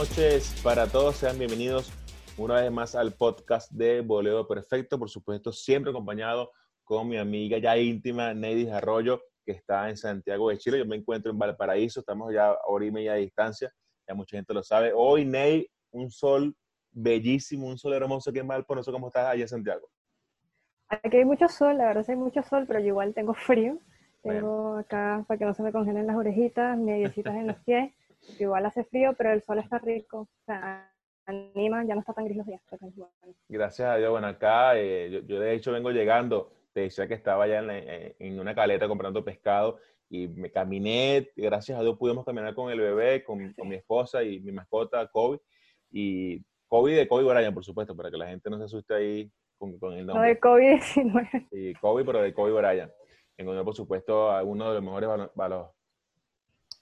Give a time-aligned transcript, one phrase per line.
[0.00, 1.16] noches para todos.
[1.16, 1.92] Sean bienvenidos
[2.38, 4.98] una vez más al podcast de Boleo Perfecto.
[4.98, 6.52] Por supuesto, siempre acompañado
[6.84, 10.78] con mi amiga ya íntima, Neidis Arroyo, que está en Santiago de Chile.
[10.78, 12.00] Yo me encuentro en Valparaíso.
[12.00, 13.70] Estamos ya a hora y media de distancia.
[14.08, 14.90] Ya mucha gente lo sabe.
[14.96, 16.56] Hoy, Ney, un sol
[16.92, 18.74] bellísimo, un sol hermoso aquí en Valpo.
[18.74, 19.86] No sé cómo estás allá en Santiago.
[20.88, 23.34] Aquí hay mucho sol, la verdad es que hay mucho sol, pero yo igual tengo
[23.34, 23.78] frío.
[24.22, 27.92] Tengo acá para que no se me congelen las orejitas, mediecitas en los pies.
[28.38, 30.20] Igual hace frío, pero el sol está rico.
[30.20, 30.92] O sea,
[31.26, 32.62] anima, ya no está tan gris los días.
[33.48, 34.10] Gracias a Dios.
[34.10, 36.52] Bueno, acá eh, yo, de hecho vengo llegando.
[36.72, 37.62] Te decía que estaba allá
[38.18, 41.30] en, una caleta comprando pescado y me caminé.
[41.34, 45.06] Gracias a Dios pudimos caminar con el bebé, con, con mi esposa y mi mascota,
[45.08, 45.40] Kobe.
[45.90, 49.32] Y Kobe de Kobe Bryant, por supuesto, para que la gente no se asuste ahí
[49.58, 50.14] con, con el nombre.
[50.22, 51.48] No de COVID-19.
[51.50, 52.92] Sí, Kobe, pero de Kobe Bryant
[53.40, 55.08] en honor, por supuesto, a uno de los mejores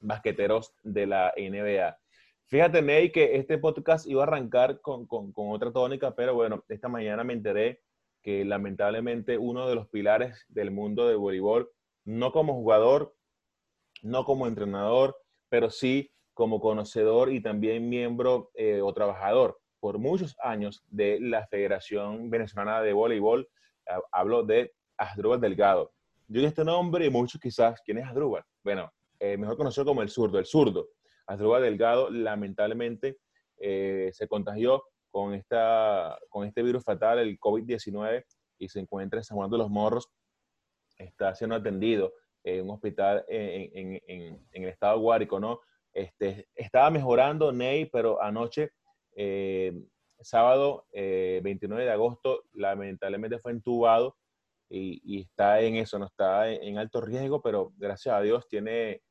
[0.00, 1.98] basqueteros de la NBA.
[2.46, 6.64] Fíjate, Ney, que este podcast iba a arrancar con, con, con, otra tónica, pero bueno,
[6.68, 7.82] esta mañana me enteré
[8.22, 11.70] que lamentablemente uno de los pilares del mundo del voleibol,
[12.04, 13.14] no como jugador,
[14.02, 15.16] no como entrenador,
[15.48, 21.46] pero sí como conocedor y también miembro eh, o trabajador por muchos años de la
[21.46, 23.48] Federación Venezolana de Voleibol.
[24.12, 25.92] Hablo de Asdrúbal Delgado.
[26.26, 28.44] Yo este nombre y muchos quizás, ¿quién es Adrúbal?
[28.62, 30.88] Bueno, eh, mejor conocido como el zurdo, el zurdo.
[31.26, 33.18] Asdrúbal Delgado lamentablemente
[33.58, 38.24] eh, se contagió con, esta, con este virus fatal, el COVID-19,
[38.58, 40.08] y se encuentra en San Juan de los Morros.
[40.96, 42.12] Está siendo atendido
[42.44, 45.60] en un hospital en, en, en, el estado Guárico, ¿no?
[45.92, 48.70] Este, estaba mejorando Ney, pero anoche,
[49.16, 49.72] eh,
[50.20, 54.16] sábado 29 de agosto, lamentablemente fue entubado
[54.70, 59.02] y, está en eso, no está en, alto riesgo, pero gracias a Dios tiene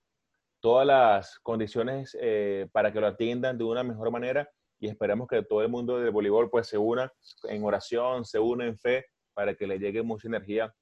[0.67, 4.50] todas las condiciones eh, para que lo atiendan de una mejor manera
[4.81, 7.09] y esperamos que todo el mundo del voleibol pues se una
[7.44, 10.75] en oración, se una en fe para que le llegue mucha energía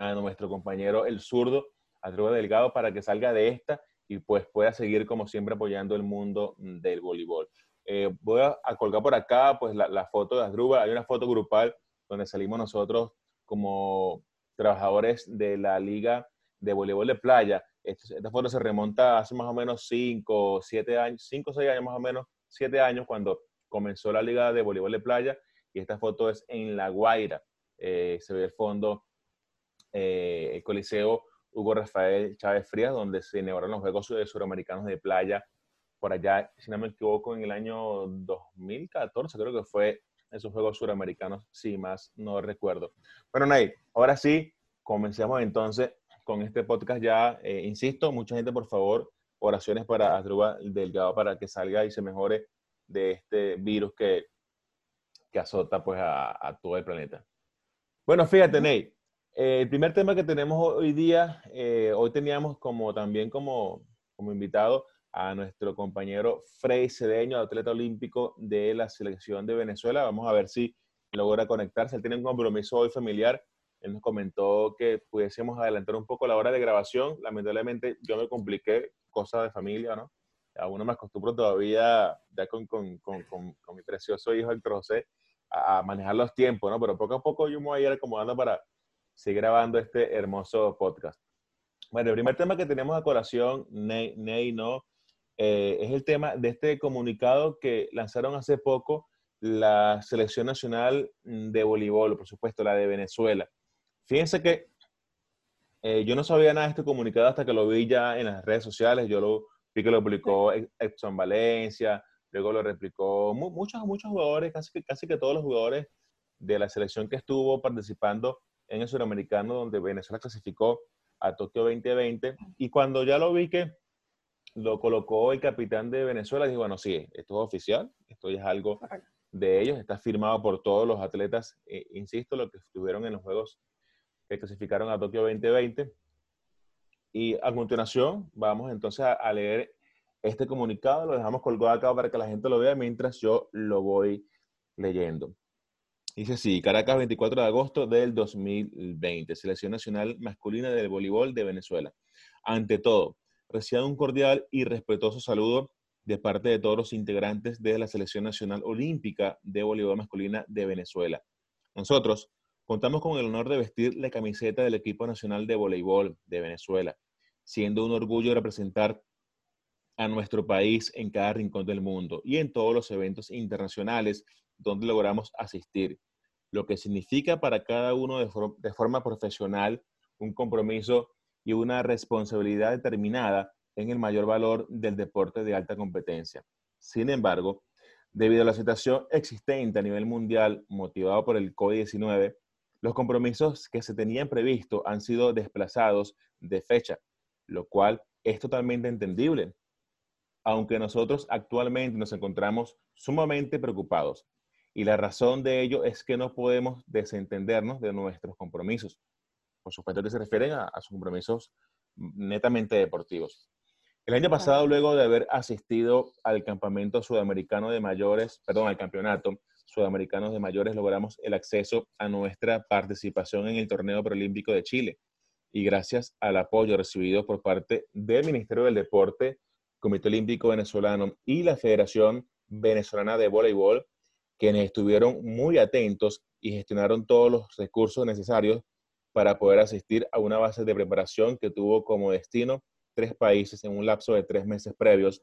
[0.00, 1.68] a nuestro compañero el zurdo,
[2.02, 6.02] Adruba Delgado, para que salga de esta y pues pueda seguir como siempre apoyando el
[6.02, 7.48] mundo del voleibol.
[7.84, 11.28] Eh, voy a, colgar por acá pues la, la foto de Adruba, hay una foto
[11.28, 11.76] grupal
[12.08, 13.12] donde salimos nosotros
[13.44, 14.24] como
[14.56, 16.26] trabajadores de la Liga
[16.58, 17.64] de Voleibol de Playa.
[17.86, 21.84] Esta foto se remonta hace más o menos 5, 7 años, 5 o 6 años
[21.84, 25.38] más o menos, 7 años cuando comenzó la Liga de Voleibol de Playa
[25.72, 27.42] y esta foto es en La Guaira.
[27.78, 29.04] Eh, se ve el fondo,
[29.92, 35.44] eh, el Coliseo Hugo Rafael Chávez Frías, donde se inauguraron los Juegos Suramericanos de Playa
[35.98, 40.78] por allá, si no me equivoco, en el año 2014, creo que fue esos Juegos
[40.78, 42.92] Suramericanos, si más no recuerdo.
[43.32, 44.52] Bueno, Nay, ahora sí,
[44.82, 45.92] comencemos entonces
[46.26, 47.38] con este podcast ya.
[47.42, 52.02] Eh, insisto, mucha gente, por favor, oraciones para Asdrúbal Delgado para que salga y se
[52.02, 52.48] mejore
[52.88, 54.26] de este virus que,
[55.32, 57.24] que azota pues a, todo el planeta.
[58.04, 58.92] Bueno, fíjate, Ney,
[59.34, 64.32] eh, el primer tema que tenemos hoy día, eh, hoy teníamos como también como, como
[64.32, 70.02] invitado a nuestro compañero Frey Cedeño, atleta olímpico de la selección de Venezuela.
[70.02, 70.76] Vamos a ver si
[71.12, 71.94] logra conectarse.
[71.94, 73.42] Él tiene un compromiso hoy familiar.
[73.80, 77.16] Él nos comentó que pudiésemos adelantar un poco la hora de grabación.
[77.22, 80.10] Lamentablemente yo me compliqué, cosa de familia, ¿no?
[80.56, 85.06] Aún no me acostumbro todavía, ya con, con, con, con mi precioso hijo Héctor José,
[85.50, 86.80] a, manejar los tiempos, ¿no?
[86.80, 88.60] Pero poco a poco yo me voy a ir acomodando para
[89.14, 91.20] seguir grabando este hermoso podcast.
[91.90, 94.84] Bueno, el primer tema que tenemos a colación, Ney, ¿no?
[95.38, 99.06] Eh, es el tema de este comunicado que lanzaron hace poco
[99.40, 103.48] la Selección Nacional de Voleibol, por supuesto, la de Venezuela.
[104.06, 104.68] Fíjense que
[105.82, 108.44] eh, yo no sabía nada de este comunicado hasta que lo vi ya en las
[108.44, 109.08] redes sociales.
[109.08, 112.02] Yo lo vi que lo publicó Edson Valencia,
[112.32, 115.86] luego lo replicó muchos, muchos jugadores, casi que, casi que todos los jugadores
[116.38, 120.80] de la selección que estuvo participando en el suramericano, donde Venezuela clasificó
[121.20, 122.36] a Tokio 2020.
[122.58, 123.72] Y cuando ya lo vi que
[124.56, 126.46] lo colocó el capitán de Venezuela.
[126.46, 128.80] Dijo, bueno, sí, esto es oficial, esto ya es algo
[129.30, 133.22] de ellos, está firmado por todos los atletas, eh, insisto, los que estuvieron en los
[133.22, 133.58] Juegos
[134.28, 135.92] que clasificaron a Tokio 2020.
[137.12, 139.74] Y a continuación vamos entonces a, leer
[140.22, 143.82] este comunicado, lo dejamos colgado acá para que la gente lo vea mientras yo lo
[143.82, 144.26] voy
[144.76, 145.34] leyendo.
[146.14, 151.92] Dice así, Caracas, 24 de agosto del 2020, Selección Nacional Masculina del Voleibol de Venezuela.
[152.42, 153.16] Ante todo,
[153.48, 155.70] Reciban un cordial y respetuoso saludo
[156.04, 160.66] de parte de todos los integrantes de la Selección Nacional Olímpica de Voleibol Masculina de
[160.66, 161.22] Venezuela.
[161.74, 162.28] Nosotros
[162.66, 166.96] contamos con el honor de vestir la camiseta del equipo nacional de voleibol de Venezuela,
[167.44, 169.00] siendo un orgullo representar
[169.96, 174.24] a nuestro país en cada rincón del mundo y en todos los eventos internacionales
[174.58, 175.98] donde logramos asistir,
[176.50, 179.82] lo que significa para cada uno de, forma profesional
[180.18, 181.10] un compromiso
[181.44, 186.42] y una responsabilidad determinada en el mayor valor del deporte de alta competencia.
[186.78, 187.62] Sin embargo,
[188.12, 192.34] debido a la situación existente a nivel mundial motivado por el COVID-19,
[192.86, 197.00] los compromisos que se tenían previsto han sido desplazados de fecha,
[197.48, 199.54] lo cual es totalmente entendible,
[200.44, 204.24] aunque nosotros actualmente nos encontramos sumamente preocupados.
[204.72, 209.00] Y la razón de ello es que no podemos desentendernos de nuestros compromisos.
[209.64, 211.52] Por supuesto que se refieren a, sus compromisos
[211.96, 213.50] netamente deportivos.
[214.04, 219.40] El año pasado, luego de haber asistido al campamento sudamericano de mayores, perdón, al campeonato
[219.76, 224.98] sudamericano de mayores, logramos el acceso a nuestra participación en el torneo preolímpico de Chile.
[225.52, 229.38] Y gracias al apoyo recibido por parte del Ministerio del Deporte,
[229.78, 233.86] Comité Olímpico Venezolano y la Federación Venezolana de Voleibol,
[234.38, 238.62] quienes estuvieron muy atentos y gestionaron todos los recursos necesarios
[239.12, 242.62] para poder asistir a una base de preparación que tuvo como destino
[242.94, 245.22] tres países en un lapso de tres meses previos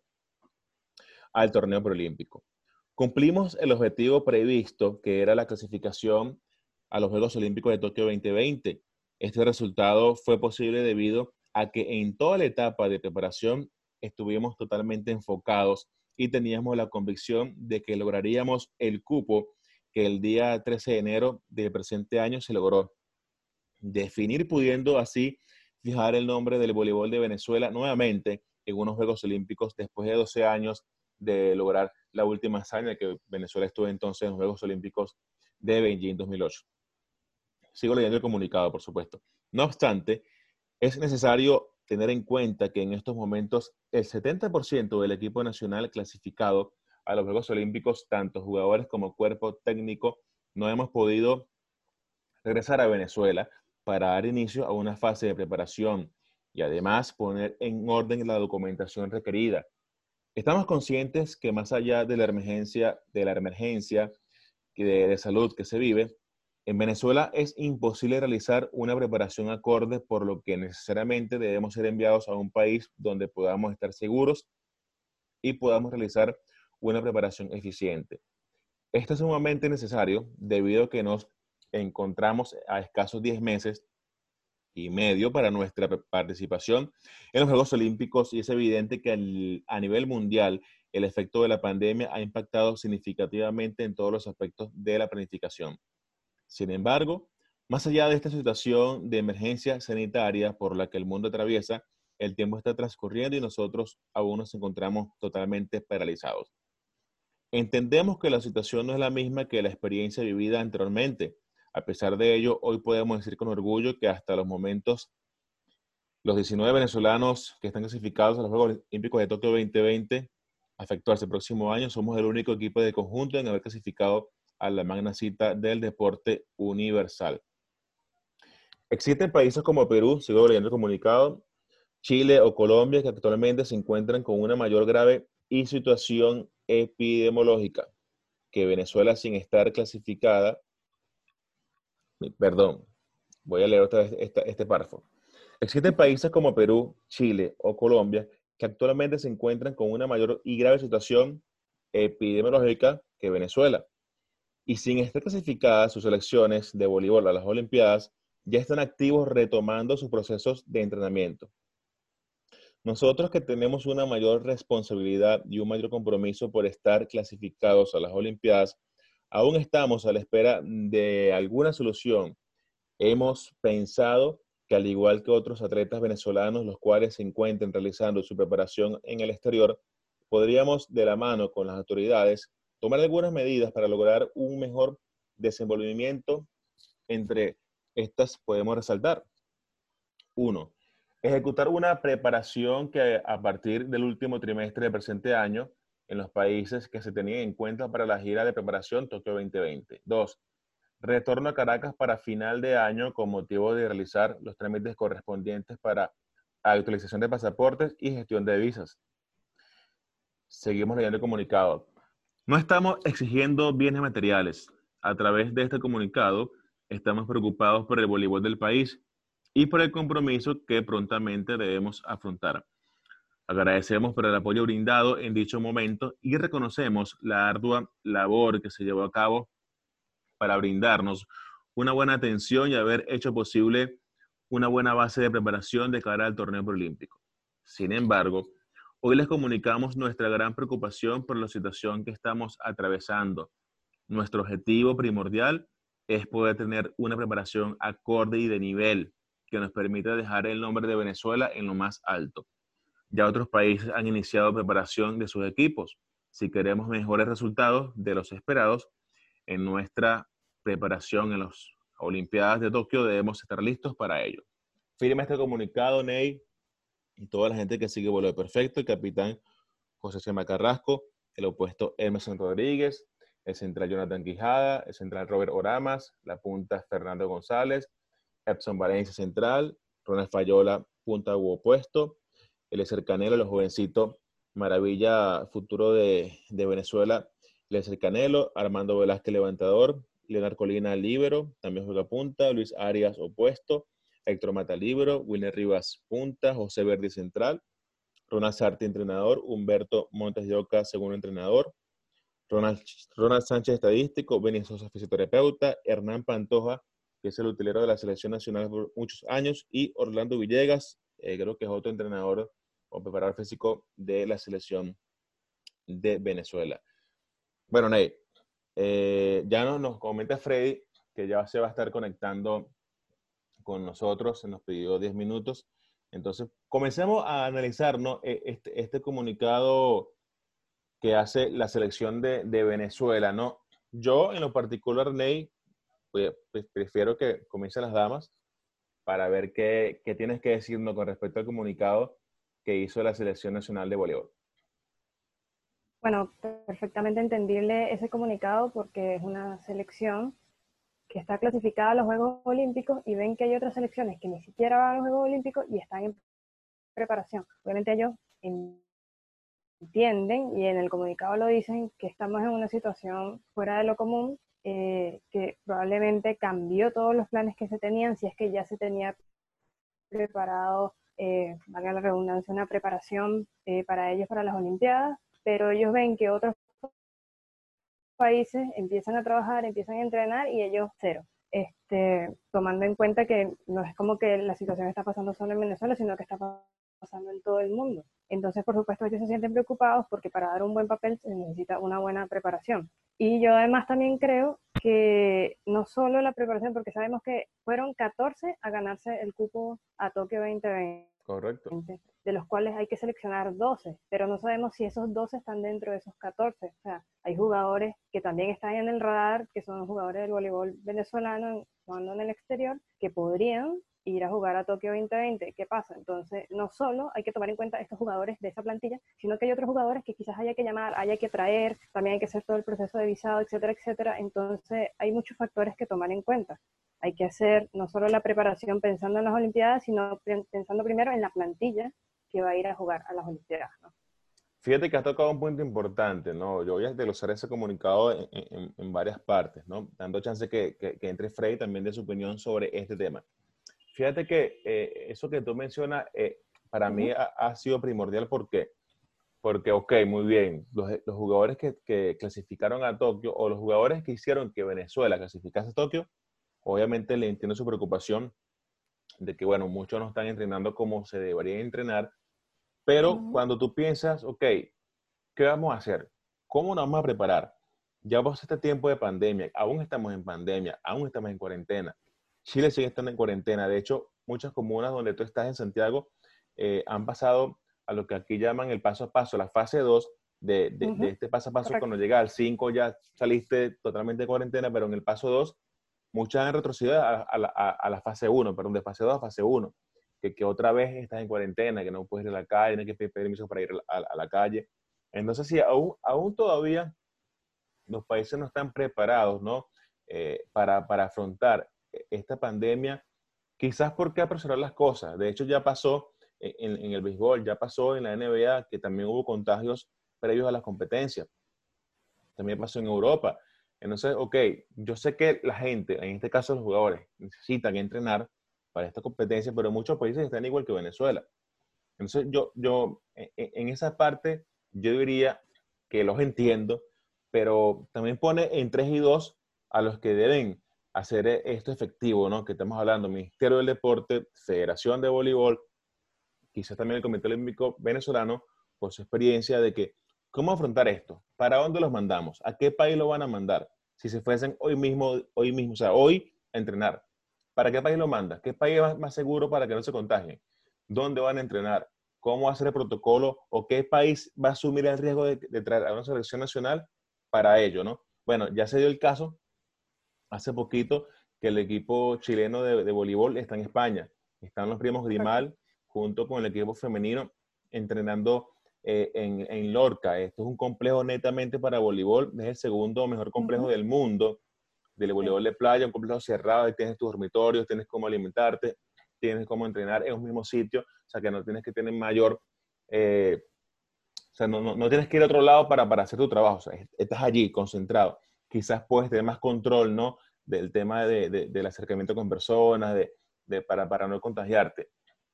[1.34, 2.44] al torneo preolímpico.
[2.96, 6.40] Cumplimos el objetivo previsto, que era la clasificación
[6.92, 8.84] a los Juegos Olímpicos de Tokio 2020.
[9.20, 15.10] Este resultado fue posible debido a que en toda la etapa de preparación estuvimos totalmente
[15.10, 19.48] enfocados y teníamos la convicción de que lograríamos el cupo
[19.92, 22.94] que el día 13 de enero del presente año se logró.
[23.80, 25.40] Definir pudiendo así
[25.82, 30.46] fijar el nombre del voleibol de Venezuela nuevamente en unos Juegos Olímpicos después de 12
[30.46, 30.84] años
[31.18, 35.18] de lograr la última hazaña que Venezuela estuvo entonces en los Juegos Olímpicos
[35.60, 36.62] de Beijing 2008.
[37.74, 39.22] Sigo leyendo el comunicado, por supuesto.
[39.52, 40.24] No obstante,
[40.80, 46.74] es necesario tener en cuenta que en estos momentos el 70% del equipo nacional clasificado
[47.06, 50.20] a los Juegos Olímpicos, tanto jugadores como cuerpo técnico,
[50.56, 51.50] no hemos podido
[52.44, 53.50] regresar a Venezuela
[53.84, 56.14] para dar inicio a una fase de preparación
[56.54, 59.66] y además poner en orden la documentación requerida.
[60.36, 64.12] Estamos conscientes que más allá de la emergencia, de la emergencia
[64.76, 66.16] de, de salud que se vive,
[66.66, 72.28] en Venezuela es imposible realizar una preparación acorde, por lo que necesariamente debemos ser enviados
[72.28, 74.48] a un país donde podamos estar seguros
[75.44, 76.36] y podamos realizar
[76.80, 78.22] una preparación eficiente.
[78.94, 81.28] Esto es sumamente necesario debido a que nos
[81.72, 83.84] encontramos a escasos 10 meses
[84.74, 86.92] y medio para nuestra participación
[87.32, 90.62] en los Juegos Olímpicos y es evidente que a nivel mundial
[90.92, 95.78] el efecto de la pandemia ha impactado significativamente en todos los aspectos de la planificación.
[96.48, 97.30] Sin embargo,
[97.70, 101.84] más allá de esta situación de emergencia sanitaria por la que el mundo atraviesa,
[102.20, 106.54] el tiempo está transcurriendo y nosotros aún nos encontramos totalmente paralizados.
[107.52, 111.36] Entendemos que la situación no es la misma que la experiencia vivida anteriormente,
[111.74, 115.12] a pesar de ello, hoy podemos decir con orgullo que hasta los momentos,
[116.24, 120.30] los 19 venezolanos que están clasificados a los Juegos Olímpicos de Tokio 2020,
[120.78, 124.84] afectados el próximo año, somos el único equipo de conjunto en haber clasificado a la
[124.84, 127.42] magna cita del deporte universal.
[128.90, 131.44] Existen países como Perú, sigo leyendo el comunicado,
[132.02, 135.28] Chile o Colombia que actualmente se encuentran con una mayor grave
[135.66, 137.88] situación epidemiológica
[138.52, 140.60] que Venezuela sin estar clasificada
[142.32, 142.86] perdón,
[143.44, 145.04] voy a leer otra vez este párrafo.
[145.60, 148.28] Existen países como Perú, Chile o Colombia
[148.58, 151.44] que actualmente se encuentran con una mayor y grave situación
[151.92, 153.86] epidemiológica que Venezuela.
[154.66, 158.12] Y sin estar clasificadas sus selecciones de voleibol a las Olimpiadas,
[158.46, 161.50] ya están activos retomando sus procesos de entrenamiento.
[162.84, 168.12] Nosotros que tenemos una mayor responsabilidad y un mayor compromiso por estar clasificados a las
[168.12, 168.78] Olimpiadas,
[169.36, 172.38] Aún estamos a la espera de alguna solución.
[173.00, 178.38] Hemos pensado que al igual que otros atletas venezolanos, los cuales se encuentran realizando su
[178.38, 179.82] preparación en el exterior,
[180.30, 185.00] podríamos de la mano con las autoridades tomar algunas medidas para lograr un mejor
[185.36, 186.48] desenvolvimiento.
[187.08, 187.58] Entre
[187.96, 189.26] estas podemos resaltar.
[190.36, 190.72] Uno,
[191.24, 195.72] ejecutar una preparación que a partir del último trimestre del presente año
[196.08, 200.02] en los países que se tenían en cuenta para la gira de preparación Tokio 2020.
[200.06, 200.40] Dos,
[201.00, 206.14] retorno a Caracas para final de año con motivo de realizar los trámites correspondientes para
[206.64, 208.98] actualización de pasaportes y gestión de visas.
[210.48, 211.88] Seguimos leyendo el comunicado.
[212.46, 214.68] No estamos exigiendo bienes materiales.
[215.02, 216.52] A través de este comunicado,
[216.90, 219.02] estamos preocupados por el voleibol del país
[219.54, 222.66] y por el compromiso que prontamente debemos afrontar.
[223.48, 228.86] Agradecemos por el apoyo brindado en dicho momento y reconocemos la ardua labor que se
[228.86, 229.50] llevó a cabo
[230.38, 231.26] para brindarnos
[231.76, 234.00] una buena atención y haber hecho posible
[234.50, 237.20] una buena base de preparación de cara al torneo preolímpico.
[237.66, 238.48] Sin embargo,
[239.02, 243.52] hoy les comunicamos nuestra gran preocupación por la situación que estamos atravesando.
[244.08, 245.68] Nuestro objetivo primordial
[246.08, 249.14] es poder tener una preparación acorde y de nivel
[249.48, 252.46] que nos permita dejar el nombre de Venezuela en lo más alto.
[253.16, 256.00] Ya otros países han iniciado preparación de sus equipos.
[256.32, 258.90] Si queremos mejores resultados de los esperados
[259.46, 260.28] en nuestra
[260.64, 264.42] preparación en las Olimpiadas de Tokio, debemos estar listos para ello.
[264.98, 266.42] Firma este comunicado, Ney,
[267.16, 269.40] y toda la gente que sigue Vuelo de Perfecto, el capitán
[270.00, 271.04] José Chema Carrasco,
[271.36, 273.06] el opuesto Emerson Rodríguez,
[273.46, 277.88] el central Jonathan Quijada, el central Robert Oramas, la punta Fernando González,
[278.44, 282.18] Epson Valencia central, Ronald Fayola, punta u opuesto,
[282.74, 284.20] el Canelo, el jovencito
[284.56, 287.30] Maravilla Futuro de, Venezuela,
[287.70, 293.88] el Canelo, Armando Velázquez levantador, Leonardo Colina libero, también juega punta, Luis Arias opuesto,
[294.26, 297.62] Héctor Mata libero, Wilner Rivas punta, José Verdi central,
[298.30, 301.74] Ronald Sarti entrenador, Humberto Montes de Oca segundo entrenador,
[302.50, 302.82] Ronald,
[303.16, 306.82] Ronald Sánchez estadístico, Benny Sosa fisioterapeuta, Hernán Pantoja,
[307.22, 311.38] que es el utilero de la selección nacional por muchos años, y Orlando Villegas, eh,
[311.38, 312.52] creo que es otro entrenador
[312.94, 314.96] o preparador físico de la selección
[315.86, 316.82] de Venezuela.
[317.68, 318.16] Bueno, Ney,
[318.76, 320.82] eh, ya nos, nos comenta Freddy
[321.14, 322.72] que ya se va a estar conectando
[323.64, 325.68] con nosotros, se nos pidió 10 minutos.
[326.12, 330.12] Entonces, comencemos a analizar e, este, este, comunicado
[331.02, 333.60] que hace la selección de, Venezuela, ¿no?
[333.92, 335.52] Yo, en lo particular, Ney,
[336.74, 338.32] prefiero que comiencen las damas
[339.04, 342.18] para ver qué tienes que decirnos con respecto al comunicado
[342.64, 344.32] que hizo la Selección Nacional de Voleibol.
[346.02, 346.34] Bueno,
[346.66, 350.36] perfectamente entendible ese comunicado porque es una selección
[351.08, 354.42] que está clasificada a los Juegos Olímpicos y ven que hay otras selecciones que ni
[354.42, 356.16] siquiera van a los Juegos Olímpicos y están en
[356.94, 357.46] preparación.
[357.64, 358.14] Obviamente ellos
[359.80, 363.96] entienden y en el comunicado lo dicen que estamos en una situación fuera de lo
[363.96, 368.66] común, eh, que probablemente cambió todos los planes que se tenían, si es que ya
[368.66, 369.16] se tenía
[370.10, 375.94] preparado, eh, valga la redundancia, una preparación eh, para ellos para las Olimpiadas, pero ellos
[375.94, 376.56] ven que otros
[378.16, 381.24] países empiezan a trabajar, empiezan a entrenar y ellos cero.
[381.52, 385.60] Este, tomando en cuenta que no es como que la situación está pasando solo en
[385.60, 386.38] Venezuela, sino que está
[387.00, 388.04] pasando en todo el mundo.
[388.34, 391.78] Entonces, por supuesto, ellos se sienten preocupados porque para dar un buen papel se necesita
[391.78, 392.90] una buena preparación.
[393.18, 398.58] Y yo además también creo que no solo la preparación, porque sabemos que fueron 14
[398.60, 401.08] a ganarse el cupo a Tokio 2020.
[401.24, 401.84] Correcto.
[402.26, 405.92] De los cuales hay que seleccionar 12, pero no sabemos si esos 12 están dentro
[405.92, 406.66] de esos 14.
[406.66, 410.74] O sea, hay jugadores que también están en el radar, que son jugadores del voleibol
[410.80, 415.54] venezolano jugando en el exterior, que podrían ir a jugar a Tokio 2020.
[415.54, 415.96] ¿Qué pasa?
[415.96, 419.46] Entonces, no solo hay que tomar en cuenta estos jugadores de esa plantilla, sino que
[419.46, 422.44] hay otros jugadores que quizás haya que llamar, haya que traer, también hay que hacer
[422.44, 424.20] todo el proceso de visado, etcétera, etcétera.
[424.20, 426.60] Entonces, hay muchos factores que tomar en cuenta.
[427.02, 430.20] Hay que hacer no solo la preparación pensando en las Olimpiadas, sino
[430.52, 431.92] pensando primero en la plantilla
[432.30, 433.72] que va a ir a jugar a las Olimpiadas.
[434.62, 436.64] Fíjate que has tocado un punto importante, ¿no?
[436.64, 439.90] Yo voy a desglosar ese comunicado en, varias partes, ¿no?
[439.98, 443.22] Dando chance que, que, que entre Frey también de su opinión sobre este tema.
[443.94, 446.40] Fíjate que eh, eso que tú mencionas, eh,
[446.72, 448.72] para mí ha, sido primordial porque,
[449.40, 454.04] porque ok, muy bien, los, los jugadores que, que, clasificaron a Tokio o los jugadores
[454.04, 456.10] que hicieron que Venezuela clasificase a Tokio,
[456.62, 458.34] obviamente le entiendo su preocupación
[459.20, 462.12] de que, bueno, muchos no están entrenando como se debería entrenar,
[462.86, 464.44] pero cuando tú piensas, ok,
[465.36, 466.10] ¿qué vamos a hacer?
[466.48, 467.54] ¿Cómo nos vamos a preparar?
[468.02, 471.96] Ya a este tiempo de pandemia, aún estamos en pandemia, aún estamos en cuarentena
[472.44, 473.68] Chile sigue estando en cuarentena.
[473.68, 476.10] De hecho, muchas comunas donde tú estás en Santiago
[476.56, 480.10] eh, han pasado a lo que aquí llaman el paso a paso, la fase 2
[480.40, 481.74] de, este paso a paso.
[481.80, 485.58] Cuando llega al 5 ya saliste totalmente de cuarentena, pero en el paso 2
[486.14, 489.74] muchas han retrocedido a, la, fase 1, perdón, de fase 2 a fase 1,
[490.22, 492.82] que, que, otra vez estás en cuarentena, que no puedes ir a la calle, no
[492.82, 494.70] hay que pedir permiso para ir a, la calle.
[495.12, 496.94] Entonces, sí, aún, aún todavía
[497.88, 499.68] los países no están preparados, ¿no?
[500.08, 501.68] Eh, para, para afrontar
[502.10, 503.04] esta pandemia,
[503.58, 505.18] quizás porque apresurar las cosas.
[505.18, 509.24] De hecho, ya pasó en, el béisbol, ya pasó en la NBA, que también hubo
[509.24, 511.28] contagios previos a las competencias.
[512.36, 513.38] También pasó en Europa.
[513.80, 514.36] Entonces, ok,
[514.76, 518.30] yo sé que la gente, en este caso los jugadores, necesitan entrenar
[518.72, 521.26] para esta competencia, pero muchos países están igual que Venezuela.
[522.00, 525.42] Entonces, yo, yo e, e, en esa parte, yo diría
[525.90, 526.82] que los entiendo,
[527.30, 529.38] pero también pone en 3 y 2
[529.70, 530.63] a los que deben
[530.94, 532.46] hacer esto efectivo, ¿no?
[532.46, 535.60] Que estamos hablando, Ministerio del Deporte, Federación de Voleibol,
[536.52, 538.44] quizás también el Comité Olímpico Venezolano,
[538.78, 539.96] por su experiencia de que,
[540.30, 541.24] ¿cómo afrontar esto?
[541.36, 542.40] ¿Para dónde los mandamos?
[542.44, 543.70] ¿A qué país lo van a mandar?
[543.96, 547.04] Si se fuesen hoy mismo, hoy mismo, o sea, hoy a entrenar,
[547.54, 548.40] ¿para qué país lo manda?
[548.42, 550.42] ¿Qué país es más seguro para que no se contagien?
[550.88, 551.90] ¿Dónde van a entrenar?
[552.20, 553.40] ¿Cómo hacer el protocolo?
[553.50, 556.88] ¿O qué país va a asumir el riesgo de, traer a una selección nacional
[557.30, 558.02] para ello, no?
[558.26, 559.40] Bueno, ya se dio el caso
[560.34, 561.08] hace poquito
[561.40, 564.10] que el equipo chileno de, de voleibol está en España.
[564.42, 565.56] Están los primos Grimal
[565.88, 567.32] junto con el equipo femenino
[567.72, 568.50] entrenando
[568.86, 570.20] eh, en, Lorca.
[570.20, 574.40] Esto es un complejo netamente para voleibol, es el segundo mejor complejo del mundo
[574.96, 578.76] del voleibol de playa, un complejo cerrado, y tienes tus dormitorios, tienes cómo alimentarte,
[579.20, 582.40] tienes cómo entrenar en un mismo sitio, o sea que no tienes que tener mayor,
[582.90, 583.42] eh,
[584.16, 586.58] o sea, no, no, tienes que ir a otro lado para, para hacer tu trabajo,
[586.58, 588.20] o sea, estás allí concentrado.
[588.50, 590.18] Quizás puedes tener más control, ¿no?
[590.46, 593.14] Del tema de, del acercamiento con personas, de,
[593.46, 594.90] de, para, para no contagiarte.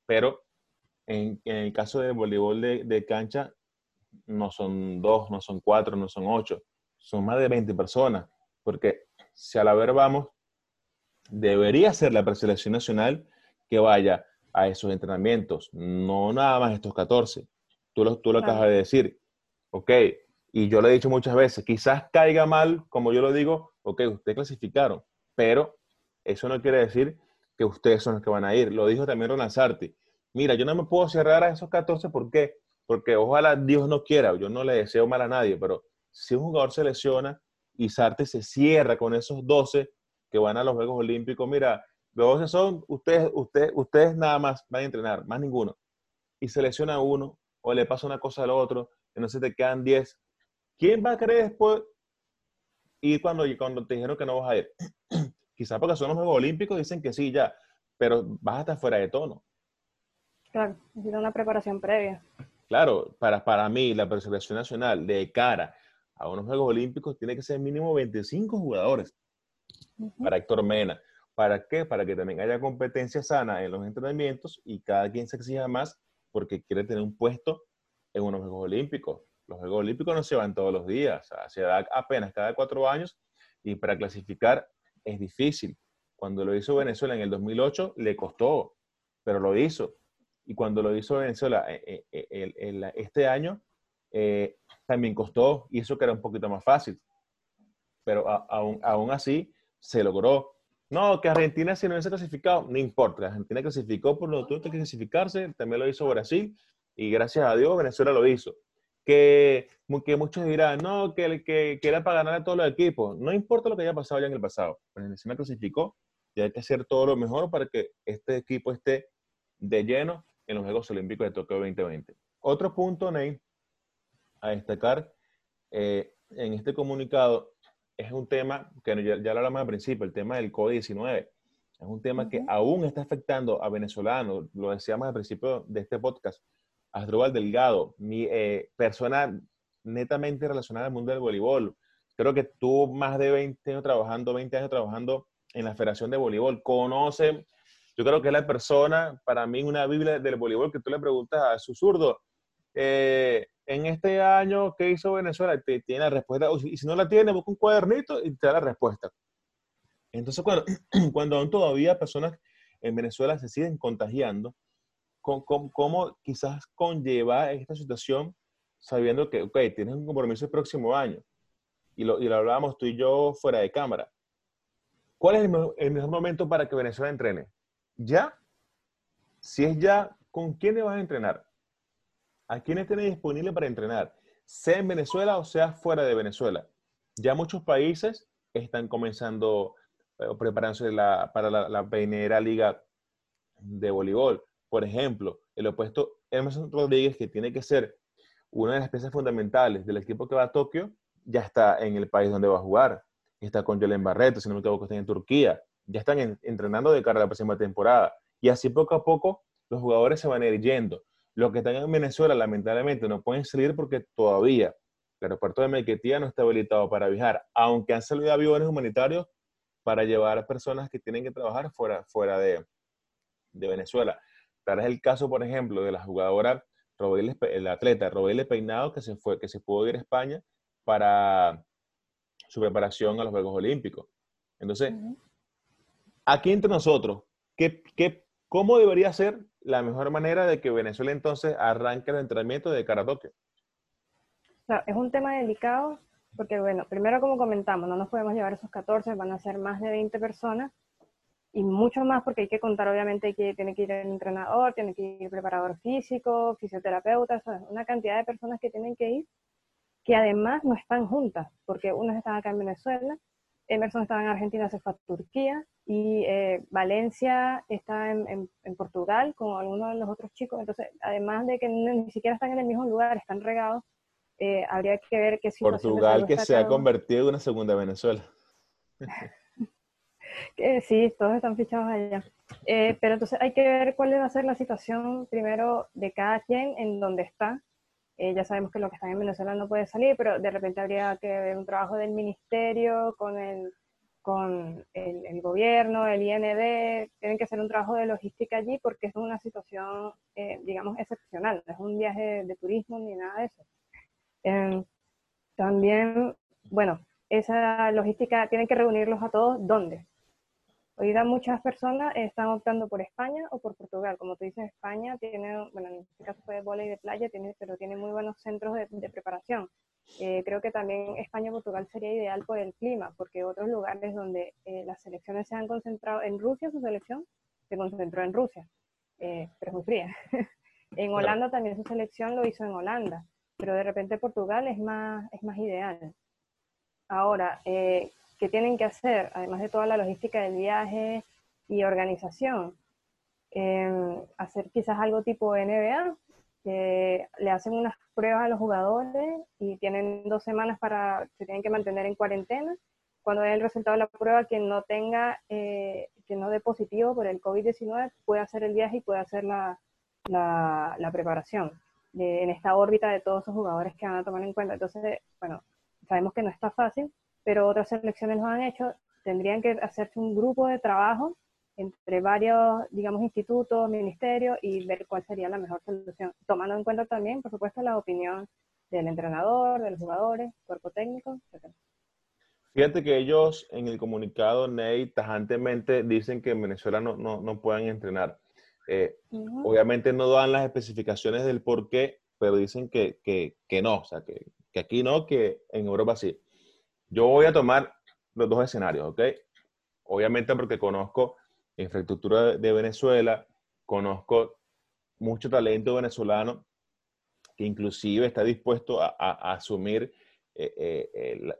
[0.06, 0.42] Pero
[1.06, 3.52] en, el caso de voleibol de, cancha,
[4.26, 6.62] no son dos, no son cuatro, no son ocho,
[6.98, 8.28] son más de 20 personas,
[8.62, 10.28] porque si a la ver vamos,
[11.30, 13.26] debería ser la preselección nacional
[13.68, 17.46] que vaya a esos entrenamientos, no nada más estos 14.
[17.92, 19.20] Tú lo, tú lo acabas de decir,
[19.70, 19.90] ok,
[20.52, 24.02] y yo lo he dicho muchas veces, quizás caiga mal, como yo lo digo, ok,
[24.12, 25.02] ustedes clasificaron,
[25.34, 25.76] pero
[26.24, 27.18] eso no quiere decir
[27.56, 28.72] que ustedes son los que van a ir.
[28.72, 29.94] Lo dijo también Ronald Sarti
[30.32, 32.56] mira, yo no me puedo cerrar a esos 14, ¿por qué?
[32.86, 36.42] Porque ojalá Dios no quiera, yo no le deseo mal a nadie, pero si un
[36.42, 37.40] jugador se lesiona
[37.76, 39.90] y Sarte se cierra con esos 12
[40.30, 44.64] que van a los Juegos Olímpicos, mira, los 12 son ustedes, ustedes, ustedes nada más
[44.68, 45.76] van a entrenar, más ninguno.
[46.40, 50.18] Y se lesiona uno o le pasa una cosa al otro, entonces te quedan 10.
[50.78, 51.82] ¿Quién va a querer después
[53.00, 54.70] ir cuando, cuando te dijeron que no vas a ir?
[55.54, 57.54] Quizás porque son los Juegos Olímpicos, dicen que sí, ya,
[57.98, 59.42] pero vas a estar fuera de tono.
[60.50, 62.24] Claro, necesita una preparación previa.
[62.68, 65.74] Claro, para, para mí la selección nacional de cara
[66.16, 69.14] a unos Juegos Olímpicos tiene que ser mínimo 25 jugadores
[70.18, 71.00] para Héctor Mena.
[71.34, 71.84] ¿Para qué?
[71.84, 75.98] Para que también haya competencia sana en los entrenamientos y cada quien se exija más
[76.30, 77.64] porque quiere tener un puesto
[78.12, 79.22] en unos Juegos Olímpicos.
[79.50, 83.18] Los Juegos Olímpicos no se van todos los días, se da apenas cada cuatro años
[83.64, 84.64] y para clasificar
[85.04, 85.76] es difícil.
[86.14, 88.76] Cuando lo hizo Venezuela en el 2008 le costó,
[89.24, 89.96] pero lo hizo
[90.46, 93.60] y cuando lo hizo Venezuela eh, eh, eh, este año,
[94.86, 97.00] también costó, y eso que era un poquito más fácil.
[98.04, 100.52] Pero aún, aún así se logró.
[100.90, 103.26] No, que Argentina si no hubiese clasificado, no importa.
[103.26, 106.56] Argentina clasificó por lo que tuvo que clasificarse, también lo hizo Brasil,
[106.94, 108.54] y gracias a Dios Venezuela lo hizo.
[109.10, 109.68] Que,
[110.04, 113.18] que muchos dirán, no, que, que, que era para ganar a todos los equipos.
[113.18, 114.78] No importa lo que haya pasado ya en el pasado.
[114.94, 115.96] Venezuela clasificó
[116.36, 119.08] y hay que hacer todo lo mejor para que este equipo esté
[119.58, 122.14] de lleno en los Juegos Olímpicos de Tokio 2020.
[122.38, 123.36] Otro punto, Ney,
[124.40, 125.12] a destacar
[125.72, 127.54] eh, en este comunicado
[127.96, 131.18] es un tema que ya, lo hablamos al principio, el tema del COVID-19.
[131.18, 131.30] Es
[131.80, 136.40] un tema que aún está afectando a venezolanos, lo decíamos al principio de este podcast.
[136.92, 139.38] Asdrúbal Delgado, mi eh, persona
[139.84, 141.76] netamente relacionada al mundo del voleibol.
[142.16, 146.16] Creo que tuvo más de 20 años trabajando, 20 años trabajando en la Federación de
[146.16, 146.62] Voleibol.
[146.62, 147.46] Conoce
[148.00, 150.98] yo creo que es la persona, para mí, una Biblia del voleibol que tú le
[150.98, 152.20] preguntas a su zurdo.
[152.72, 155.60] Eh, en este año, ¿qué hizo Venezuela?
[155.60, 156.48] Te tiene la respuesta.
[156.64, 159.10] Y si no la tiene, busca un cuadernito y te da la respuesta.
[160.12, 160.64] Entonces, cuando,
[161.12, 162.38] cuando aún todavía personas
[162.80, 164.54] en Venezuela se siguen contagiando,
[165.20, 168.34] ¿cómo, quizás conlleva esta situación
[168.78, 171.18] sabiendo que, ok, tienes un compromiso el próximo año?
[171.96, 174.10] Y lo, y lo hablábamos tú y yo fuera de cámara.
[175.18, 177.46] ¿Cuál es el mejor momento para que Venezuela entrene?
[178.04, 178.34] ya,
[179.40, 181.46] si es ya, ¿con quiénes vas a entrenar?
[182.48, 184.14] ¿A quiénes tienes disponible para entrenar?
[184.44, 186.66] Sea en Venezuela o sea fuera de Venezuela.
[187.16, 189.74] Ya muchos países están comenzando
[190.18, 190.90] eh, preparándose
[191.32, 192.82] para la, la primera liga
[193.58, 194.42] de voleibol.
[194.70, 197.98] Por ejemplo, el opuesto Emerson Rodríguez, que tiene que ser
[198.50, 200.90] una de las piezas fundamentales del equipo que va a Tokio,
[201.24, 203.02] ya está en el país donde va a jugar.
[203.40, 207.02] Está con Jelen Barreto, si no me equivoco, está en Turquía ya están entrenando de
[207.02, 208.14] cara a la próxima temporada.
[208.40, 211.02] Y así poco a poco los jugadores se van a ir yendo.
[211.34, 214.74] Los que están en Venezuela lamentablemente no pueden salir porque todavía
[215.20, 219.26] el aeropuerto de Mequetía no está habilitado para viajar, aunque han salido aviones humanitarios
[219.82, 222.64] para llevar a personas que tienen que trabajar fuera, fuera de,
[223.52, 224.18] de Venezuela.
[224.64, 226.64] Tal es el caso, por ejemplo, de la jugadora,
[226.98, 230.42] el atleta Robele Peinado, que se, fue, que se pudo ir a España
[230.84, 231.64] para
[232.48, 234.06] su preparación a los Juegos Olímpicos.
[234.58, 234.92] Entonces,
[236.26, 237.22] aquí entre nosotros,
[237.56, 242.70] ¿qué, qué, cómo debería ser la mejor manera de que Venezuela entonces arranque el entrenamiento
[242.70, 243.06] de cara
[244.86, 245.98] es un tema delicado
[246.36, 249.80] porque, bueno, primero como comentamos, no nos podemos llevar esos 14, van a ser más
[249.80, 250.70] de 20 personas
[251.52, 254.94] y mucho más porque hay que contar obviamente que tiene que ir el entrenador, tiene
[254.94, 259.26] que ir el preparador físico, fisioterapeuta, una cantidad de personas que tienen que ir
[260.04, 263.18] que además no están juntas, porque unos están acá en Venezuela,
[263.68, 269.34] Emerson estaba en Argentina, se fue a Turquía y eh, Valencia está en, en, Portugal
[269.36, 270.58] con algunos de los otros chicos.
[270.58, 273.84] Entonces, además de que ni siquiera están en el mismo lugar, están regados,
[274.38, 278.24] eh, habría que ver qué situación Portugal que se ha convertido en una segunda Venezuela.
[280.82, 282.24] sí, todos están fichados allá.
[282.66, 286.40] Eh, pero entonces hay que ver cuál va a ser la situación primero de cada
[286.40, 287.62] quien en donde está
[288.22, 290.78] eh, ya sabemos que lo que está en Venezuela no puede salir, pero de repente
[290.82, 293.72] habría que ver un trabajo del ministerio con el,
[294.20, 299.16] con el, gobierno, el IND, tienen que hacer un trabajo de logística allí porque es
[299.16, 303.64] una situación, eh, digamos, excepcional, no es un viaje de turismo ni nada de eso.
[304.42, 304.84] Em,
[305.56, 307.00] también, bueno,
[307.30, 310.06] esa logística tienen que reunirlos a todos, ¿dónde?
[311.00, 314.18] Hoy día muchas personas están optando por España o por Portugal.
[314.18, 317.56] Como tú dices, España tiene, bueno, en este caso fue de volei de playa, tiene,
[317.58, 319.70] pero tiene muy buenos centros de, preparación.
[320.20, 324.14] Eh, creo que también España y Portugal sería ideal por el clima, porque otros lugares
[324.14, 327.24] donde eh, las selecciones se han concentrado, en Rusia su selección
[327.70, 328.66] se concentró en Rusia,
[329.20, 330.14] eh, pero es muy fría.
[330.96, 333.24] en Holanda también su selección lo hizo en Holanda,
[333.56, 336.12] pero de repente Portugal es más, es más ideal.
[337.08, 337.62] Ahora,
[338.40, 341.24] que tienen que hacer, además de toda la logística del viaje
[341.68, 342.74] y organización.
[343.50, 346.16] Em, hacer quizás algo tipo NBA,
[346.64, 351.62] que le hacen unas pruebas a los jugadores y tienen dos semanas para, se tienen
[351.62, 352.74] que mantener en cuarentena.
[353.22, 357.26] Cuando den el resultado de la prueba, quien no tenga, eh, no dé positivo por
[357.26, 359.78] el COVID-19, puede hacer el viaje y puede hacer la,
[360.28, 361.72] la, preparación
[362.14, 364.74] en esta órbita de todos esos jugadores que van a tomar en cuenta.
[364.74, 365.62] Entonces, bueno,
[366.08, 367.12] sabemos que no está fácil,
[367.44, 371.36] pero otras selecciones lo han hecho, tendrían que hacerse un grupo de trabajo
[371.76, 377.06] entre varios, digamos, institutos, ministerios y ver cuál sería la mejor solución, tomando en cuenta
[377.06, 378.46] también, por supuesto, la opinión
[378.90, 381.72] del entrenador, de los jugadores, cuerpo técnico, etc.
[382.72, 387.60] Fíjate que ellos en el comunicado, Ney, tajantemente dicen que en Venezuela no, no, no
[387.60, 388.38] puedan entrenar.
[388.86, 389.16] Eh,
[389.64, 394.04] obviamente no dan las especificaciones del por qué, pero dicen que, que, que no, o
[394.04, 396.40] sea, que, que, aquí no, que en Europa sí.
[397.12, 397.92] Yo voy a tomar
[398.34, 399.20] los dos escenarios, ¿ok?
[400.04, 401.36] Obviamente porque conozco
[401.76, 403.46] infraestructura de Venezuela,
[403.84, 404.60] conozco
[405.18, 406.64] mucho talento venezolano
[407.56, 410.12] que inclusive está dispuesto a, asumir
[410.54, 411.52] eh, eh,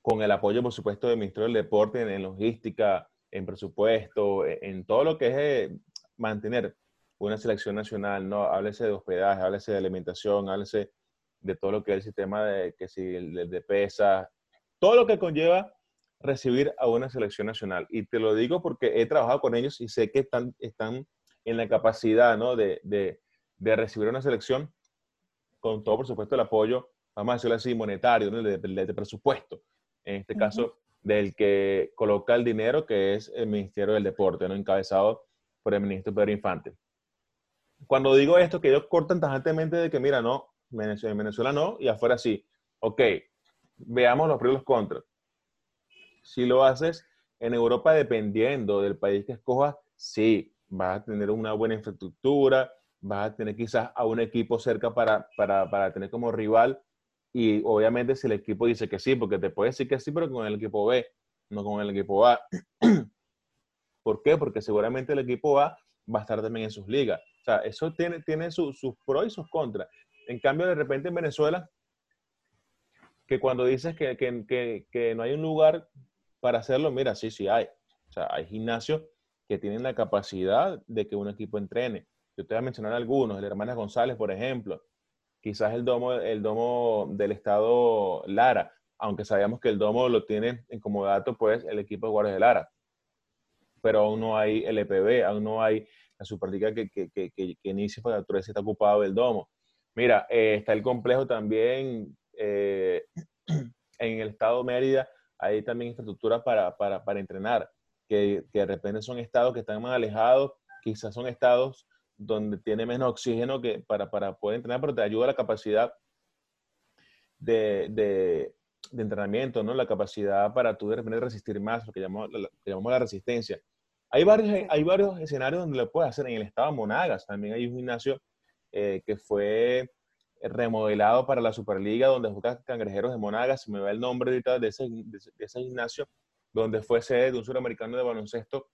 [0.00, 4.84] con el apoyo, por supuesto, del Ministerio del Deporte en, logística, en presupuesto, en, en,
[4.86, 5.78] todo lo que es eh,
[6.16, 6.74] mantener
[7.18, 8.44] una selección nacional, ¿no?
[8.44, 10.92] Háblese de hospedaje, háblese de alimentación, háblese
[11.40, 14.30] de todo lo que es el sistema de, que si, de pesa,
[14.78, 15.72] todo lo que conlleva
[16.20, 17.86] recibir a una selección nacional.
[17.90, 21.06] Y te lo digo porque he trabajado con ellos y sé que están, están
[21.44, 22.56] en la capacidad ¿no?
[22.56, 23.20] de, de,
[23.56, 24.72] de recibir una selección
[25.60, 28.42] con todo, por supuesto, el apoyo, vamos a decirlo así, monetario, ¿no?
[28.42, 29.62] de, de, presupuesto.
[30.04, 34.54] En este caso, del que coloca el dinero, que es el Ministerio del Deporte, ¿no?
[34.54, 35.26] encabezado
[35.62, 36.74] por el ministro Pedro Infante.
[37.86, 41.88] Cuando digo esto, que ellos cortan tajantemente de que, mira, no, en Venezuela no, y
[41.88, 42.44] afuera sí.
[42.80, 43.00] Ok,
[43.78, 45.04] veamos los pros y los contras.
[46.22, 47.06] Si lo haces
[47.40, 53.30] en Europa, dependiendo del país que escojas, sí, vas a tener una buena infraestructura, vas
[53.30, 56.80] a tener quizás a un equipo cerca para, para, para tener como rival.
[57.32, 60.30] Y obviamente si el equipo dice que sí, porque te puede decir que sí, pero
[60.30, 61.06] con el equipo B,
[61.50, 62.40] no con el equipo A.
[64.02, 64.36] ¿Por qué?
[64.36, 65.78] Porque seguramente el equipo A
[66.12, 67.20] va a estar también en sus ligas.
[67.42, 69.88] O sea, eso tiene, tiene sus pros y sus contras.
[70.26, 71.68] En cambio, de repente en Venezuela,
[73.28, 75.86] que cuando dices que, que, que, no hay un lugar
[76.40, 77.66] para hacerlo, mira, sí, sí hay.
[78.08, 79.02] O sea, hay gimnasios
[79.46, 82.06] que tienen la capacidad de que un equipo entrene.
[82.38, 84.82] Yo te voy a mencionar algunos, el Hermanas González, por ejemplo.
[85.42, 90.64] Quizás el domo, el domo del estado Lara, aunque sabemos que el domo lo tiene
[90.70, 92.70] en como dato, pues, el equipo de guardias de Lara.
[93.82, 95.86] Pero aún no hay el EPB, aún no hay
[96.18, 99.50] la Superliga que, que, que, que, que inicia para que está ocupado del domo.
[99.94, 103.04] Mira, eh, está el complejo también eh,
[103.98, 106.74] en el estado Mérida hay también infraestructura para,
[107.18, 107.70] entrenar,
[108.08, 113.10] que, de repente son estados que están más alejados, quizás son estados donde tiene menos
[113.10, 115.92] oxígeno que para, para poder entrenar, pero te ayuda la capacidad
[117.38, 118.54] de, de,
[119.00, 119.74] entrenamiento, ¿no?
[119.74, 122.30] La capacidad para tú de repente resistir más, lo que llamamos,
[122.64, 123.60] llamamos la resistencia.
[124.10, 126.26] Hay varios, hay varios escenarios donde lo puedes hacer.
[126.26, 128.20] En el estado de Monagas también hay un gimnasio
[128.72, 129.90] eh, que fue
[130.42, 134.68] remodelado para la Superliga, donde juegan cangrejeros de Monagas, se me va el nombre de
[134.68, 134.88] ese,
[135.38, 136.08] ese gimnasio,
[136.52, 138.70] donde fue sede de un suramericano de baloncesto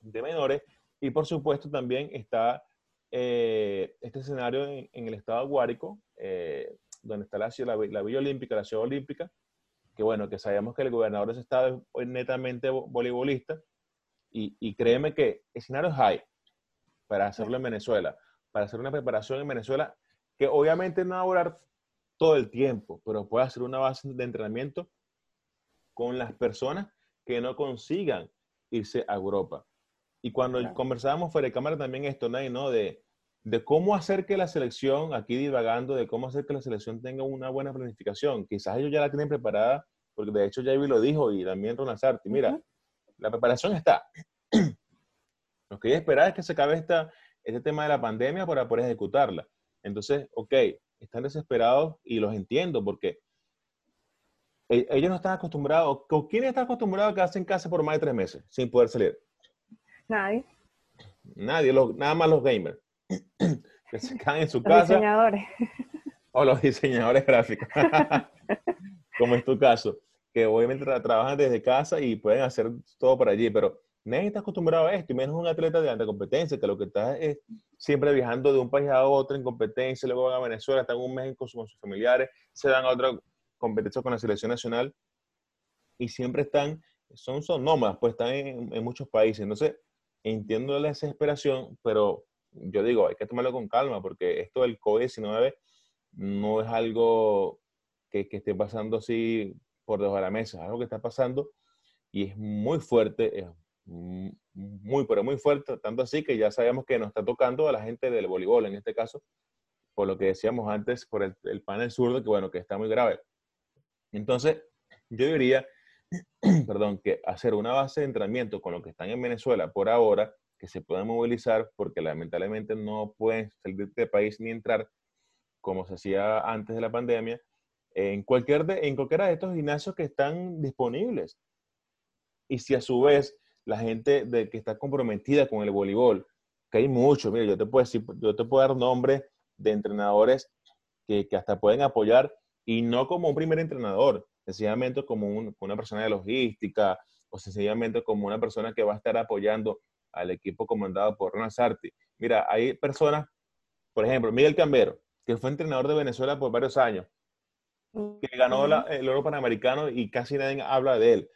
[0.00, 0.62] de menores.
[1.00, 2.62] Y por supuesto también está
[3.10, 8.64] eh, este escenario en, el estado Guárico, eh, donde está la, la, Villa Olímpica, la
[8.64, 9.30] Ciudad Olímpica,
[9.96, 13.60] que bueno, que sabemos que el gobernador de ese estado es netamente voleibolista,
[14.30, 16.20] y, y créeme que escenarios hay
[17.06, 18.16] para hacerlo en Venezuela,
[18.52, 19.96] para hacer una preparación en Venezuela,
[20.38, 21.60] que obviamente no va a durar
[22.18, 24.88] todo el tiempo, pero puede hacer una base de entrenamiento
[25.94, 26.88] con las personas
[27.26, 28.30] que no consigan
[28.70, 29.66] irse a Europa.
[30.22, 32.70] Y cuando conversábamos fuera de cámara también esto, ¿no?
[32.70, 33.04] De,
[33.44, 37.22] de cómo hacer que la selección, aquí divagando, de cómo hacer que la selección tenga
[37.22, 38.46] una buena planificación.
[38.46, 41.98] Quizás ellos ya la tienen preparada, porque de hecho Javi lo dijo y también Ronald
[41.98, 42.28] Sarti.
[42.28, 42.60] Mira,
[43.18, 44.04] la preparación está.
[45.70, 47.12] Lo que hay que esperar es que se acabe esta,
[47.44, 49.46] este tema de la pandemia para poder ejecutarla.
[49.82, 50.52] Entonces, ok,
[51.00, 53.20] están desesperados y los entiendo porque
[54.68, 56.06] e, ellos no están acostumbrados.
[56.08, 58.88] ¿Con quién está acostumbrado a quedarse en casa por más de tres meses sin poder
[58.88, 59.18] salir?
[60.08, 60.44] Nadie.
[61.34, 62.78] Nadie, nada más los gamers.
[63.90, 64.78] que se quedan en su casa.
[64.78, 65.44] Los diseñadores.
[66.32, 67.68] O los diseñadores gráficos.
[69.18, 69.98] Como es tu caso.
[70.32, 74.86] Que obviamente trabajan desde casa y pueden hacer todo por allí, pero nadie está acostumbrado
[74.86, 77.38] a esto, y menos un atleta de alta competencia, que lo que está es
[77.76, 81.14] siempre viajando de un país a otro en competencia, luego van a Venezuela, están un
[81.14, 83.18] mes con, sus familiares, se dan a otra
[83.56, 84.94] competencia con la selección nacional,
[85.98, 86.82] y siempre están,
[87.14, 89.42] son, son nómadas, pues están en, en muchos países.
[89.42, 89.76] Entonces,
[90.22, 95.54] entiendo la desesperación, pero yo digo, hay que tomarlo con calma, porque esto del COVID-19
[96.12, 97.60] no es algo
[98.10, 101.50] que, que, esté pasando así por debajo de la mesa, es algo que está pasando
[102.10, 103.46] y es muy fuerte, es
[103.88, 107.82] muy, pero muy fuerte, tanto así que ya sabemos que nos está tocando a la
[107.82, 109.22] gente del voleibol, en este caso,
[109.94, 112.88] por lo que decíamos antes, por el, el panel zurdo, que bueno, que está muy
[112.88, 113.20] grave.
[114.12, 114.62] Entonces,
[115.10, 115.66] yo diría,
[116.66, 120.34] perdón, que hacer una base de entrenamiento con lo que están en Venezuela por ahora,
[120.58, 124.88] que se puedan movilizar, porque lamentablemente no pueden salir de este país ni entrar,
[125.60, 127.40] como se hacía antes de la pandemia,
[127.94, 131.38] en, cualquier de, en cualquiera de estos gimnasios que están disponibles.
[132.48, 133.36] Y si a su vez
[133.68, 136.26] la gente de, que está comprometida con el voleibol,
[136.70, 139.22] que hay mucho, mira, yo te puedo decir, yo te puedo dar nombres
[139.58, 140.50] de entrenadores
[141.06, 145.28] que, que hasta pueden apoyar y no como un primer entrenador, sencillamente como
[145.60, 149.80] una persona de logística o sencillamente como una persona que va a estar apoyando
[150.12, 151.90] al equipo comandado por Ronald Sarti.
[152.18, 153.28] Mira, hay personas,
[153.92, 157.06] por ejemplo, Miguel Cambero, que fue entrenador de Venezuela por varios años,
[157.92, 161.30] que ganó el oro panamericano y casi nadie habla de él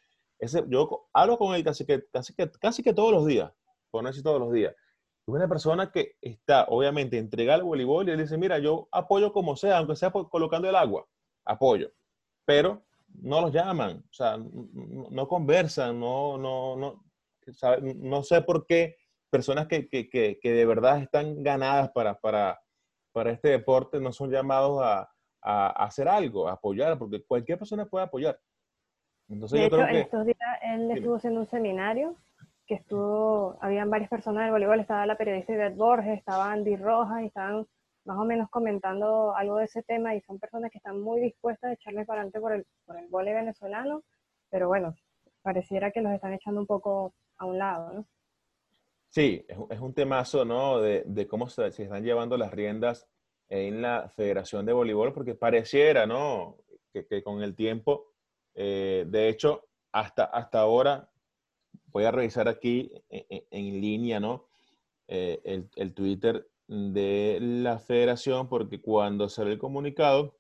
[0.68, 3.52] yo hablo con él casi que, casi, que, casi que todos los días,
[3.90, 4.74] por no decir todos los días.
[4.74, 9.33] Es una persona que está, obviamente, entregada al voleibol y él dice, mira, yo apoyo
[9.33, 11.07] como sea, aunque sea colocando el agua,
[11.44, 11.92] apoyo.
[12.44, 17.05] Pero no los llaman, o sea, no, conversan, no, no, no,
[17.94, 18.96] no sé por qué
[19.31, 22.61] personas que, que, que, que, de verdad están ganadas para, para,
[23.12, 27.87] para este deporte no son llamados a, a, hacer algo, a apoyar, porque cualquier persona
[27.87, 28.40] puede apoyar
[29.40, 32.16] de hecho, en estos días él estuvo haciendo un seminario
[32.66, 37.22] que estuvo, habían varias personas del voleibol, estaba la periodista Ivette Borges, estaba Andy Rojas
[37.22, 37.66] y estaban
[38.04, 41.70] más o menos comentando algo de ese tema y son personas que están muy dispuestas
[41.70, 44.02] a echarle para adelante por el, por el voleibol venezolano,
[44.50, 44.94] pero bueno,
[45.42, 48.06] pareciera que los están echando un poco a un lado, ¿no?
[49.08, 50.80] Sí, es, es un temazo, ¿no?
[50.80, 53.08] De, de cómo se, se, están llevando las riendas
[53.48, 56.56] en la Federación de Voleibol, porque pareciera, ¿no?
[56.92, 58.12] Que, que con el tiempo
[58.54, 61.10] eh, de hecho, hasta, hasta ahora,
[61.86, 64.48] voy a revisar aquí en, línea, ¿no?
[65.08, 70.38] Eh, el, el, Twitter de la federación, porque cuando salió el comunicado,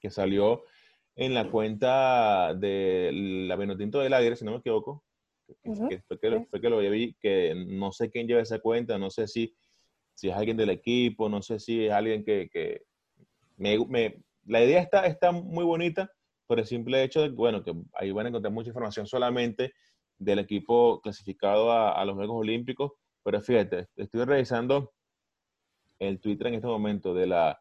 [0.00, 0.64] que salió
[1.16, 3.10] en la cuenta de
[3.46, 5.04] la Benotinto del Aire, si no me equivoco,
[5.62, 9.10] que, fue, que, fue, que, lo vi, que no sé quién lleva esa cuenta, no
[9.10, 9.54] sé si,
[10.14, 12.82] si es alguien del equipo, no sé si es alguien que, que
[13.56, 16.10] me, me, la idea está, está muy bonita,
[16.52, 19.72] por el simple hecho de bueno, que ahí van a encontrar mucha información solamente
[20.18, 24.92] del equipo clasificado a, los Juegos Olímpicos, pero fíjate, estoy revisando
[25.98, 27.58] el Twitter en este momento de la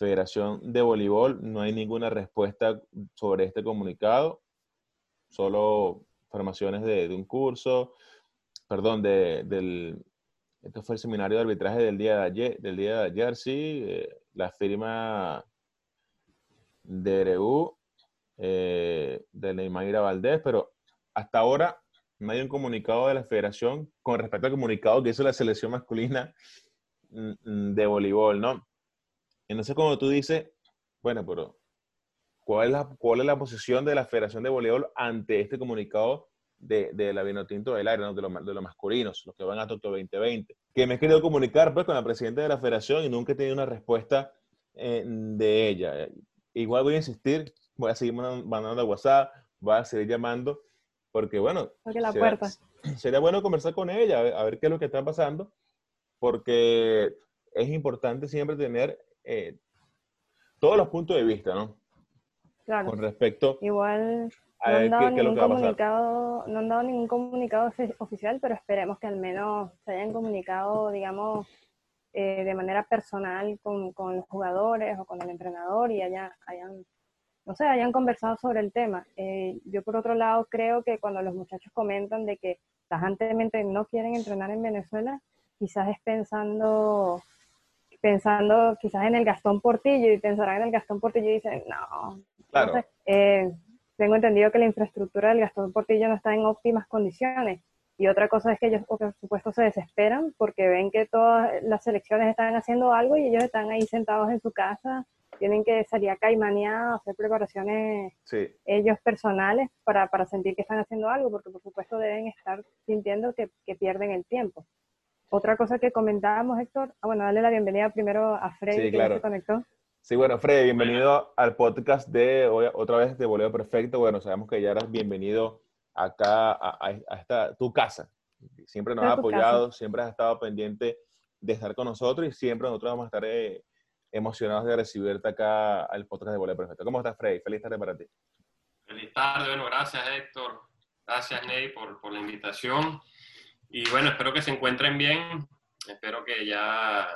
[0.00, 2.82] Federación de Voleibol, no hay ninguna respuesta
[3.14, 4.42] sobre este comunicado,
[5.28, 7.94] solo formaciones de, un curso,
[8.66, 10.04] perdón, de, del
[10.62, 13.84] Esto fue el seminario de arbitraje del día de ayer, del día de ayer sí.
[13.86, 15.44] Eh, la firma
[16.82, 17.77] de RU,
[18.38, 20.72] eh, de Neymaira Valdés, pero
[21.14, 21.80] hasta ahora
[22.18, 25.72] no hay un comunicado de la federación con respecto al comunicado que hizo la selección
[25.72, 26.32] masculina
[27.10, 28.66] mm, mm, de voleibol, ¿no?
[29.48, 30.50] Entonces, como tú dices,
[31.02, 31.58] bueno, pero
[32.40, 36.28] ¿cuál es la, cuál es la posición de la Federación de Voleibol ante este comunicado
[36.58, 39.90] de, la Vinotinto del Aire, de, los, de los masculinos, los que van a Tokio
[39.90, 40.54] 2020?
[40.74, 43.36] Que me he querido comunicar pues, con la presidenta de la Federación y nunca he
[43.36, 44.32] tenido una respuesta
[44.74, 46.08] eh, de ella.
[46.52, 50.60] Igual voy a insistir, voy a seguir mandando WhatsApp, voy a seguir llamando,
[51.12, 52.48] porque bueno, la sería, puerta.
[52.98, 55.50] sería bueno conversar con ella, a ver, qué es lo que está pasando,
[56.18, 57.16] porque
[57.52, 59.56] es importante siempre tener eh,
[60.58, 61.76] todos los puntos de vista, ¿no?
[62.64, 62.90] Claro.
[62.90, 68.54] Con respecto Igual no han, dado ningún comunicado, no han dado ningún comunicado oficial, pero
[68.54, 71.46] esperemos que al menos se hayan comunicado, digamos,
[72.12, 76.84] eh, de manera personal con, con, los jugadores o con el entrenador y hayan, hayan
[77.48, 79.06] no sé, hayan conversado sobre el tema.
[79.16, 82.58] Eh, yo por otro lado creo que cuando los muchachos comentan de que
[82.88, 85.18] tajantemente no quieren entrenar en Venezuela,
[85.58, 87.22] quizás es pensando
[88.02, 92.20] pensando quizás en el Gastón Portillo y pensarán en el Gastón Portillo y dicen, no,
[92.50, 92.84] claro.
[93.06, 93.50] Eh,
[93.96, 97.62] tengo entendido que la infraestructura del Gastón Portillo no está en óptimas condiciones.
[97.96, 101.82] Y otra cosa es que ellos, por supuesto, se desesperan porque ven que todas las
[101.82, 105.06] selecciones están haciendo algo y ellos están ahí sentados en su casa,
[105.38, 108.12] tienen que salir a caimanear, hacer preparaciones
[108.64, 113.32] ellos personales para, para, sentir que están haciendo algo, porque por supuesto deben estar sintiendo
[113.34, 114.66] que, que pierden el tiempo.
[115.30, 119.20] Otra cosa que comentábamos, Héctor, ah, bueno, darle la bienvenida primero a Freddy, que se
[119.20, 119.62] conectó.
[120.00, 123.98] Sí, bueno, Freddy, bienvenido al podcast de hoy, otra vez de Boleo Perfecto.
[123.98, 125.60] Bueno, sabemos que ya eras bienvenido
[125.94, 128.10] acá a, esta, tu casa.
[128.64, 130.96] Siempre nos has apoyado, siempre has estado pendiente
[131.40, 133.62] de estar con nosotros y siempre nosotros vamos a estar eh,
[134.12, 136.84] emocionados de recibirte acá al podcast de Boleo Perfecto.
[136.84, 137.40] ¿Cómo estás, Freddy?
[137.40, 138.04] Feliz tarde para ti.
[138.86, 140.62] Feliz tarde, bueno, gracias, Héctor.
[141.06, 143.00] Gracias, Ney, por, por la invitación.
[143.70, 145.46] Y bueno, espero que se encuentren bien.
[145.86, 147.08] Espero que ya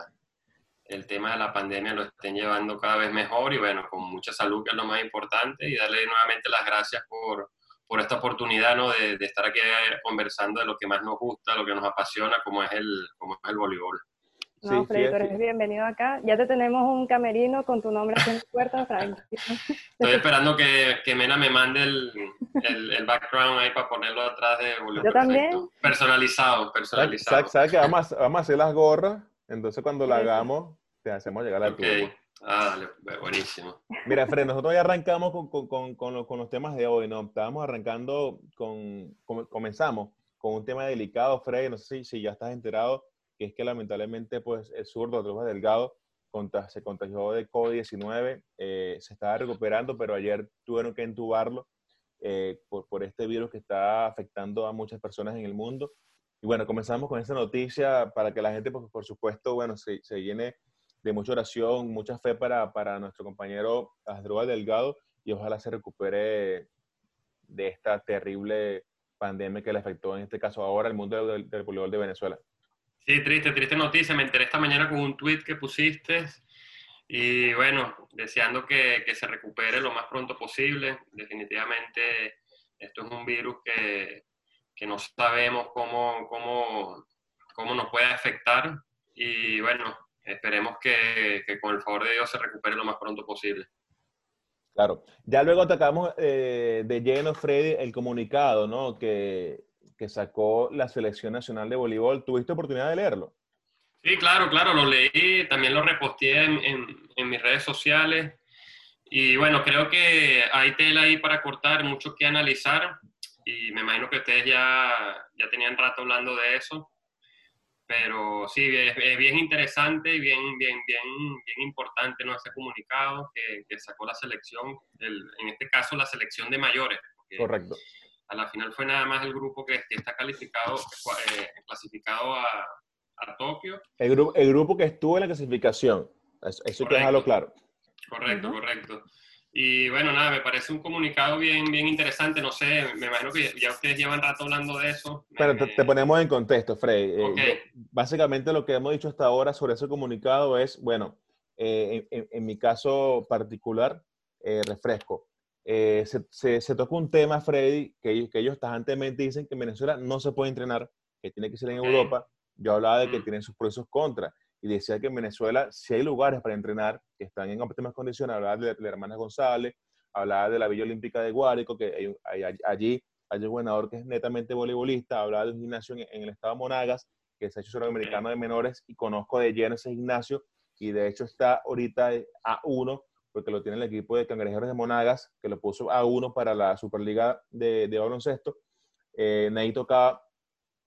[0.84, 4.32] el tema de la pandemia lo estén llevando cada vez mejor y bueno, con mucha
[4.32, 5.68] salud, que es lo más importante.
[5.68, 7.50] Y darle nuevamente las gracias por,
[7.86, 8.90] por esta oportunidad ¿no?
[8.90, 9.60] de, de, estar aquí
[10.02, 13.34] conversando de lo que más nos gusta, lo que nos apasiona, como es el, como
[13.34, 14.00] es el voleibol.
[14.62, 16.20] No, Freddy, tú eres bienvenido acá.
[16.22, 19.18] Ya te tenemos un camerino con tu nombre aquí en la puerta, Frank.
[19.28, 22.12] Estoy esperando que, que, Mena me mande el,
[22.62, 25.02] el, background ahí para ponerlo atrás de Julio.
[25.02, 25.68] Yo también.
[25.80, 27.48] Personalizado, personalizado.
[27.48, 29.20] ¿Sabes que vamos, vamos a hacer las gorras?
[29.48, 32.12] Entonces cuando la hagamos, te hacemos llegar al okay.
[32.44, 33.80] Ah, dale, buenísimo.
[34.06, 37.20] Mira, Fred, nosotros ya arrancamos con, con, con, los, con, los, temas de hoy, ¿no?
[37.22, 42.52] Estábamos arrancando con, comenzamos con un tema delicado, Fred, no sé si, si ya estás
[42.52, 43.04] enterado
[43.42, 45.96] que es que lamentablemente pues el zurdo Andrés Delgado
[46.68, 51.66] se contagió de COVID-19, eh, se estaba recuperando, pero ayer tuvieron que entubarlo
[52.20, 55.92] eh, por, por, este virus que está afectando a muchas personas en el mundo.
[56.40, 60.00] Y bueno, comenzamos con esta noticia para que la gente, pues, por supuesto, bueno, se,
[60.04, 60.54] se llene
[61.02, 66.68] de mucha oración, mucha fe para, para nuestro compañero Asdrúbal Delgado y ojalá se recupere
[67.42, 68.84] de esta terrible
[69.18, 72.38] pandemia que le afectó en este caso ahora al mundo del, del voleibol de Venezuela.
[73.04, 74.14] Sí, triste, triste noticia.
[74.14, 76.24] Me enteré esta mañana con un tweet que pusiste
[77.08, 81.00] y bueno, deseando que, que, se recupere lo más pronto posible.
[81.10, 82.36] Definitivamente
[82.78, 84.24] esto es un virus que,
[84.74, 87.04] que no sabemos cómo, cómo,
[87.54, 88.76] cómo, nos puede afectar
[89.14, 93.26] y bueno, esperemos que, que, con el favor de Dios se recupere lo más pronto
[93.26, 93.66] posible.
[94.74, 98.98] Claro, ya luego atacamos eh, de lleno, Freddy, el comunicado, ¿no?
[98.98, 99.64] Que,
[100.02, 102.24] que sacó la Selección Nacional de Voleibol.
[102.24, 103.36] ¿Tuviste oportunidad de leerlo?
[104.02, 108.34] Sí, claro, claro, lo leí, también lo reposteé en, en, mis redes sociales.
[109.04, 112.98] Y bueno, creo que hay tela ahí para cortar, mucho que analizar.
[113.44, 116.90] Y me imagino que ustedes ya, ya tenían rato hablando de eso.
[117.86, 121.04] Pero sí, es, bien interesante y bien, bien, bien,
[121.46, 122.34] bien importante ¿no?
[122.34, 126.98] ese comunicado que, que sacó la selección, el, en este caso la selección de mayores.
[127.38, 127.76] Correcto
[128.32, 132.46] a la final fue nada más el grupo que, está calificado, eh, clasificado a,
[133.18, 133.80] a, Tokio.
[133.98, 136.10] El, grupo, el grupo que estuvo en la clasificación,
[136.42, 137.52] eso, hay que dejarlo claro.
[138.08, 139.02] Correcto, correcto.
[139.52, 142.40] Y bueno, nada, me parece un comunicado bien, bien interesante.
[142.40, 145.26] No sé, me imagino que ya ustedes llevan rato hablando de eso.
[145.36, 147.12] Pero te, ponemos en contexto, Frey.
[147.36, 151.18] Eh, básicamente lo que hemos dicho hasta ahora sobre ese comunicado es, bueno,
[151.58, 154.02] eh, en, en, mi caso particular,
[154.66, 155.28] refresco.
[155.64, 159.60] Eh, se, se, tocó un tema, Freddy, que ellos, que ellos tajantemente dicen que en
[159.60, 160.90] Venezuela no se puede entrenar,
[161.22, 163.88] que tiene que ser en Europa, yo hablaba de que tienen sus pros y sus
[163.88, 164.32] contras.
[164.60, 168.36] Y decía que en Venezuela, si hay lugares para entrenar que están en óptimas condiciones,
[168.36, 169.74] hablaba de, la hermana González,
[170.12, 174.06] hablaba de la Villa Olímpica de Guárico, que hay, allí hay un gobernador que es
[174.06, 177.08] netamente voleibolista, hablaba de un gimnasio en, el estado de Monagas,
[177.38, 180.44] que se ha hecho americano de menores, y conozco de lleno ese gimnasio,
[180.78, 182.10] y de hecho está ahorita
[182.44, 186.04] a uno, porque lo tiene el equipo de cangrejeros de Monagas, que lo puso a
[186.04, 188.56] uno para la Superliga de, de baloncesto.
[189.14, 190.22] Eh, ahí tocaba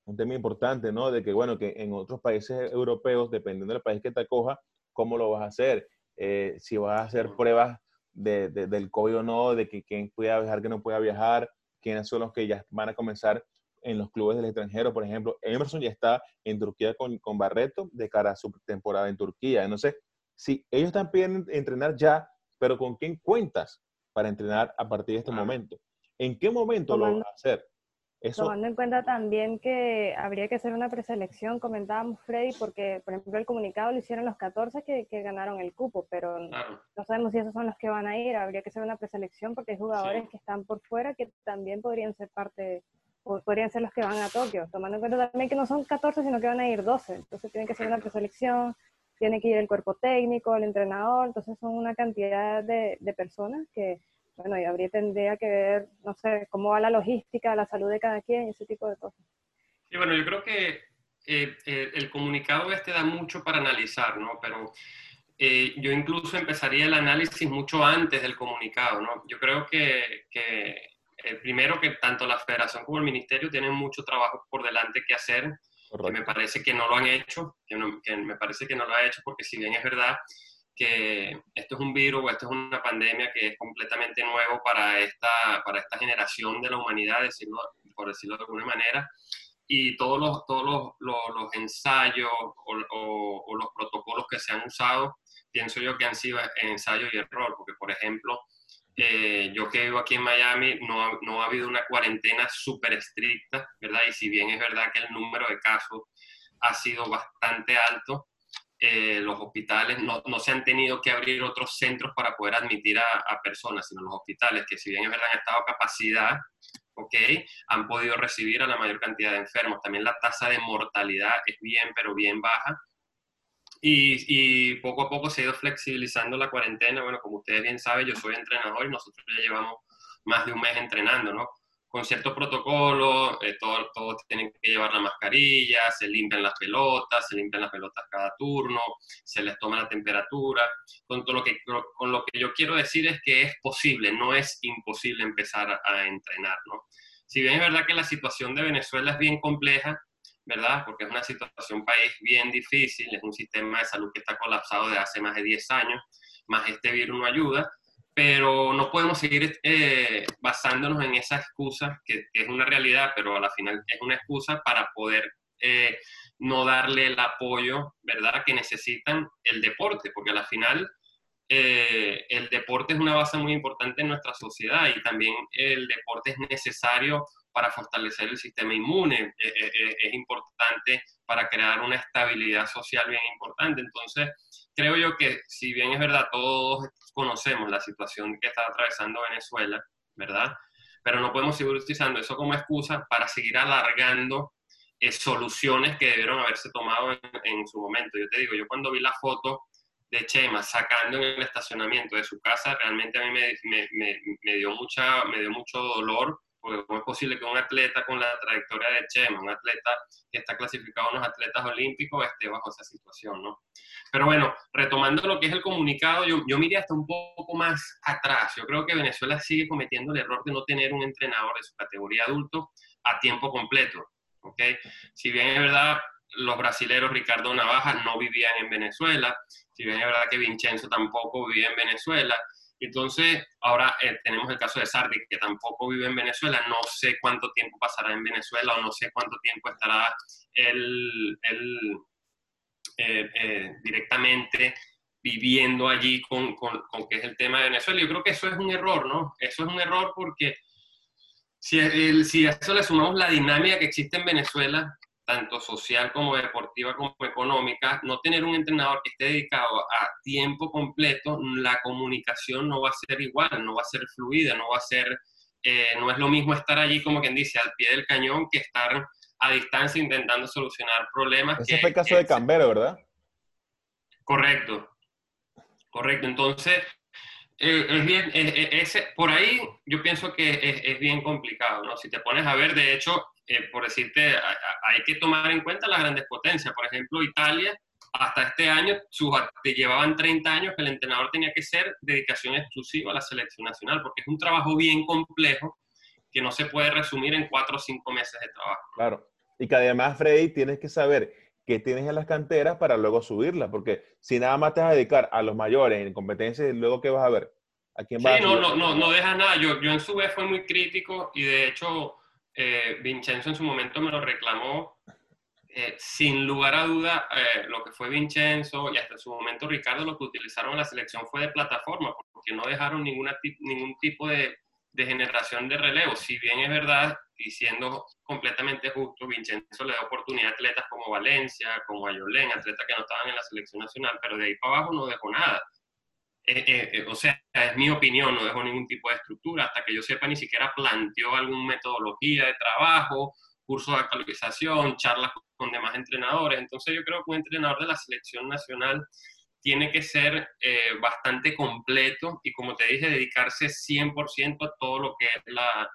[0.06, 1.12] un tema importante, ¿no?
[1.12, 4.60] De que, bueno, que en otros países europeos, dependiendo del país que te acoja,
[4.94, 5.88] ¿cómo lo vas a hacer?
[6.18, 7.80] Eh, si vas a hacer pruebas
[8.14, 11.50] de, del COVID o no, de que quién pueda viajar, quién no pueda viajar,
[11.82, 13.44] quiénes son los que ya van a comenzar
[13.82, 14.94] en los clubes del extranjero.
[14.94, 19.10] Por ejemplo, Emerson ya está en Turquía con, con Barreto de cara a su temporada
[19.10, 19.68] en Turquía.
[19.78, 19.96] Sé
[20.36, 22.28] si ellos están pidiendo entrenar ya,
[22.58, 23.82] pero ¿con quién cuentas
[24.14, 25.78] para entrenar a partir de este momento?
[26.18, 27.68] ¿En qué momento lo vas a hacer?
[28.34, 33.38] Tomando en cuenta también que habría que hacer una preselección, comentábamos Freddy, porque por ejemplo
[33.38, 37.40] el comunicado lo hicieron los 14 que, que ganaron el cupo, pero no sabemos si
[37.40, 40.28] esos son los que van a ir, habría que hacer una preselección porque hay jugadores
[40.30, 42.84] que están por fuera que también podrían ser parte,
[43.24, 45.84] o podrían ser los que van a Tokio, tomando en cuenta también que no son
[45.84, 48.76] 14, sino que van a ir 12, entonces tienen que hacer una preselección,
[49.18, 53.68] tiene que ir el cuerpo técnico, el entrenador, entonces son una cantidad de, de personas
[53.74, 54.00] que
[54.38, 58.00] bueno, y habría tendría que ver, no sé, cómo va la logística, la salud de
[58.00, 59.26] cada quien, ese tipo de cosas.
[59.90, 60.70] Sí, bueno, yo creo que
[61.28, 64.38] eh, eh, el comunicado este da mucho para analizar, ¿no?
[64.42, 64.74] Pero
[65.38, 69.24] eh, yo incluso empezaría el análisis mucho antes del comunicado, ¿no?
[69.28, 70.76] Yo creo que, que
[71.42, 75.52] primero que tanto la federación como el ministerio tienen mucho trabajo por delante que hacer,
[76.12, 79.44] me parece que no lo han hecho, me parece que no lo ha hecho porque
[79.44, 80.18] si bien es verdad
[80.76, 85.00] que esto es un virus o esto es una pandemia que es completamente nuevo para
[85.00, 87.58] esta, para esta generación de la humanidad, decirlo,
[87.96, 89.10] por decirlo de alguna manera,
[89.68, 95.18] y todos los, todos los, ensayos o, o, los protocolos que se han usado,
[95.52, 98.40] pienso yo que han sido ensayo y error, porque por ejemplo,
[98.98, 103.68] eh, yo que vivo aquí en Miami, no, no ha habido una cuarentena súper estricta,
[103.82, 104.02] ¿verdad?
[104.08, 106.04] Y si bien es verdad que el número de casos
[106.62, 108.30] ha sido bastante alto,
[108.78, 113.00] eh, los hospitales no, no, se han tenido que abrir otros centros para poder admitir
[113.00, 116.38] a, personas, sino los hospitales que si bien es verdad han estado a capacidad,
[116.96, 117.16] ¿ok?
[117.68, 119.80] Han podido recibir a la mayor cantidad de enfermos.
[119.82, 122.80] También la tasa de mortalidad es bien, pero bien baja.
[123.88, 127.04] Y, y, poco a poco se ha ido flexibilizando la cuarentena.
[127.04, 129.76] Bueno, como ustedes bien saben, yo soy entrenador y nosotros ya llevamos
[130.26, 131.48] más de un mes entrenando, ¿no?
[131.96, 137.38] con ciertos protocolos, eh, todos, tienen que llevar la mascarilla, se limpian las pelotas, se
[137.38, 138.82] limpian las pelotas cada turno,
[139.24, 140.62] se les toma la temperatura.
[141.08, 144.34] Con, todo lo que, con lo que yo quiero decir es que es posible, no
[144.34, 146.84] es imposible empezar a, entrenar, ¿no?
[147.28, 149.98] Si bien es verdad que la situación de Venezuela es bien compleja,
[150.46, 150.84] ¿verdad?
[150.86, 154.88] Porque es una situación país bien difícil, es un sistema de salud que está colapsado
[154.88, 156.02] desde hace más de 10 años,
[156.48, 157.72] más este virus no ayuda,
[158.14, 163.40] pero no podemos seguir eh, basándonos en esa excusa, que, es una realidad, pero a
[163.40, 165.30] la final es una excusa para poder
[165.60, 165.98] eh,
[166.40, 170.90] no darle el apoyo, ¿verdad?, que necesitan el deporte, porque a la final
[171.50, 176.32] eh, el deporte es una base muy importante en nuestra sociedad y también el deporte
[176.32, 177.26] es necesario
[177.56, 183.80] para fortalecer el sistema inmune, es importante para crear una estabilidad social bien importante.
[183.80, 184.30] Entonces,
[184.76, 189.82] creo yo que si bien es verdad, todos conocemos la situación que está atravesando Venezuela,
[190.16, 190.54] ¿verdad?
[191.02, 194.52] Pero no podemos seguir utilizando eso como excusa para seguir alargando
[195.00, 198.18] eh, soluciones que debieron haberse tomado en, su momento.
[198.18, 199.62] Yo te digo, yo cuando vi la foto
[200.12, 204.56] de Chema sacando en el estacionamiento de su casa, realmente a mí me, me, me
[204.56, 208.40] dio, mucha, me dio mucho dolor porque cómo es posible que un atleta con la
[208.40, 209.92] trayectoria de Chema, un atleta
[210.32, 213.62] que está clasificado en los atletas olímpicos, esté bajo esa situación, ¿no?
[214.12, 218.00] Pero bueno, retomando lo que es el comunicado, yo, yo miré hasta un poco más
[218.02, 218.54] atrás.
[218.58, 221.76] Yo creo que Venezuela sigue cometiendo el error de no tener un entrenador de su
[221.76, 222.72] categoría adulto
[223.04, 224.04] a tiempo completo,
[224.42, 224.64] ¿ok?
[225.14, 226.02] Si bien es verdad,
[226.38, 229.38] los brasileros Ricardo Navaja no vivían en Venezuela,
[229.72, 232.36] si bien es verdad que Vincenzo tampoco vivía en Venezuela,
[232.80, 236.66] entonces, ahora eh, tenemos el caso de Sardi, que tampoco vive en Venezuela.
[236.68, 240.14] No sé cuánto tiempo pasará en Venezuela o no sé cuánto tiempo estará
[240.54, 241.38] él,
[242.98, 244.74] eh, eh, directamente
[245.22, 248.02] viviendo allí con, con, con que es el tema de Venezuela.
[248.02, 249.34] Yo creo que eso es un error, ¿no?
[249.40, 250.58] Eso es un error porque
[251.58, 254.96] si, el, si a eso le sumamos la dinámica que existe en Venezuela,
[255.26, 260.72] tanto social como deportiva como económica, no tener un entrenador que esté dedicado a tiempo
[260.72, 264.78] completo, la comunicación no va a ser igual, no va a ser fluida, no va
[264.78, 265.08] a ser,
[265.64, 268.60] eh, no es lo mismo estar allí como quien dice, al pie del cañón, que
[268.60, 269.06] estar
[269.40, 271.60] a distancia intentando solucionar problemas.
[271.60, 272.98] Ese fue el caso de Cambero, ¿verdad?
[274.24, 274.90] Correcto,
[275.90, 276.28] correcto.
[276.28, 276.84] Entonces,
[277.58, 281.84] eh, es bien, eh, eh, ese, por ahí yo pienso que es, es, bien complicado,
[281.84, 281.96] ¿no?
[281.96, 283.26] Si te pones a ver, de hecho,
[283.72, 284.36] por decirte,
[284.84, 286.74] hay que tomar en cuenta las grandes potencias.
[286.74, 287.78] Por ejemplo, Italia,
[288.14, 289.30] hasta este año, sus,
[289.64, 293.66] te llevaban 30 años que el entrenador tenía que ser dedicación exclusiva a la selección
[293.66, 295.78] nacional, porque es un trabajo bien complejo
[296.32, 298.82] que no se puede resumir en cuatro o cinco meses de trabajo.
[298.96, 299.30] Claro,
[299.60, 301.34] y que además, Freddy, tienes que saber
[301.66, 304.96] que tienes en las canteras para luego subirlas, porque si nada más te vas a
[304.96, 307.52] dedicar a los mayores en competencias, luego ¿qué vas a ver?
[307.96, 309.56] ¿A quién vas sí, no, no, no, no dejas nada.
[309.56, 312.18] Yo, yo en su vez fue muy crítico y de hecho
[312.56, 315.00] eh, Vincenzo en su momento me lo reclamó.
[315.78, 320.06] Eh, sin lugar a duda, eh, lo que fue Vincenzo y hasta su momento Ricardo,
[320.06, 324.26] lo que utilizaron en la selección fue de plataforma, porque no dejaron ninguna, ningún tipo
[324.26, 324.58] de,
[324.94, 326.16] de generación de relevo.
[326.16, 331.12] Si bien es verdad, y siendo completamente justo, Vincenzo le da oportunidad a atletas como
[331.12, 334.78] Valencia, como Ayolén, atletas que no estaban en la selección nacional, pero de ahí para
[334.78, 335.62] abajo no dejó nada.
[336.48, 339.84] Eh, eh, eh, o sea, es mi opinión, no dejó ningún tipo de estructura, hasta
[339.84, 343.34] que yo sepa ni siquiera planteó alguna metodología de trabajo,
[343.66, 346.60] curso de actualización, charlas con demás entrenadores.
[346.60, 349.04] Entonces yo creo que un entrenador de la selección nacional
[349.60, 350.48] tiene que ser
[351.02, 355.90] bastante completo y como te dije, dedicarse 100% a todo lo que es la,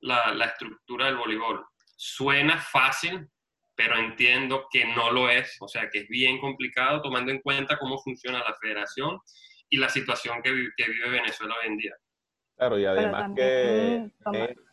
[0.00, 1.62] la, estructura del voleibol.
[1.96, 3.28] Suena fácil,
[3.74, 7.78] pero entiendo que no lo es, o sea que es bien complicado tomando en cuenta
[7.78, 9.20] cómo funciona la federación
[9.68, 11.94] y la situación que, vive Venezuela hoy en día.
[12.56, 14.10] Claro, y además que,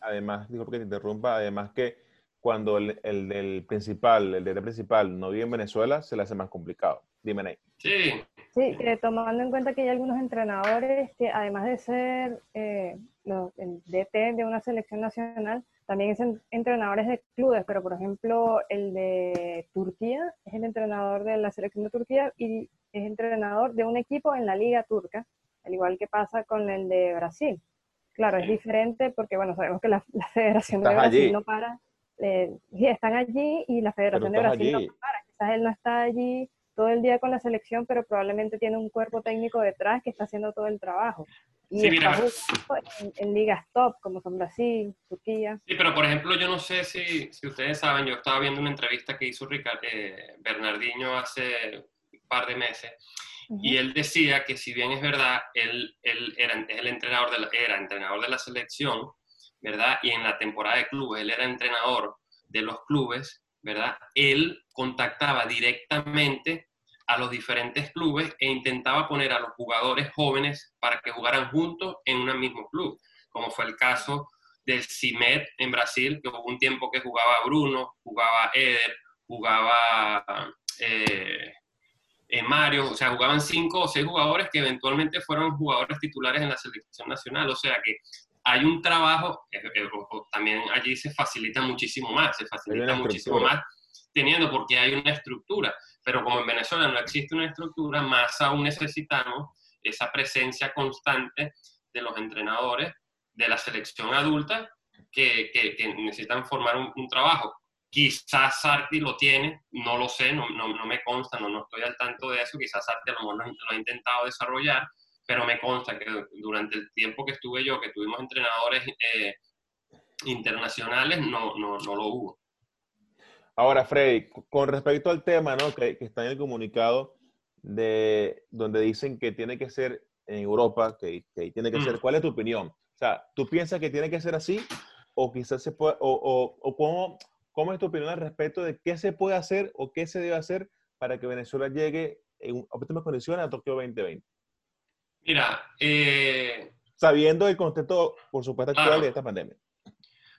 [0.00, 1.98] además, digo que te interrumpa, además que
[2.40, 6.48] cuando el, del principal, el del principal no vive en Venezuela, se le hace más
[6.48, 7.02] complicado.
[7.22, 7.58] Dime, Ney.
[7.78, 8.12] Sí.
[8.52, 13.82] Sí, que tomando en cuenta que hay algunos entrenadores que además de ser eh, el
[13.86, 19.68] DT de una selección nacional, también son entrenadores de clubes, pero por ejemplo el de
[19.72, 24.34] Turquía es el entrenador de la selección de Turquía y es entrenador de un equipo
[24.34, 25.26] en la liga turca,
[25.64, 27.60] al igual que pasa con el de Brasil.
[28.12, 31.78] Claro, es diferente porque, bueno, sabemos que la, Federación de Brasil no para,
[32.18, 36.50] eh, están allí y la Federación de Brasil no para, quizás él no está allí
[36.74, 40.24] todo el día con la selección, pero probablemente tiene un cuerpo técnico detrás que está
[40.24, 41.26] haciendo todo el trabajo.
[41.68, 42.18] Y sí, mira,
[43.16, 45.58] en, ligas top, como son Brasil, Turquía.
[45.66, 48.70] Sí, pero por ejemplo, yo no sé si, si ustedes saben, yo estaba viendo una
[48.70, 51.86] entrevista que hizo Ricardo, eh, Bernardino hace
[52.32, 52.90] par de meses,
[53.60, 57.48] y él decía que si bien es verdad, él, él era, el entrenador de la,
[57.52, 59.10] era entrenador de la selección,
[59.60, 59.98] ¿verdad?
[60.02, 62.16] Y en la temporada de clubes, él era entrenador
[62.46, 63.98] de los clubes, ¿verdad?
[64.14, 66.68] Él contactaba directamente
[67.06, 71.96] a los diferentes clubes e intentaba poner a los jugadores jóvenes para que jugaran juntos
[72.06, 74.28] en un mismo club, como fue el caso
[74.64, 80.24] del CIMED en Brasil, que hubo un tiempo que jugaba Bruno, jugaba Eder, jugaba
[80.78, 81.52] eh,
[82.32, 86.48] eh, Mario, o sea, jugaban cinco o seis jugadores que eventualmente fueron jugadores titulares en
[86.48, 87.96] la selección nacional, o sea que
[88.44, 89.60] hay un trabajo, eh,
[90.32, 93.62] también allí se facilita muchísimo más, se facilita muchísimo más
[94.12, 95.74] teniendo porque hay una estructura.
[96.04, 99.50] Pero como en Venezuela no existe una estructura, más aún necesitamos
[99.82, 101.54] esa presencia constante
[101.92, 102.92] de los entrenadores
[103.34, 104.68] de la selección adulta
[105.10, 107.54] que, que, necesitan formar un, trabajo.
[107.92, 111.82] Quizás Sarti lo tiene, no lo sé, no, no, no, me consta, no, no estoy
[111.82, 114.88] al tanto de eso, quizás Sarti a lo mejor lo, ha intentado desarrollar,
[115.26, 116.06] pero me consta que
[116.40, 119.34] durante el tiempo que estuve yo, que tuvimos entrenadores eh,
[120.24, 122.38] internacionales, no, no, no lo hubo.
[123.56, 125.74] Ahora, Freddy, con respecto al tema ¿no?
[125.74, 127.18] que, está en el comunicado
[127.56, 132.00] de donde dicen que tiene que ser en Europa, que, tiene que ser, mm.
[132.00, 132.68] ¿cuál es tu opinión?
[132.68, 134.64] O sea, ¿tú piensas que tiene que ser así?
[135.14, 137.18] ¿O quizás se puede, o, o, cómo,
[137.52, 140.34] cómo, es tu opinión al respecto de qué se puede hacer o qué se debe
[140.34, 144.26] hacer para que Venezuela llegue en óptimas condiciones a Tokio 2020?
[145.24, 146.72] Mira, eh...
[146.96, 149.56] sabiendo el contexto, por supuesto, actual de esta pandemia.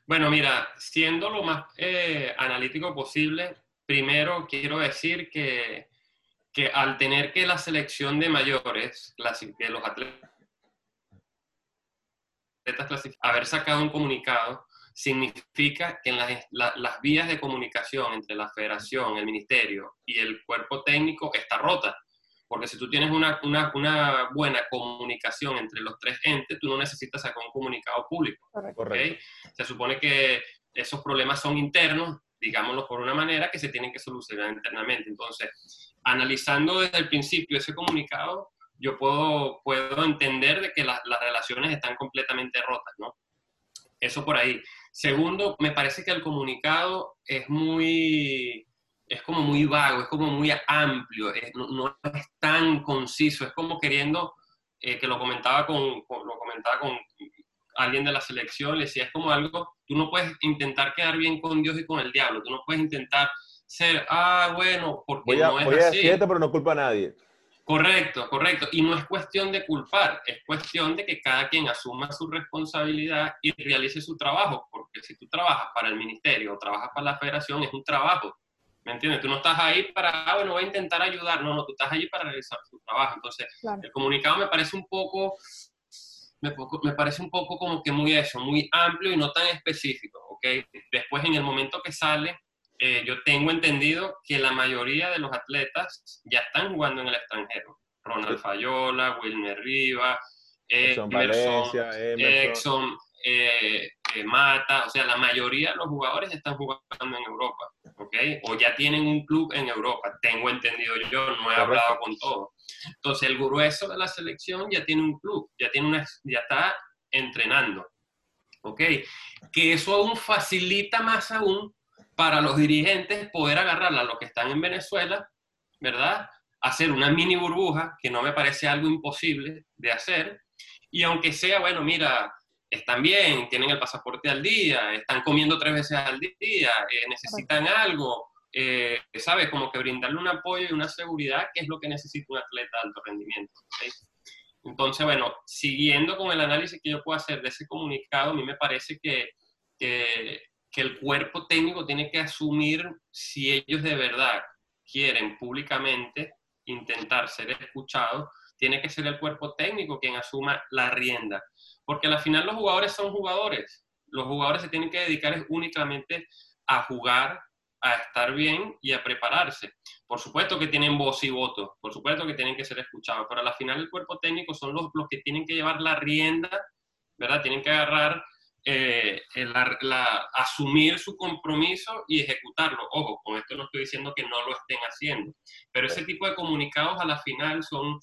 [0.06, 3.56] Bueno, mira, siendo lo más eh, analítico posible,
[3.86, 5.88] primero quiero decir que,
[6.52, 10.30] que, al tener que la selección de mayores, de los atletas,
[13.22, 19.18] haber sacado un comunicado, significa que en las, las vías de comunicación entre la federación,
[19.18, 21.96] el ministerio y el cuerpo técnico está rota.
[22.48, 26.78] Porque si tú tienes una, una, una, buena comunicación entre los tres entes, tú no
[26.78, 28.48] necesitas sacar un comunicado público.
[28.76, 29.18] ¿okay?
[29.54, 33.98] Se supone que esos problemas son internos, digámoslo por una manera, que se tienen que
[33.98, 35.10] solucionar internamente.
[35.10, 41.72] Entonces, analizando desde el principio ese comunicado, yo puedo, puedo entender de que las relaciones
[41.72, 43.16] están completamente rotas, ¿no?
[44.04, 44.62] Eso por ahí.
[44.96, 48.64] Segundo, me parece que el comunicado es muy,
[49.08, 54.36] es como muy vago, es como muy amplio, no, es tan conciso, es como queriendo,
[54.80, 56.92] eh, que lo comentaba con, lo comentaba con
[57.78, 61.42] alguien de la selección, le decía, es como algo, tú no puedes intentar quedar bien
[61.42, 63.32] con Dios y con el diablo, tú no puedes intentar
[63.66, 66.08] ser, ah, bueno, porque no es voy a así.
[66.08, 67.16] pero no culpa a nadie.
[67.66, 68.68] Correcto, correcto.
[68.74, 73.36] Y no es cuestión de culpar, es cuestión de que cada quien asuma su responsabilidad
[73.42, 77.18] y realice su trabajo, porque si tú trabajas para el ministerio o trabajas para la
[77.18, 78.36] federación, es un trabajo.
[78.84, 79.22] ¿Me entiendes?
[79.22, 81.42] Tú no estás ahí para, ah, bueno, voy a intentar ayudar.
[81.42, 83.16] No, no, tú estás allí para realizar tu trabajo.
[83.16, 83.48] Entonces,
[83.82, 85.38] el comunicado me parece un poco,
[86.42, 86.54] me,
[86.84, 90.66] me, parece un poco como que muy eso, muy amplio y no tan específico, ¿ok?
[90.92, 92.38] Después, en el momento que sale,
[92.80, 97.16] eh, yo tengo entendido que la mayoría de los atletas ya están jugando en el
[97.16, 97.80] extranjero.
[98.04, 100.20] Ronald Fayola, Wilmer Riva,
[100.68, 107.18] Exxon, Valencia, Exxon, eh, eh, Mata, o sea, la mayoría de los jugadores están jugando
[107.18, 108.16] en Europa, ¿ok?
[108.44, 112.50] O ya tienen un club en Europa, tengo entendido yo, no he hablado con todos.
[112.86, 116.76] Entonces, el grueso de la selección ya tiene un club, ya, tiene una, ya está
[117.10, 117.88] entrenando,
[118.62, 118.82] ¿ok?
[119.52, 121.74] Que eso aún facilita más aún
[122.16, 125.30] para los dirigentes poder agarrar a los que están en Venezuela,
[125.80, 126.30] ¿verdad?
[126.62, 130.42] Hacer una mini burbuja, que no me parece algo imposible de hacer.
[130.92, 132.32] Y aunque sea, bueno, mira,
[132.70, 137.68] están bien, tienen el pasaporte al día, están comiendo tres veces al día, eh, necesitan
[137.68, 139.50] algo, eh, ¿sabes?
[139.50, 142.78] Como que brindarle un apoyo y una seguridad, que es lo que necesita un atleta
[142.78, 143.54] de alto rendimiento.
[144.64, 148.44] Entonces, bueno, siguiendo con el análisis que yo puedo hacer de ese comunicado, a mí
[148.44, 149.30] me parece que,
[149.78, 150.42] que
[150.74, 154.42] que el cuerpo técnico tiene que asumir si ellos de verdad
[154.84, 156.34] quieren públicamente
[156.66, 161.44] intentar ser escuchados, tiene que ser el cuerpo técnico quien asuma la rienda.
[161.86, 163.86] Porque al final los jugadores son jugadores.
[164.08, 166.28] Los jugadores se tienen que dedicar únicamente
[166.68, 167.40] a jugar,
[167.82, 169.74] a estar bien y a prepararse.
[170.08, 173.42] Por supuesto que tienen voz y voto, por supuesto que tienen que ser escuchados, pero
[173.42, 176.50] al final el cuerpo técnico son los, los que tienen que llevar la rienda,
[177.18, 177.42] ¿verdad?
[177.42, 178.24] Tienen que agarrar
[178.66, 179.22] eh,
[180.34, 182.88] asumir su compromiso y ejecutarlo.
[182.92, 185.34] Ojo, con esto no estoy diciendo que no lo estén haciendo,
[185.72, 188.00] pero ese tipo de comunicados a la final son,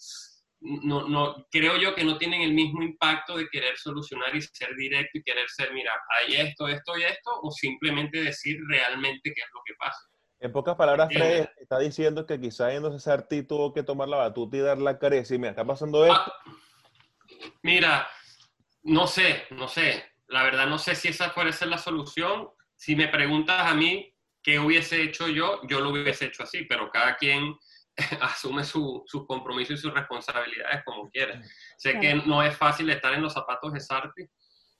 [0.61, 4.75] no, no, creo yo que no tienen el mismo impacto de querer solucionar y ser
[4.77, 9.41] directo y querer ser, mira, hay esto, esto y esto, o simplemente decir realmente qué
[9.41, 10.01] es lo que pasa.
[10.41, 14.57] En pocas palabras, Fred está diciendo que quizás entonces Sarti tuvo que tomar la batuta
[14.57, 16.19] y dar la cara y decir, mira, está pasando esto.
[16.19, 16.43] Ah,
[17.63, 18.09] mira,
[18.83, 20.10] no sé, no sé.
[20.31, 22.49] La verdad no sé si esa fuera ser la solución.
[22.76, 26.89] Si me preguntas a mí qué hubiese hecho yo, yo lo hubiese hecho así, pero
[26.91, 27.55] cada quien
[28.20, 31.43] asume sus su compromisos y sus responsabilidades como quiere.
[31.76, 34.24] Sé que no es fácil estar en los zapatos de Sarti,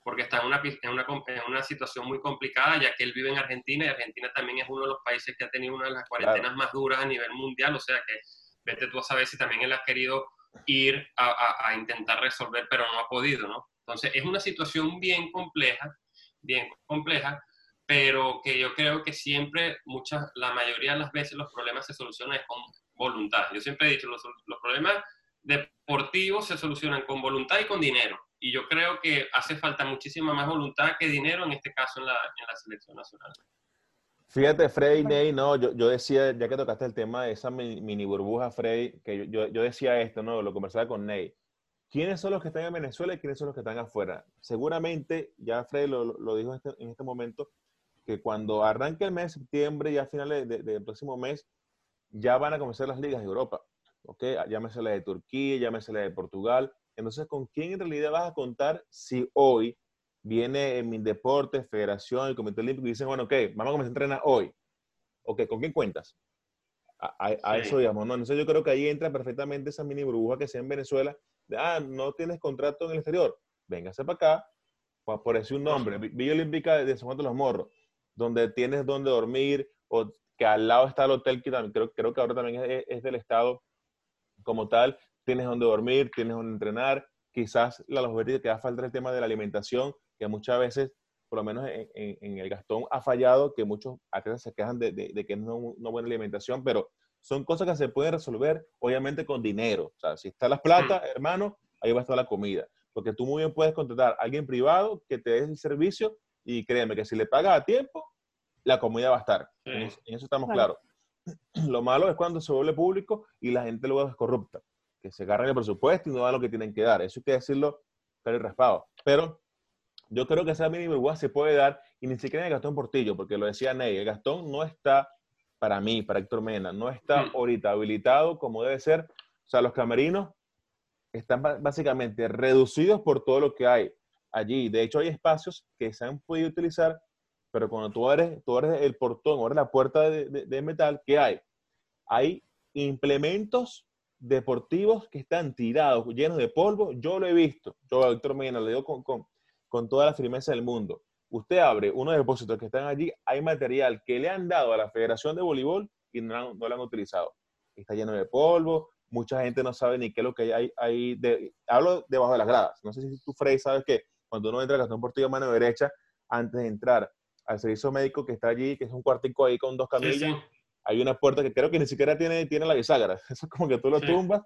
[0.05, 3.31] porque está en una, en, una, en una, situación muy complicada, ya que él vive
[3.31, 5.95] en Argentina y Argentina también es uno de los países que ha tenido una de
[5.95, 8.21] las cuarentenas más duras a nivel mundial, o sea que
[8.65, 10.27] vete tú a saber si también él ha querido
[10.67, 13.67] ir a, a intentar resolver, pero no ha podido, ¿no?
[13.87, 15.97] Entonces, es una situación bien compleja,
[16.41, 17.43] bien compleja,
[17.87, 21.95] pero que yo creo que siempre, muchas, la mayoría de las veces los problemas se
[21.95, 22.63] solucionan con
[22.95, 23.47] voluntad.
[23.53, 25.03] Yo siempre he dicho, los, los problemas
[25.43, 28.19] deportivos se solucionan con voluntad y con dinero.
[28.39, 32.07] Y yo creo que hace falta muchísima más voluntad que dinero, en este caso en
[32.07, 33.33] la, en la selección nacional.
[34.29, 38.05] Fíjate, Frey, Ney, no, yo, yo, decía, ya que tocaste el tema de esa mini,
[38.05, 40.41] burbuja, Frey, que yo, yo, decía esto, ¿no?
[40.41, 41.35] Lo conversaba con Ney.
[41.91, 44.25] ¿Quiénes son los que están en Venezuela y quiénes son los que están afuera?
[44.41, 47.51] Seguramente, ya Fred lo, dijo este, en este momento,
[48.07, 51.49] que cuando arranque el mes de septiembre, ya a finales del próximo mes,
[52.11, 53.61] ya van a comenzar las ligas de Europa.
[54.05, 54.23] ¿ok?
[54.49, 56.73] Llámese la de Turquía, llámese la de Portugal.
[56.97, 59.77] Entonces, ¿con quién en realidad vas a contar si hoy
[60.23, 63.85] viene en mi deporte, federación, el Comité Olímpico y dicen, bueno, ok, vamos a comenzar
[63.85, 64.53] a entrenar hoy?
[65.25, 66.17] Ok, ¿con quién cuentas?
[66.99, 68.13] A, eso digamos, ¿no?
[68.13, 71.17] Entonces yo creo que ahí entra perfectamente esa mini burbuja que sea en Venezuela,
[71.57, 73.39] ah, no tienes contrato en el exterior,
[73.69, 74.47] véngase para acá,
[75.05, 77.69] por decir un nombre, Villa Olímpica de San Juan de los Morros,
[78.15, 82.15] donde tienes donde dormir, o que al lado está el hotel, que también, creo, creo
[82.15, 83.63] que ahora también es, del Estado
[84.43, 88.93] como tal, tienes donde dormir, tienes donde entrenar, quizás la logística que da falta el
[88.93, 90.93] tema de la alimentación, que muchas veces,
[91.29, 95.27] por lo menos en, el Gastón, ha fallado, que muchos atletas se quejan de, de,
[95.27, 96.91] que no es una buena alimentación, pero
[97.21, 99.93] son cosas que se pueden resolver, obviamente, con dinero.
[99.97, 101.17] O sea, si está la plata, mm.
[101.17, 102.67] hermano, ahí va a estar la comida.
[102.93, 106.65] Porque tú muy bien puedes contratar a alguien privado que te dé el servicio y
[106.65, 108.05] créeme que si le pagas a tiempo,
[108.65, 109.49] la comida va a estar.
[109.65, 110.77] En, eso, estamos claros.
[111.69, 114.61] Lo malo es cuando se vuelve público y la gente luego es corrupta,
[115.03, 117.03] que se agarran el presupuesto y no dan lo que tienen que dar.
[117.03, 117.83] Eso hay que decirlo
[118.23, 118.87] pero raspado.
[119.05, 119.41] Pero
[120.09, 122.75] yo creo que esa mini burbuja se puede dar y ni siquiera en el Gastón
[122.75, 125.09] Portillo, porque lo decía Ney, el Gastón no está,
[125.61, 127.37] para mí, para Héctor Mena, no está Mm.
[127.37, 129.03] ahorita habilitado como debe ser.
[129.03, 130.31] O sea, los camerinos
[131.13, 133.93] están básicamente reducidos por todo lo que hay
[134.33, 134.69] allí.
[134.69, 137.01] De hecho, hay espacios que se han podido utilizar,
[137.53, 140.63] pero cuando tú eres, tú eres el portón, o eres la puerta de, de- de
[140.63, 141.41] metal, ¿qué hay?
[142.07, 142.43] Hay
[142.73, 143.87] implementos
[144.19, 146.93] deportivos que están tirados, llenos de polvo.
[146.93, 147.77] Yo lo he visto.
[147.91, 149.27] Yo, a Héctor Mena, le digo con, con,
[149.69, 151.03] con toda la firmeza del mundo.
[151.31, 154.73] Usted abre uno de los depósitos que están allí, hay material que le han dado
[154.73, 157.33] a la Federación de Voleibol y no, han- no lo han utilizado.
[157.77, 161.15] Está lleno de polvo, mucha gente no sabe ni qué es lo que hay ahí.
[161.15, 162.81] De, hablo debajo de las gradas.
[162.83, 165.91] No sé si tú, Frey, sabes que cuando uno entra al Gastón Portillo mano derecha,
[166.29, 167.11] antes de entrar
[167.47, 170.19] al servicio médico que está allí, que es un cuartico ahí con dos Sí, camillas,
[170.19, 170.37] sí.
[170.85, 173.15] hay una puerta que creo que ni siquiera tiene, tiene la bisagra.
[173.29, 174.07] Eso es como que tú lo Sí.
[174.07, 174.43] tumbas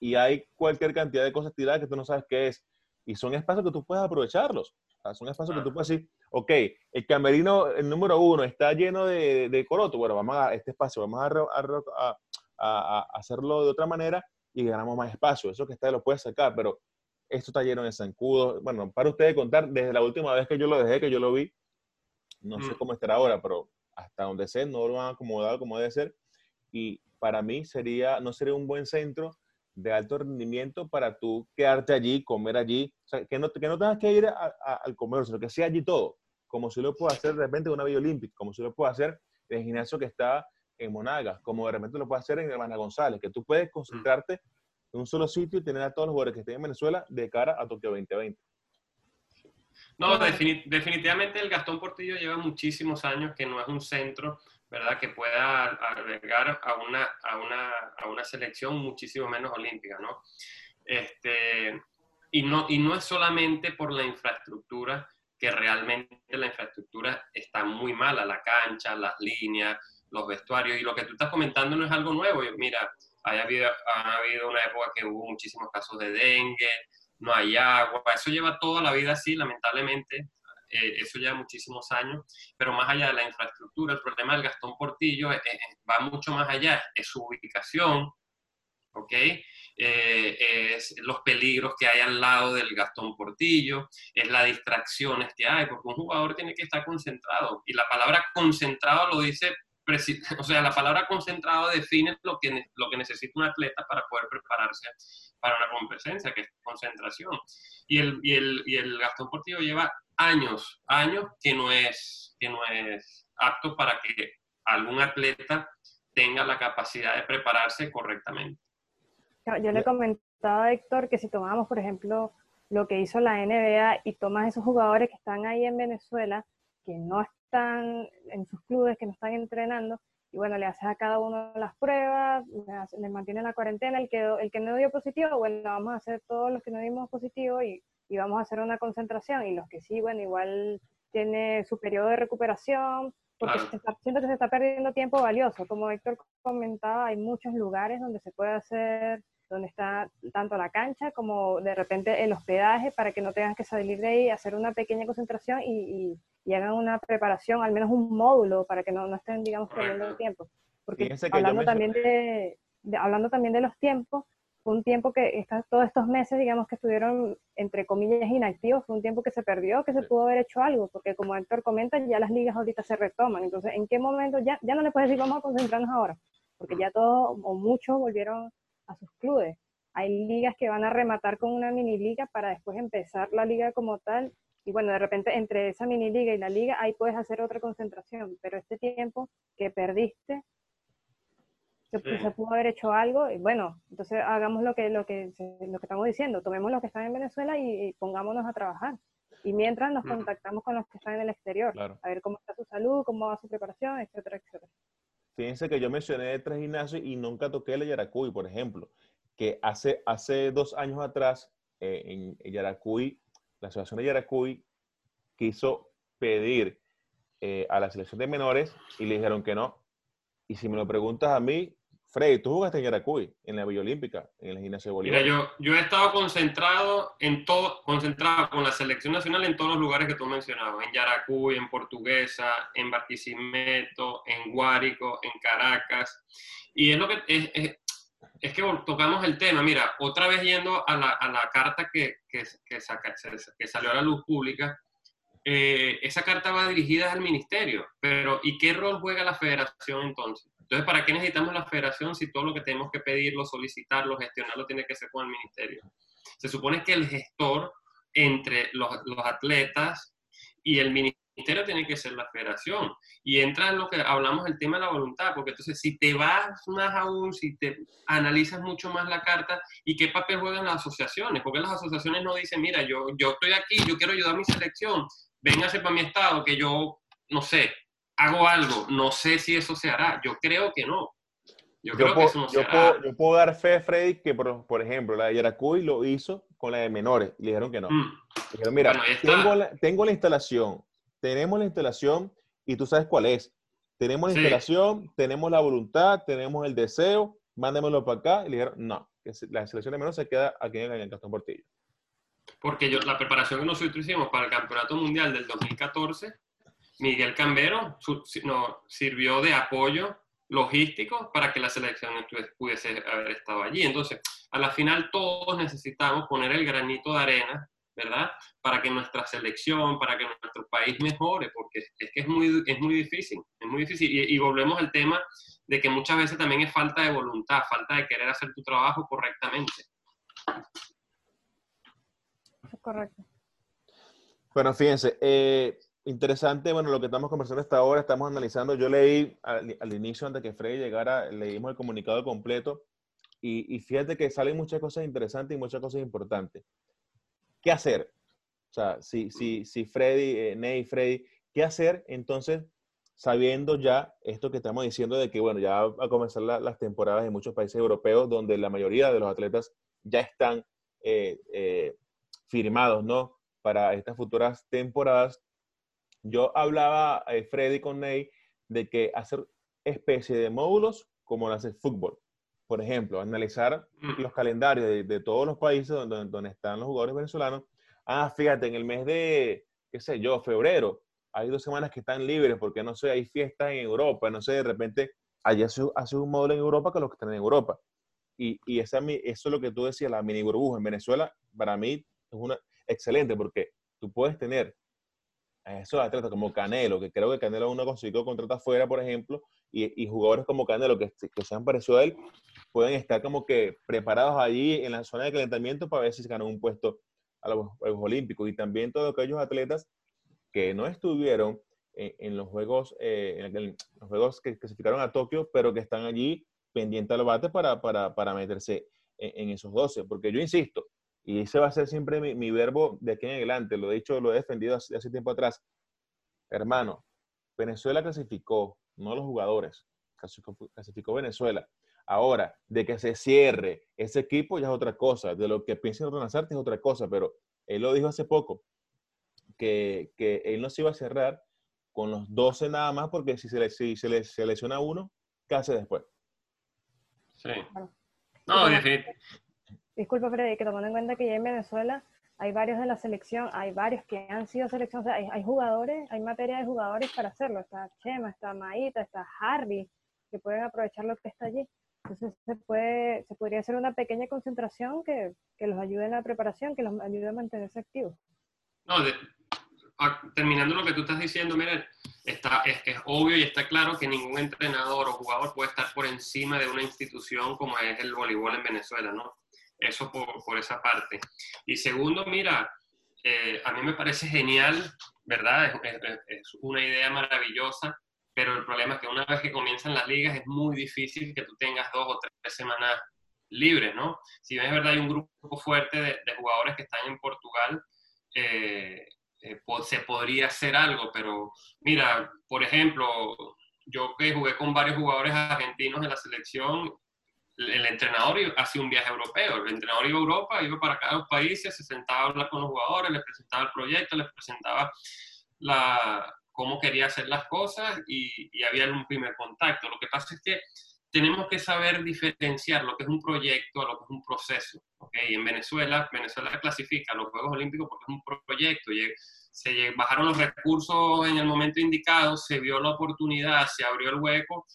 [0.00, 2.64] y hay cualquier cantidad de cosas tiradas que tú no sabes qué es.
[3.04, 4.74] Y son espacios que tú puedes aprovecharlos.
[5.04, 6.50] O sea, son espacios que tú puedes decir, ok,
[6.92, 9.98] el camerino, el número uno, está lleno de, de coroto.
[9.98, 12.18] Bueno, vamos a este espacio, vamos a, a
[12.58, 14.24] a- a- hacerlo de otra manera
[14.54, 15.50] y ganamos más espacio.
[15.50, 16.78] Eso que está lo puedes sacar, pero
[17.28, 18.62] esto está lleno de zancudos.
[18.62, 21.32] Bueno, para ustedes contar, desde la última vez que yo lo dejé, que yo lo
[21.32, 21.52] vi,
[22.42, 22.78] no sé Mm.
[22.78, 26.14] cómo estará ahora, pero hasta donde sé, no lo han acomodado como debe ser.
[26.70, 29.32] Y para mí sería, no sería un buen centro
[29.74, 32.92] de alto rendimiento para tú quedarte allí, comer allí.
[33.04, 35.48] O sea, que no, que no tengas que ir a- a- al comer, sino que
[35.48, 36.18] sea allí todo.
[36.46, 38.90] Como si lo puedo hacer de repente en una Villa Olímpica, como si lo puedo
[38.90, 39.18] hacer
[39.48, 40.46] en el gimnasio que está
[40.78, 44.40] en Monagas, como de repente lo puedo hacer en Hermana González, que tú puedes concentrarte
[44.92, 47.30] en un solo sitio y tener a todos los jugadores que estén en Venezuela de
[47.30, 48.38] cara a Tokio 2020.
[49.98, 54.38] No, definitivamente el Gastón Portillo lleva muchísimos años que no es un centro,
[54.72, 54.98] ¿verdad?
[54.98, 60.22] Que pueda albergar a una, a una, a una selección muchísimo menos olímpica, ¿no?
[60.82, 61.78] Este,
[62.30, 65.06] y, no, y no es solamente por la infraestructura,
[65.38, 69.76] que realmente la infraestructura está muy mala, la cancha, las líneas,
[70.10, 72.40] los vestuarios, y lo que tú estás comentando no es algo nuevo.
[72.56, 72.90] Mira,
[73.24, 76.70] hay habido, ha habido una época que hubo muchísimos casos de dengue,
[77.18, 80.30] no hay agua, eso lleva toda la vida así, lamentablemente,
[80.72, 82.24] eh, eso lleva muchísimos años,
[82.56, 85.58] pero más allá de la infraestructura, el problema del Gastón Portillo eh, eh,
[85.88, 88.10] va mucho más allá, es su ubicación,
[88.94, 89.12] ¿ok?
[89.12, 95.46] Eh, es los peligros que hay al lado del Gastón Portillo, es las distracciones que
[95.46, 99.54] hay, porque un jugador tiene que estar concentrado, y la palabra concentrado lo dice
[100.38, 104.26] o sea, la palabra concentrado define lo que, lo que necesita un atleta para poder
[104.30, 104.88] prepararse
[105.40, 107.36] para una competencia, que es concentración.
[107.88, 109.92] Y el, y el, y el Gastón Portillo lleva
[110.26, 114.32] años, años que no, es, que no es apto para que
[114.64, 115.68] algún atleta
[116.14, 118.60] tenga la capacidad de prepararse correctamente.
[119.46, 122.32] Yo le comentaba a Héctor que si tomamos, por ejemplo,
[122.70, 126.44] lo que hizo la NBA y tomas esos jugadores que están ahí en Venezuela,
[126.86, 130.00] que no están en sus clubes, que no están entrenando,
[130.32, 133.98] y bueno, le haces a cada uno las pruebas, le, hace- le mantiene la cuarentena,
[134.00, 136.78] el que, el que no dio positivo, bueno, vamos a hacer todos los que no
[136.78, 140.80] dimos positivo y, y vamos a hacer una concentración, y los que sí, bueno, igual
[141.12, 143.70] tiene su periodo de recuperación, porque Claro.
[143.70, 145.66] se está, siento que se está perdiendo tiempo valioso.
[145.66, 151.10] Como Héctor comentaba, hay muchos lugares donde se puede hacer, donde está tanto la cancha
[151.12, 154.72] como de repente el hospedaje para que no tengas que salir de ahí, hacer una
[154.72, 159.06] pequeña concentración y, y- y hagan una preparación, al menos un módulo, para que no,
[159.06, 160.48] no estén, digamos, perdiendo el tiempo.
[160.84, 164.24] Porque hablando también de, de- hablando también de los tiempos,
[164.62, 168.96] fue un tiempo que está, todos estos meses, digamos, que estuvieron, entre comillas, inactivos, fue
[168.96, 171.98] un tiempo que se perdió, que se pudo haber hecho algo, porque como Héctor comenta,
[172.06, 173.44] ya las ligas ahorita se retoman.
[173.44, 174.38] Entonces, ¿en qué momento?
[174.38, 176.16] Ya, ya no le puedes decir, vamos a concentrarnos ahora,
[176.58, 178.50] porque ya todos o muchos volvieron
[178.86, 179.56] a sus clubes.
[179.94, 183.72] Hay ligas que van a rematar con una mini liga para después empezar la liga
[183.72, 184.32] como tal.
[184.64, 187.60] Y bueno, de repente entre esa mini liga y la liga, ahí puedes hacer otra
[187.60, 188.38] concentración.
[188.40, 190.42] Pero este tiempo que perdiste,
[192.00, 192.22] que Sí.
[192.22, 195.86] se pudo haber hecho algo, y bueno, entonces hagamos lo que, lo que, lo que
[195.86, 198.94] estamos diciendo, tomemos los que están en Venezuela y, y pongámonos a trabajar.
[199.44, 201.98] Y mientras nos contactamos con los que están en el exterior, Claro.
[202.02, 204.70] a ver cómo está su salud, cómo va su preparación, etcétera, etcétera.
[205.34, 208.90] Fíjense que yo mencioné tres gimnasios y nunca toqué el Yaracuy, por ejemplo,
[209.36, 213.18] que hace, hace dos años atrás eh, en, en Yaracuy,
[213.60, 214.64] la asociación de Yaracuy
[215.36, 216.78] quiso pedir
[217.40, 219.78] eh, a la selección de menores y le dijeron que no.
[220.46, 221.74] Y si me lo preguntas a mí,
[222.12, 225.22] Freddy, tú jugaste en Yaracuy, en la Villa Olímpica, en el gimnasio de Bolívar.
[225.22, 229.70] Mira, yo, yo he estado concentrado en todo, concentrado con la selección nacional en todos
[229.70, 236.22] los lugares que tú mencionabas, en Yaracuy, en Portuguesa, en Barquisimeto, en Guárico, en Caracas.
[236.74, 237.78] Y es lo que es, es,
[238.42, 239.62] es que tocamos el tema.
[239.62, 243.14] Mira, otra vez yendo a la, a la carta que, que, que, saca,
[243.58, 244.78] que salió a la luz pública,
[245.44, 250.51] eh, esa carta va dirigida al ministerio, pero ¿y qué rol juega la federación entonces?
[250.72, 254.64] Entonces, ¿para qué necesitamos la federación si todo lo que tenemos que pedirlo, solicitarlo, gestionarlo
[254.64, 255.82] tiene que ser con el ministerio?
[256.38, 257.70] Se supone que el gestor
[258.14, 258.90] entre los,
[259.22, 260.14] atletas
[260.62, 262.90] y el ministerio tiene que ser la federación.
[263.22, 266.14] Y entra en lo que hablamos el tema de la voluntad, porque entonces si te
[266.14, 270.76] vas más aún, si te analizas mucho más la carta, ¿y qué papel juegan las
[270.76, 271.42] asociaciones?
[271.42, 274.44] Porque las asociaciones no dicen, mira, yo, yo estoy aquí, yo quiero ayudar a mi
[274.46, 275.06] selección,
[275.42, 276.98] véngase para mi estado, que yo,
[277.28, 277.70] no sé,
[278.22, 281.10] hago algo, no sé si eso se hará, yo creo que no.
[281.84, 282.70] Yo, creo que eso no se hará.
[282.70, 286.46] Puedo, yo puedo dar fe, Freddy, que por, por, ejemplo, la de Yaracuy lo hizo
[286.56, 287.90] con la de menores, le dijeron que no.
[287.90, 288.12] Mm.
[288.52, 290.84] Dijeron, mira, tengo, la, tengo la instalación,
[291.20, 292.32] tenemos la instalación
[292.66, 293.52] y tú sabes cuál es.
[293.98, 298.46] Tenemos la instalación, tenemos la voluntad, tenemos el deseo, mándemelo para acá.
[298.46, 299.08] Y le dijeron, no,
[299.50, 301.62] la selección de menores se queda aquí en el Castón Portillo.
[302.60, 306.32] Porque yo, la preparación que nosotros hicimos para el Campeonato Mundial del 2014,
[307.02, 307.98] Miguel Cambero
[308.44, 310.16] no, sirvió de apoyo
[310.48, 312.12] logístico para que la selección
[312.56, 313.82] pudiese haber estado allí.
[313.82, 318.30] Entonces, a la final todos necesitamos poner el granito de arena, ¿verdad?
[318.60, 322.78] Para que nuestra selección, para que nuestro país mejore, porque es que es muy, es
[322.80, 324.10] muy difícil, es muy difícil.
[324.10, 325.22] Y, y volvemos al tema
[325.66, 329.06] de que muchas veces también es falta de voluntad, falta de querer hacer tu trabajo
[329.08, 329.72] correctamente
[332.82, 333.24] correcto.
[334.52, 339.36] Bueno, fíjense, eh, interesante, bueno, lo que estamos conversando hasta ahora, estamos analizando, yo leí
[339.42, 342.82] al, inicio, antes que Freddy llegara, leímos el comunicado completo
[343.40, 346.64] y, fíjate que salen muchas cosas interesantes y muchas cosas importantes.
[347.60, 348.12] ¿Qué hacer?
[348.70, 352.64] O sea, si, si, si Freddy, eh, Ney, Freddy, ¿qué hacer entonces
[353.16, 357.24] sabiendo ya esto que estamos diciendo de que, bueno, ya va a comenzar las temporadas
[357.24, 359.72] en muchos países europeos donde la mayoría de los atletas
[360.02, 360.64] ya están
[361.02, 361.96] eh, eh
[362.52, 363.38] firmados, ¿no?
[363.62, 365.40] Para estas futuras temporadas.
[366.22, 368.30] Yo hablaba, eh, Freddy con Ney,
[368.68, 369.46] de que hacer
[369.84, 372.18] especie de módulos como lo hace el fútbol.
[372.66, 374.20] Por ejemplo, analizar mm.
[374.20, 377.64] los calendarios de, todos los países donde, donde, están los jugadores venezolanos.
[378.06, 381.02] Ah, fíjate, en el mes de, qué sé yo, febrero,
[381.32, 384.52] hay dos semanas que están libres porque, no sé, hay fiestas en Europa, no sé,
[384.52, 385.10] de repente
[385.42, 387.78] allá hace, hace un módulo en Europa que los que están en Europa.
[388.38, 390.78] Y, y esa, eso es lo que tú decías, la mini burbuja.
[390.78, 393.70] En Venezuela, para mí, es una excelente porque
[394.00, 394.74] tú puedes tener
[395.64, 399.42] a esos atletas como Canelo, que creo que Canelo uno consiguió contrato afuera, por ejemplo,
[399.70, 402.16] y, y, jugadores como Canelo que, que se han parecido a él,
[402.72, 406.28] pueden estar como que preparados allí en la zona de calentamiento para ver si se
[406.28, 406.98] ganan un puesto
[407.42, 408.48] a los Juegos Olímpicos.
[408.48, 409.88] Y también todos aquellos atletas
[410.52, 411.60] que no estuvieron
[411.94, 416.46] en, los Juegos, eh, en, los Juegos que clasificaron a Tokio, pero que están allí
[416.72, 418.86] pendientes al bate para, para, para meterse
[419.18, 420.04] en, en esos 12.
[420.04, 420.86] Porque yo insisto,
[421.24, 423.76] y ese va a ser siempre mi, verbo de aquí en adelante.
[423.76, 425.62] Lo he dicho, lo he defendido hace, hace, tiempo atrás.
[426.50, 427.04] Hermano,
[427.56, 429.86] Venezuela clasificó, no los jugadores.
[430.74, 431.68] Clasificó, Venezuela.
[432.06, 435.34] Ahora, de que se cierre ese equipo ya es otra cosa.
[435.34, 437.08] De lo que piensa Ronald es otra cosa.
[437.08, 437.34] Pero
[437.66, 438.62] él lo dijo hace poco,
[439.56, 441.42] que, que, él no se iba a cerrar
[441.92, 445.12] con los 12 nada más, porque si se le, si se le selecciona uno,
[445.48, 446.02] ¿qué hace después?
[447.36, 447.50] Sí.
[448.46, 448.68] No,
[449.96, 452.04] disculpa Freddy, que tomando en cuenta que ya en Venezuela
[452.38, 456.58] hay varios de la selección, hay varios que han sido seleccionados, hay, jugadores, hay materia
[456.58, 459.88] de jugadores para hacerlo, está Chema, está Maíta, está Harvey,
[460.30, 461.66] que pueden aprovechar lo que está allí.
[462.04, 466.22] Entonces se, puede, se podría hacer una pequeña concentración que, que los ayude en la
[466.22, 468.14] preparación, que los ayude a mantenerse activos.
[468.86, 468.96] No,
[470.34, 471.84] terminando lo que tú estás diciendo, miren,
[472.24, 476.06] está, es, es obvio y está claro que ningún entrenador o jugador puede estar por
[476.06, 479.32] encima de una institución como es el voleibol en Venezuela, ¿no?
[479.88, 481.18] Eso por, por esa parte.
[481.66, 482.70] Y segundo, mira,
[483.24, 484.92] eh, a mí me parece genial,
[485.24, 485.80] ¿verdad?
[486.26, 487.96] Es, una idea maravillosa,
[488.34, 491.42] pero el problema es que una vez que comienzan las ligas es muy difícil que
[491.42, 493.00] tú tengas dos o tres semanas
[493.50, 494.18] libres, ¿no?
[494.40, 497.82] Si bien es verdad, hay un grupo fuerte de, de jugadores que están en Portugal,
[498.34, 499.06] eh,
[499.42, 503.36] eh, se podría hacer algo, pero mira, por ejemplo,
[503.86, 506.92] yo que jugué con varios jugadores argentinos en la selección,
[507.56, 511.62] el entrenador hacía un viaje europeo, el entrenador iba a Europa, iba para cada país,
[511.62, 514.90] se sentaba a hablar con los jugadores, les presentaba el proyecto, les presentaba
[515.58, 519.88] la, cómo quería hacer las cosas y, había un primer contacto.
[519.88, 520.60] Lo que pasa es que
[521.10, 524.82] tenemos que saber diferenciar lo que es un proyecto a lo que es un proceso.
[524.98, 525.34] ¿okay?
[525.34, 528.92] En Venezuela, Venezuela clasifica los Juegos Olímpicos porque es un proyecto.
[529.50, 534.20] Se bajaron los recursos en el momento indicado, se vio la oportunidad, se abrió el
[534.20, 534.66] hueco,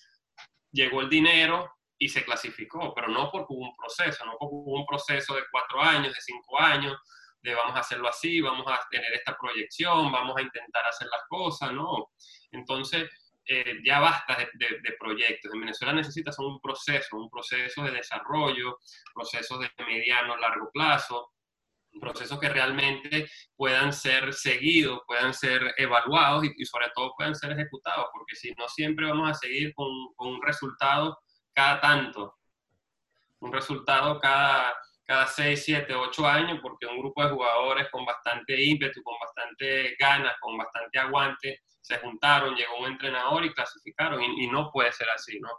[0.71, 4.79] llegó el dinero, y se clasificó, pero no porque hubo un proceso, no porque hubo
[4.79, 6.97] un proceso de cuatro años, de cinco años,
[7.41, 11.21] de vamos a hacerlo así, vamos a tener esta proyección, vamos a intentar hacer las
[11.27, 12.11] cosas, ¿no?
[12.51, 13.09] Entonces,
[13.49, 15.53] eh, ya basta de, proyectos.
[15.53, 18.77] En Venezuela necesitas un proceso, un proceso de desarrollo,
[19.13, 21.31] procesos de mediano, largo plazo,
[21.99, 28.07] procesos que realmente puedan ser seguidos, puedan ser evaluados y, sobre todo puedan ser ejecutados,
[28.11, 31.17] porque si no siempre vamos a seguir con, con un resultado
[31.57, 32.37] cada tanto,
[33.39, 38.63] un resultado cada, cada 6, 7, 8 años, porque un grupo de jugadores con bastante
[38.63, 44.45] ímpetu, con bastante ganas, con bastante aguante, se juntaron, llegó un entrenador y clasificaron, y,
[44.45, 45.49] no puede ser así, ¿no?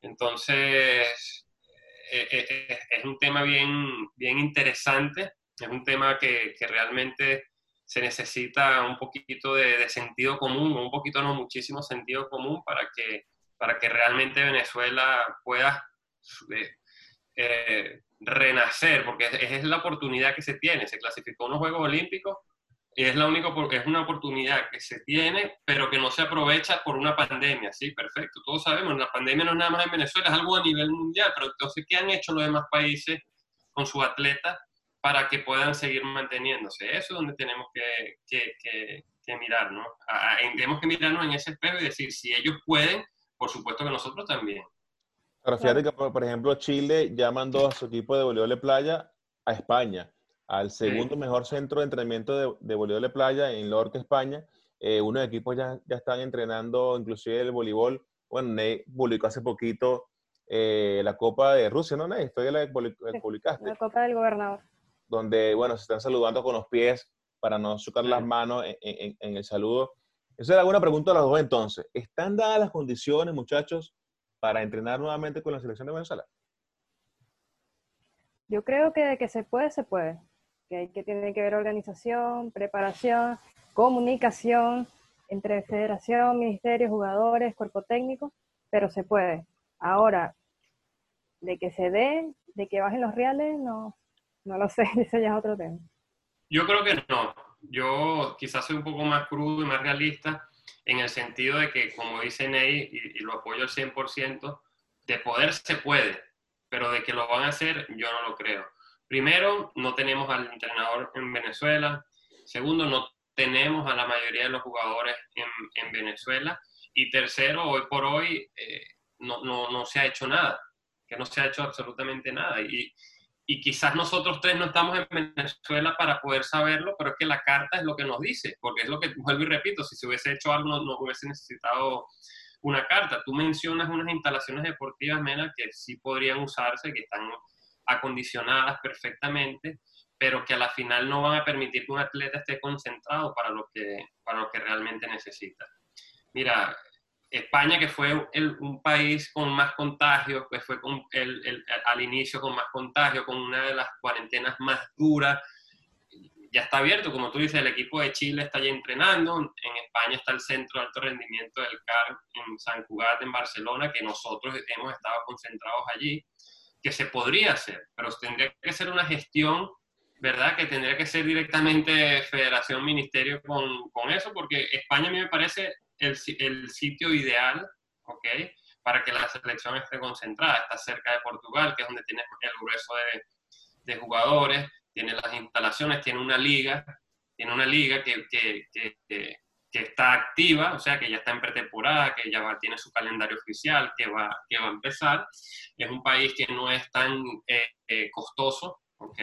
[0.00, 1.44] Entonces,
[2.10, 7.48] eh, eh, eh, es un tema bien, bien interesante, es un tema que, que realmente
[7.84, 13.24] se necesita un poquito de, sentido común, un poquito no muchísimo sentido común para que,
[13.58, 15.84] para que realmente Venezuela pueda
[17.36, 20.86] eh, renacer, porque es, la oportunidad que se tiene.
[20.86, 22.36] Se clasificó unos Juegos Olímpicos
[22.94, 26.82] y es, la única, es una oportunidad que se tiene, pero que no se aprovecha
[26.82, 27.72] por una pandemia.
[27.72, 28.40] Sí, perfecto.
[28.44, 31.32] Todos sabemos, la pandemia no es nada más en Venezuela, es algo a nivel mundial,
[31.34, 33.20] pero entonces, ¿qué han hecho los demás países
[33.72, 34.58] con sus atletas
[35.00, 36.86] para que puedan seguir manteniéndose?
[36.86, 38.52] Eso es donde tenemos que, que,
[39.24, 39.84] que, mirar, ¿no?
[40.56, 43.04] tenemos que mirarnos en ese espejo y decir, si ellos pueden,
[43.38, 44.62] por supuesto que nosotros también.
[45.42, 49.12] Pero fíjate que, por ejemplo, Chile ya mandó a su equipo de voleibol de playa
[49.46, 50.12] a España,
[50.46, 54.44] al segundo mejor centro de entrenamiento de, de voleibol de playa en Lorca, España.
[54.80, 58.04] Eh, unos equipos ya, ya están entrenando inclusive el voleibol.
[58.28, 60.10] Bueno, Ney publicó hace poquito
[60.46, 62.28] eh, la Copa de Rusia, ¿no, Ney?
[62.28, 63.64] Fue la que publicaste.
[63.66, 64.60] La Copa del Gobernador.
[65.06, 67.10] Donde, bueno, se están saludando con los pies
[67.40, 69.94] para no chocar las manos en, en, en el saludo.
[70.38, 71.84] Esa era una pregunta a los dos entonces.
[71.92, 73.92] ¿Están dadas las condiciones, muchachos,
[74.38, 76.24] para entrenar nuevamente con la selección de Venezuela?
[78.46, 80.20] Yo creo que de que se puede, se puede.
[80.68, 83.36] Que hay que tiene que ver organización, preparación,
[83.74, 84.86] comunicación
[85.28, 88.32] entre federación, ministerio, jugadores, cuerpo técnico,
[88.70, 89.44] pero se puede.
[89.80, 90.36] Ahora,
[91.40, 93.96] de que se dé, de que bajen los reales, no,
[94.44, 95.78] no lo sé, ese ya es otro tema.
[96.48, 97.47] Yo creo que no.
[97.60, 100.48] Yo quizás soy un poco más crudo y más realista
[100.84, 104.60] en el sentido de que, como dice Ney, y, lo apoyo al 100%,
[105.06, 106.22] de poder se puede,
[106.68, 108.66] pero de que lo van a hacer, yo no lo creo.
[109.06, 112.04] Primero, no tenemos al entrenador en Venezuela.
[112.44, 116.60] Segundo, no tenemos a la mayoría de los jugadores en, Venezuela.
[116.92, 118.82] Y tercero, hoy por hoy eh,
[119.20, 120.60] no, no, no, se ha hecho nada,
[121.06, 122.60] que no se ha hecho absolutamente nada.
[122.60, 122.92] Y,
[123.50, 127.40] y quizás nosotros tres no estamos en Venezuela para poder saberlo, pero es que la
[127.40, 130.06] carta es lo que nos dice, porque es lo que, vuelvo y repito, si se
[130.06, 132.04] hubiese hecho algo no, hubiese necesitado
[132.60, 133.22] una carta.
[133.24, 137.26] Tú mencionas unas instalaciones deportivas, Mena, que sí podrían usarse, que están
[137.86, 139.80] acondicionadas perfectamente,
[140.18, 143.48] pero que a la final no van a permitir que un atleta esté concentrado para
[143.48, 145.64] lo que, para lo que realmente necesita.
[146.34, 146.76] Mira,
[147.30, 148.14] España, que fue
[148.60, 153.36] un país con más contagios, que fue con el, al inicio con más contagios, con
[153.36, 155.40] una de las cuarentenas más duras,
[156.50, 160.16] ya está abierto, como tú dices, el equipo de Chile está ya entrenando, en España
[160.16, 164.54] está el Centro de Alto Rendimiento del CAR en San Cugat, en Barcelona, que nosotros
[164.76, 166.24] hemos estado concentrados allí,
[166.82, 169.68] que se podría hacer, pero tendría que ser una gestión,
[170.20, 170.56] ¿verdad?
[170.56, 175.28] Que tendría que ser directamente Federación Ministerio con, con eso, porque España a mí me
[175.28, 177.66] parece el, sitio ideal,
[178.04, 178.26] ¿ok?
[178.82, 180.58] Para que la selección esté concentrada.
[180.58, 182.94] Está cerca de Portugal, que es donde tiene el grueso
[183.84, 186.84] de, jugadores, tiene las instalaciones, tiene una liga,
[187.34, 188.26] tiene una liga que,
[189.72, 193.92] está activa, o sea, que ya está en pretemporada, que ya tiene su calendario oficial,
[193.96, 195.26] que va, que va a empezar.
[195.76, 199.20] Es un país que no es tan eh, eh, costoso, ¿ok?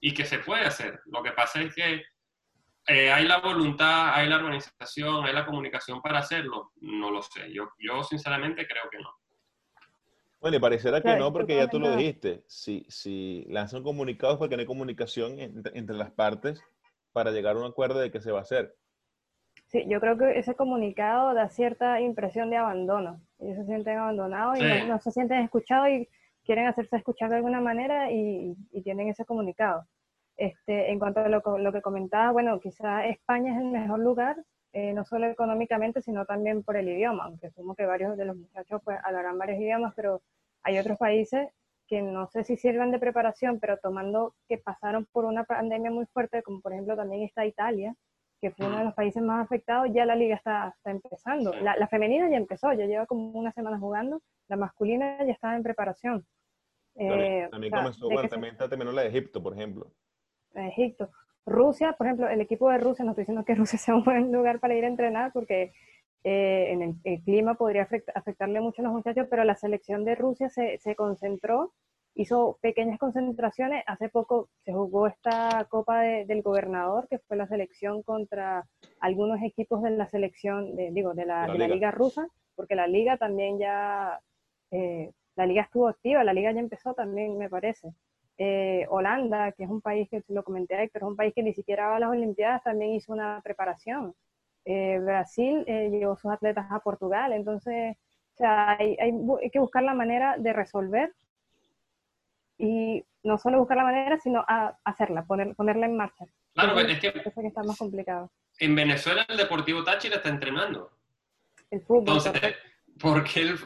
[0.00, 1.00] Y que se puede hacer.
[1.06, 2.04] Lo que pasa es que
[2.86, 6.72] eh, ¿Hay la voluntad, hay la organización, hay la comunicación para hacerlo?
[6.80, 7.50] No lo sé.
[7.52, 9.10] Yo, yo sinceramente creo que no.
[10.38, 12.44] Bueno, y pareciera que no, porque ya tú lo dijiste.
[12.46, 16.62] Si, si lanzan comunicados porque no hay comunicación entre, las partes
[17.12, 18.76] para llegar a un acuerdo de qué se va a hacer.
[19.68, 23.22] Sí, yo creo que ese comunicado da cierta impresión de abandono.
[23.38, 26.08] Ellos se sienten abandonados y no, se sienten escuchados y
[26.44, 29.86] quieren hacerse escuchar de alguna manera y, y tienen ese comunicado.
[30.36, 34.36] Este, en cuanto a lo, que comentaba, bueno, quizá España es el mejor lugar,
[34.72, 38.36] eh, no solo económicamente, sino también por el idioma, aunque sumo que varios de los
[38.36, 40.22] muchachos pues, hablarán varios idiomas, pero
[40.62, 41.48] hay otros países
[41.86, 46.06] que no sé si sirvan de preparación, pero tomando que pasaron por una pandemia muy
[46.06, 47.94] fuerte, como por ejemplo también está Italia,
[48.40, 51.54] que fue uno de los países más afectados, ya la liga está, está empezando.
[51.54, 55.54] La, la, femenina ya empezó, ya lleva como una semana jugando, la masculina ya está
[55.56, 56.26] en preparación.
[56.96, 59.90] Eh, también, comenzó, también está terminó la de Egipto, por ejemplo.
[60.54, 61.10] Egipto.
[61.46, 64.32] Rusia, por ejemplo, el equipo de Rusia, no estoy diciendo que Rusia sea un buen
[64.32, 65.72] lugar para ir a entrenar porque
[66.24, 70.48] eh, en el, clima podría afectarle mucho a los muchachos, pero la selección de Rusia
[70.48, 71.74] se, se, concentró,
[72.14, 73.84] hizo pequeñas concentraciones.
[73.86, 78.64] Hace poco se jugó esta Copa del Gobernador, que fue la selección contra
[79.00, 81.90] algunos equipos de la selección, de, digo, de la, liga.
[81.90, 84.18] Rusa, porque la liga también ya,
[84.70, 87.92] eh, la liga estuvo activa, la liga ya empezó también, me parece.
[88.36, 91.54] Eh, Holanda, que es un país que lo comenté, Héctor, es un país que ni
[91.54, 94.14] siquiera va a las Olimpiadas, también hizo una preparación.
[94.64, 97.96] Eh, Brasil eh, llevó sus atletas a Portugal, entonces
[98.34, 101.12] o sea, hay, hay, que buscar la manera de resolver
[102.58, 106.24] y no solo buscar la manera, sino a hacerla, poner, ponerla en marcha.
[106.54, 108.30] Claro, es que, está más complicado.
[108.58, 110.90] En Venezuela el Deportivo Táchira está entrenando.
[111.70, 112.16] El fútbol.
[112.16, 112.56] Entonces,
[113.00, 113.58] porque el,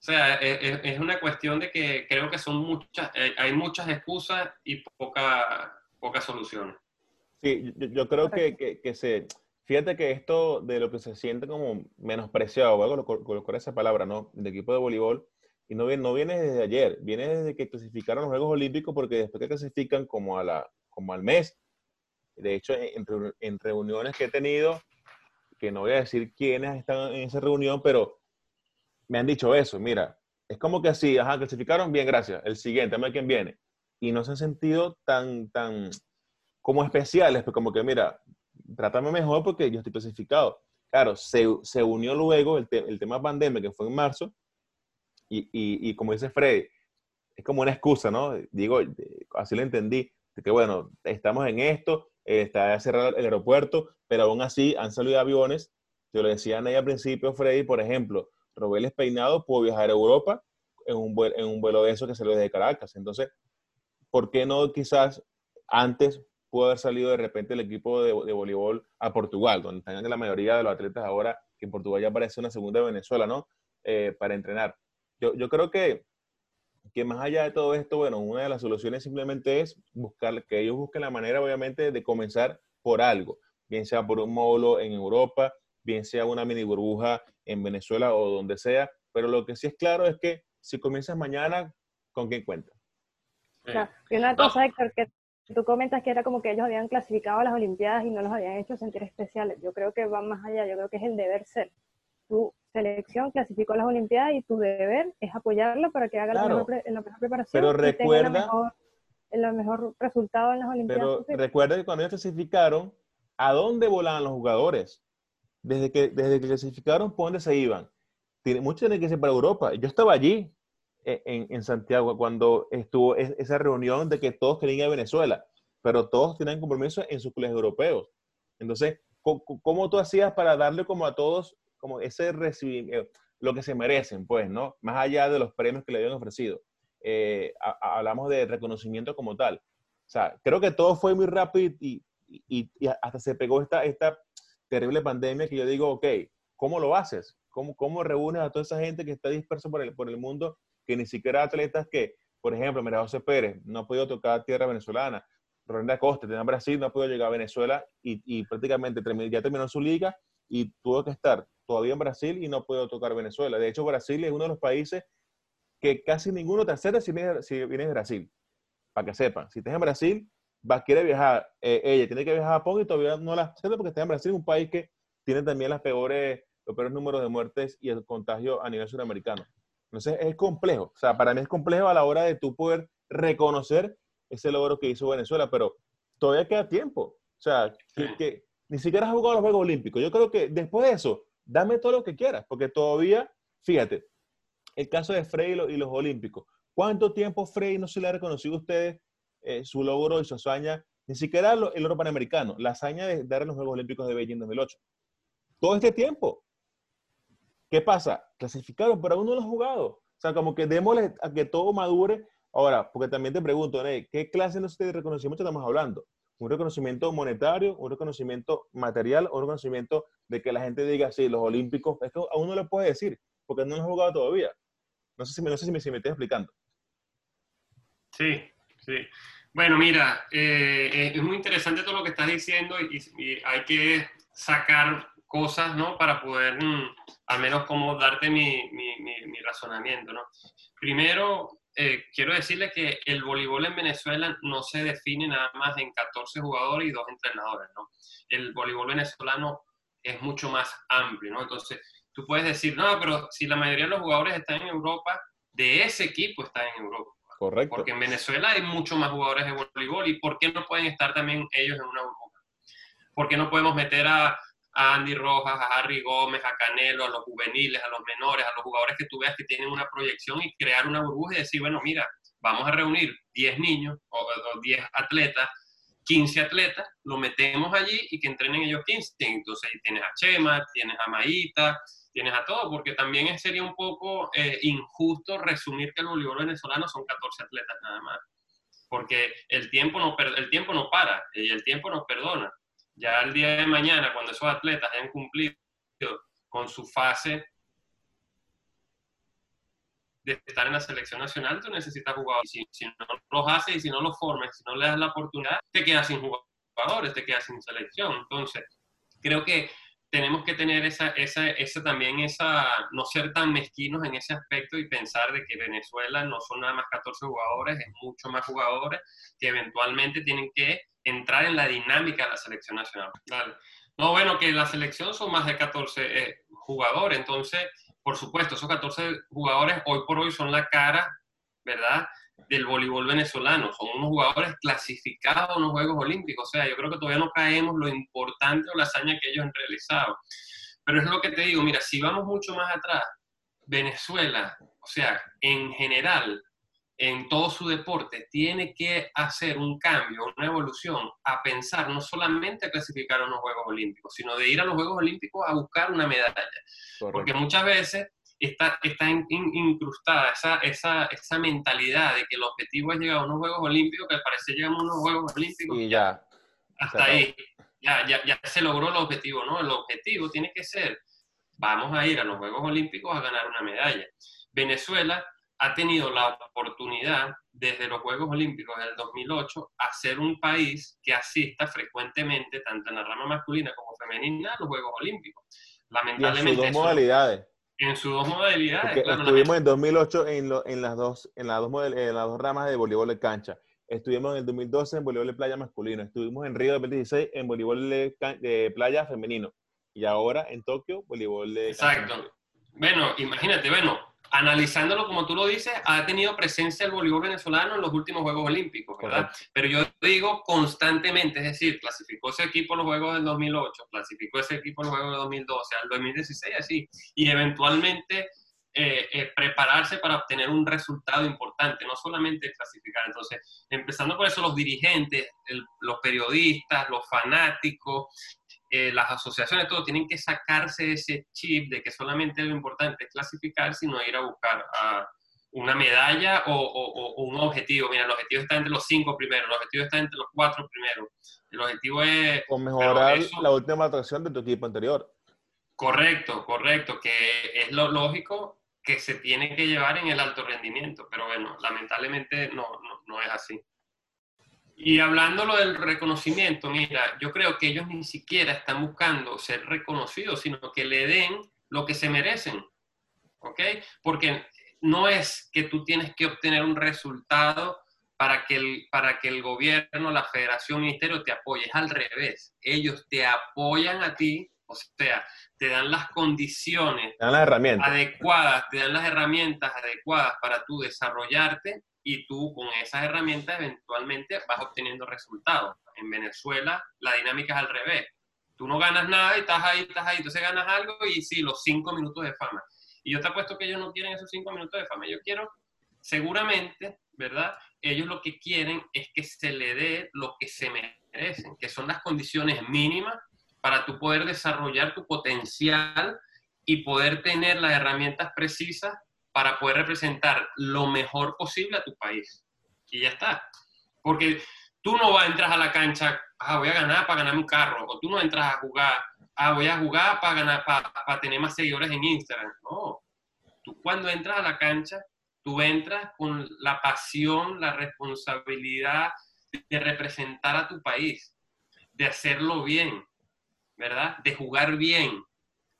[0.00, 3.86] o sea, es, es, una cuestión de que creo que son muchas, eh, hay muchas
[3.90, 6.74] excusas y poca, pocas soluciones.
[7.42, 9.26] Sí, yo, yo creo que, que, que, se,
[9.70, 14.06] Fíjate que esto de lo que se siente como menospreciado, voy a colocar esa palabra,
[14.06, 14.30] ¿no?
[14.32, 15.28] De equipo de voleibol,
[15.68, 19.16] y no viene, no viene desde ayer, viene desde que clasificaron los Juegos Olímpicos, porque
[19.16, 21.56] después que clasifican como, a la, como al mes,
[22.36, 23.06] de hecho, en,
[23.38, 24.80] en reuniones que he tenido,
[25.58, 28.19] que no voy a decir quiénes están en esa reunión, pero
[29.10, 30.16] me han dicho eso, mira,
[30.48, 33.58] es como que así, ajá, clasificaron, bien, gracias, el siguiente, a ver quién viene.
[34.00, 35.90] Y no se han sentido tan, tan,
[36.62, 38.22] como especiales, pues como que, mira,
[38.76, 40.62] trátame mejor porque yo estoy clasificado.
[40.92, 44.32] Claro, se, se unió luego el, el, tema pandemia, que fue en marzo,
[45.28, 46.68] y, y, y, como dice Freddy,
[47.36, 48.34] es como una excusa, ¿no?
[48.52, 48.80] Digo,
[49.34, 54.24] así lo entendí, de que bueno, estamos en esto, eh, está cerrado el aeropuerto, pero
[54.24, 55.72] aún así han salido aviones.
[56.12, 58.30] Yo le decía a al principio, Freddy, por ejemplo,
[58.60, 60.42] Robeles Peinado pudo viajar a Europa
[60.86, 62.94] en un, vuelo, en un vuelo de eso que salió desde Caracas.
[62.96, 63.30] Entonces,
[64.10, 65.22] ¿por qué no quizás
[65.66, 70.16] antes pudo haber salido de repente el equipo de, voleibol a Portugal, donde están la
[70.16, 73.48] mayoría de los atletas ahora, que en Portugal ya parece una segunda Venezuela, ¿no?
[73.84, 74.74] Eh, para entrenar.
[75.20, 76.04] Yo, yo creo que,
[76.92, 80.60] que más allá de todo esto, bueno, una de las soluciones simplemente es buscar, que
[80.60, 83.38] ellos busquen la manera, obviamente, de comenzar por algo,
[83.68, 85.52] bien sea por un módulo en Europa,
[85.90, 89.74] bien sea una mini burbuja en Venezuela o donde sea, pero lo que sí es
[89.76, 91.74] claro es que si comienzas mañana,
[92.12, 92.76] ¿con quién cuentas?
[94.08, 95.10] y una cosa, Héctor, que
[95.54, 98.32] tú comentas que era como que ellos habían clasificado a las Olimpiadas y no los
[98.32, 99.60] habían hecho sentir especiales.
[99.62, 101.70] Yo creo que va más allá, yo creo que es el deber ser.
[102.28, 106.46] Tu selección clasificó a las Olimpiadas y tu deber es apoyarlo para que haga la,
[106.46, 106.66] mejor,
[107.18, 107.60] preparación.
[107.60, 108.48] Pero recuerda...
[109.30, 111.24] el mejor, resultado en las Olimpiadas.
[111.26, 112.94] Pero recuerda que cuando ellos clasificaron,
[113.36, 115.04] ¿a dónde volaban los jugadores?
[115.62, 117.90] Desde que, desde que clasificaron, ¿por dónde se iban?
[118.62, 119.74] muchos tienen que irse para Europa.
[119.74, 120.50] Yo estaba allí,
[121.04, 125.44] e, en, Santiago cuando estuvo esa reunión de que todos querían ir a Venezuela,
[125.82, 128.08] pero todos tienen compromiso en sus colegios europeos.
[128.58, 133.62] Entonces, ¿cómo, tú hacías para darle como a todos como ese recibimiento, eh, lo que
[133.62, 134.76] se merecen, pues, ¿no?
[134.82, 136.60] Más allá de los premios que le habían ofrecido.
[137.02, 139.56] Eh, hablamos de reconocimiento como tal.
[139.56, 143.84] O sea, creo que todo fue muy rápido y, y, y, hasta se pegó esta,
[143.84, 144.18] esta
[144.70, 146.06] terrible pandemia que yo digo, ok,
[146.56, 147.36] ¿cómo lo haces?
[147.50, 150.56] ¿Cómo, ¿Cómo reúnes a toda esa gente que está dispersa por el, por el mundo
[150.86, 154.66] que ni siquiera atletas que, por ejemplo, mira, José Pérez no ha podido tocar tierra
[154.66, 155.24] venezolana,
[155.66, 159.80] Ronda Costa, en Brasil, no ha podido llegar a Venezuela y, prácticamente ya terminó su
[159.80, 160.16] liga
[160.48, 163.58] y tuvo que estar todavía en Brasil y no pudo tocar Venezuela.
[163.58, 165.04] De hecho, Brasil es uno de los países
[165.80, 168.32] que casi ninguno te acepta si vienes, si vienes de Brasil.
[168.92, 170.30] Para que sepan, si estás en Brasil,
[170.68, 173.76] va, quiere viajar, eh, ella tiene que viajar a Japón y todavía no la acepta
[173.76, 174.90] porque está en Brasil, un país que
[175.24, 179.46] tiene también las peores, los peores números de muertes y el contagio a nivel sudamericano.
[179.92, 180.92] Entonces es complejo.
[180.94, 184.78] O sea, para mí es complejo a la hora de tú poder reconocer ese logro
[184.78, 185.76] que hizo Venezuela, pero
[186.18, 187.02] todavía queda tiempo.
[187.02, 187.72] O sea,
[188.16, 190.00] que, ni siquiera has jugado los Juegos Olímpicos.
[190.00, 193.30] Yo creo que después de eso, dame todo lo que quieras, porque todavía,
[193.64, 194.06] fíjate,
[194.76, 196.44] el caso de Frey y los, Olímpicos.
[196.74, 199.00] ¿Cuánto tiempo Frey no se le ha reconocido a ustedes
[199.42, 200.84] eh, su logro y su hazaña?
[201.06, 204.38] Ni siquiera el oro panamericano, la hazaña de dar en los Juegos Olímpicos de Beijing
[204.38, 204.78] 2008.
[205.58, 206.44] Todo este tiempo.
[207.70, 208.24] ¿Qué pasa?
[208.38, 209.86] Clasificaron, pero aún no lo han jugado.
[209.86, 212.26] O sea, como que démosle a que todo madure.
[212.52, 216.04] Ahora, porque también te pregunto, ¿qué clase de reconocimiento estamos hablando?
[216.38, 221.42] ¿Un reconocimiento monetario, un reconocimiento material un reconocimiento de que la gente diga, sí, los
[221.42, 221.98] olímpicos?
[222.02, 224.50] Esto aún no lo puede decir, porque no lo han jugado todavía.
[225.16, 226.52] No sé si me, no si me estoy explicando.
[228.16, 228.40] Sí,
[229.52, 235.10] Bueno, mira, eh, es muy interesante todo lo que estás diciendo y, hay que sacar
[235.26, 235.98] cosas, ¿no?
[235.98, 236.94] Para poder, mm,
[237.26, 238.70] al menos como darte mi,
[239.44, 240.22] razonamiento, ¿no?
[240.78, 245.92] Primero, eh, quiero decirle que el voleibol en Venezuela no se define nada más en
[245.92, 247.88] 14 jugadores y dos entrenadores, ¿no?
[248.28, 249.62] El voleibol venezolano
[250.02, 251.42] es mucho más amplio, ¿no?
[251.42, 251.80] Entonces,
[252.12, 255.20] tú puedes decir, no, pero si la mayoría de los jugadores están en Europa,
[255.52, 257.10] de ese equipo están en Europa.
[257.40, 257.74] Correcto.
[257.74, 261.14] Porque en Venezuela hay mucho más jugadores de voleibol y ¿por qué no pueden estar
[261.14, 262.38] también ellos en una burbuja?
[263.14, 264.38] ¿Por qué no podemos meter a,
[264.72, 268.62] Andy Rojas, a Harry Gómez, a Canelo, a los juveniles, a los menores, a los
[268.62, 271.80] jugadores que tú veas que tienen una proyección y crear una burbuja y decir, bueno,
[271.82, 272.06] mira,
[272.40, 274.26] vamos a reunir 10 niños o,
[274.60, 275.48] 10 atletas,
[276.04, 279.14] 15 atletas, lo metemos allí y que entrenen ellos 15.
[279.18, 281.80] Entonces ahí tienes a Chema, tienes a Maíta,
[282.12, 286.88] tienes a todo, porque también sería un poco eh, injusto resumir que el voleibol venezolano
[286.88, 288.18] son 14 atletas nada más.
[288.88, 292.52] Porque el tiempo no, el tiempo no para y el tiempo nos perdona
[293.00, 295.54] ya el día de mañana, cuando esos atletas hayan cumplido
[296.48, 297.46] con su fase
[300.22, 302.50] de estar en la selección nacional, tú necesitas jugadores.
[302.50, 302.94] Si, si, no
[303.30, 306.08] los haces y si no los formas, si no le das la oportunidad, te quedas
[306.08, 308.12] sin jugadores, te quedas sin selección.
[308.14, 308.64] Entonces,
[309.22, 309.70] creo que
[310.10, 314.76] tenemos que tener esa, esa, esa también, esa, no ser tan mezquinos en ese aspecto
[314.76, 319.00] y pensar de que Venezuela no son nada más 14 jugadores, es mucho más jugadores
[319.38, 323.12] que eventualmente tienen que entrar en la dinámica de la selección nacional.
[323.96, 327.68] No, bueno, que la selección son más de 14 eh, jugadores, entonces,
[328.02, 331.08] por supuesto, esos 14 jugadores hoy por hoy son la cara,
[331.64, 332.08] ¿verdad?
[332.48, 336.90] Del voleibol venezolano, son unos jugadores clasificados a los Juegos Olímpicos, o sea, yo creo
[336.90, 340.16] que todavía no caemos lo importante o la hazaña que ellos han realizado.
[340.84, 343.02] Pero es lo que te digo, mira, si vamos mucho más atrás,
[343.66, 346.42] Venezuela, o sea, en general,
[347.00, 352.66] en todo su deporte tiene que hacer un cambio, una evolución, a pensar no solamente
[352.66, 355.92] a clasificar a unos Juegos Olímpicos, sino de ir a los Juegos Olímpicos a buscar
[355.92, 356.34] una medalla.
[356.98, 358.08] Porque muchas veces
[358.46, 363.38] está, está incrustada esa, esa, esa, mentalidad de que el objetivo es llegar a unos
[363.38, 365.78] Juegos Olímpicos, que al parecer llegamos a unos Juegos Olímpicos.
[365.78, 366.22] Y ya.
[366.78, 367.34] Hasta ahí.
[367.82, 369.60] Ya, ya, ya se logró el objetivo, ¿no?
[369.60, 370.98] El objetivo tiene que ser,
[371.56, 374.06] vamos a ir a los Juegos Olímpicos a ganar una medalla.
[374.52, 375.24] Venezuela
[375.58, 381.12] ha tenido la oportunidad desde los Juegos Olímpicos del 2008 a ser un país que
[381.12, 385.44] asista frecuentemente, tanto en la rama masculina como femenina, a los Juegos Olímpicos.
[385.90, 386.50] Lamentablemente.
[386.50, 387.49] en sus dos modalidades.
[387.80, 388.98] En sus dos modalidades.
[388.98, 392.76] estuvimos en 2008 en, en, las dos, en, las dos en las dos ramas de
[392.76, 393.58] voleibol de cancha.
[393.88, 396.02] Estuvimos en el 2012 en voleibol de playa masculino.
[396.02, 399.54] Estuvimos en Río 2016 en voleibol de, de playa femenino.
[399.94, 401.70] Y ahora en Tokio, voleibol de.
[401.70, 402.30] Exacto.
[402.74, 403.98] Bueno, imagínate, bueno,
[404.30, 408.46] analizándolo como tú lo dices, ha tenido presencia el voleibol venezolano en los últimos Juegos
[408.46, 409.30] Olímpicos, ¿verdad?
[409.52, 414.38] Pero yo digo constantemente, es decir, clasificó ese equipo en los Juegos del 2008, clasificó
[414.40, 418.28] ese equipo en los Juegos del 2012, al 2016, así, y eventualmente
[418.72, 423.02] eh, eh, prepararse para obtener un resultado importante, no solamente clasificar.
[423.06, 425.28] Entonces, empezando por eso, los dirigentes,
[425.80, 428.06] los periodistas, los fanáticos,
[428.70, 433.10] eh, las asociaciones, todo, tienen que sacarse ese chip de que solamente lo importante es
[433.10, 435.08] clasificar, sino ir a buscar a
[435.52, 437.88] una medalla o, un objetivo.
[437.88, 441.08] Mira, el objetivo está entre los cinco primeros, el objetivo está entre los cuatro primeros.
[441.50, 442.44] El objetivo es...
[442.48, 445.12] O mejorar la última atracción de tu equipo anterior.
[445.74, 451.08] Correcto, correcto, que es lo lógico que se tiene que llevar en el alto rendimiento,
[451.10, 453.60] pero bueno, lamentablemente no, no, no es así.
[454.82, 460.40] Y hablándolo del reconocimiento, mira, yo creo que ellos ni siquiera están buscando ser reconocidos,
[460.40, 462.64] sino que le den lo que se merecen,
[463.40, 463.60] ¿ok?
[464.02, 464.46] Porque
[464.80, 467.78] no es que tú tienes que obtener un resultado
[468.16, 471.90] para que el, para que el gobierno, la federación, el ministerio te apoye, es al
[471.90, 472.54] revés.
[472.62, 475.22] Ellos te apoyan a ti, o sea,
[475.58, 477.86] te dan las condiciones dan las herramientas.
[477.86, 484.40] adecuadas, te dan las herramientas adecuadas para tú desarrollarte y tú con esas herramientas eventualmente
[484.48, 485.76] vas obteniendo resultados.
[485.96, 488.06] En Venezuela la dinámica es al revés.
[488.56, 491.62] Tú no ganas nada y estás ahí, estás ahí, entonces ganas algo y sí, los
[491.62, 492.62] cinco minutos de fama.
[493.02, 495.06] Y yo te apuesto que ellos no quieren esos cinco minutos de fama.
[495.08, 495.50] Yo quiero,
[496.00, 497.54] seguramente, ¿verdad?
[497.80, 501.86] Ellos lo que quieren es que se le dé lo que se merecen, que son
[501.86, 503.16] las condiciones mínimas
[503.60, 506.18] para tú poder desarrollar tu potencial
[506.64, 508.94] y poder tener las herramientas precisas
[509.32, 512.44] para poder representar lo mejor posible a tu país.
[512.90, 513.42] Y ya está.
[514.02, 514.42] Porque
[514.82, 517.86] tú no vas, entras a la cancha, ah, voy a ganar para ganarme un carro,
[517.86, 518.94] o tú no entras a jugar,
[519.36, 522.52] ah, voy a jugar para, ganar, para, para tener más seguidores en Instagram.
[522.62, 523.00] No.
[523.62, 524.98] Tú cuando entras a la cancha,
[525.42, 529.12] tú entras con la pasión, la responsabilidad
[529.68, 531.34] de representar a tu país,
[531.92, 533.04] de hacerlo bien,
[533.76, 534.18] ¿verdad?
[534.24, 535.22] De jugar bien,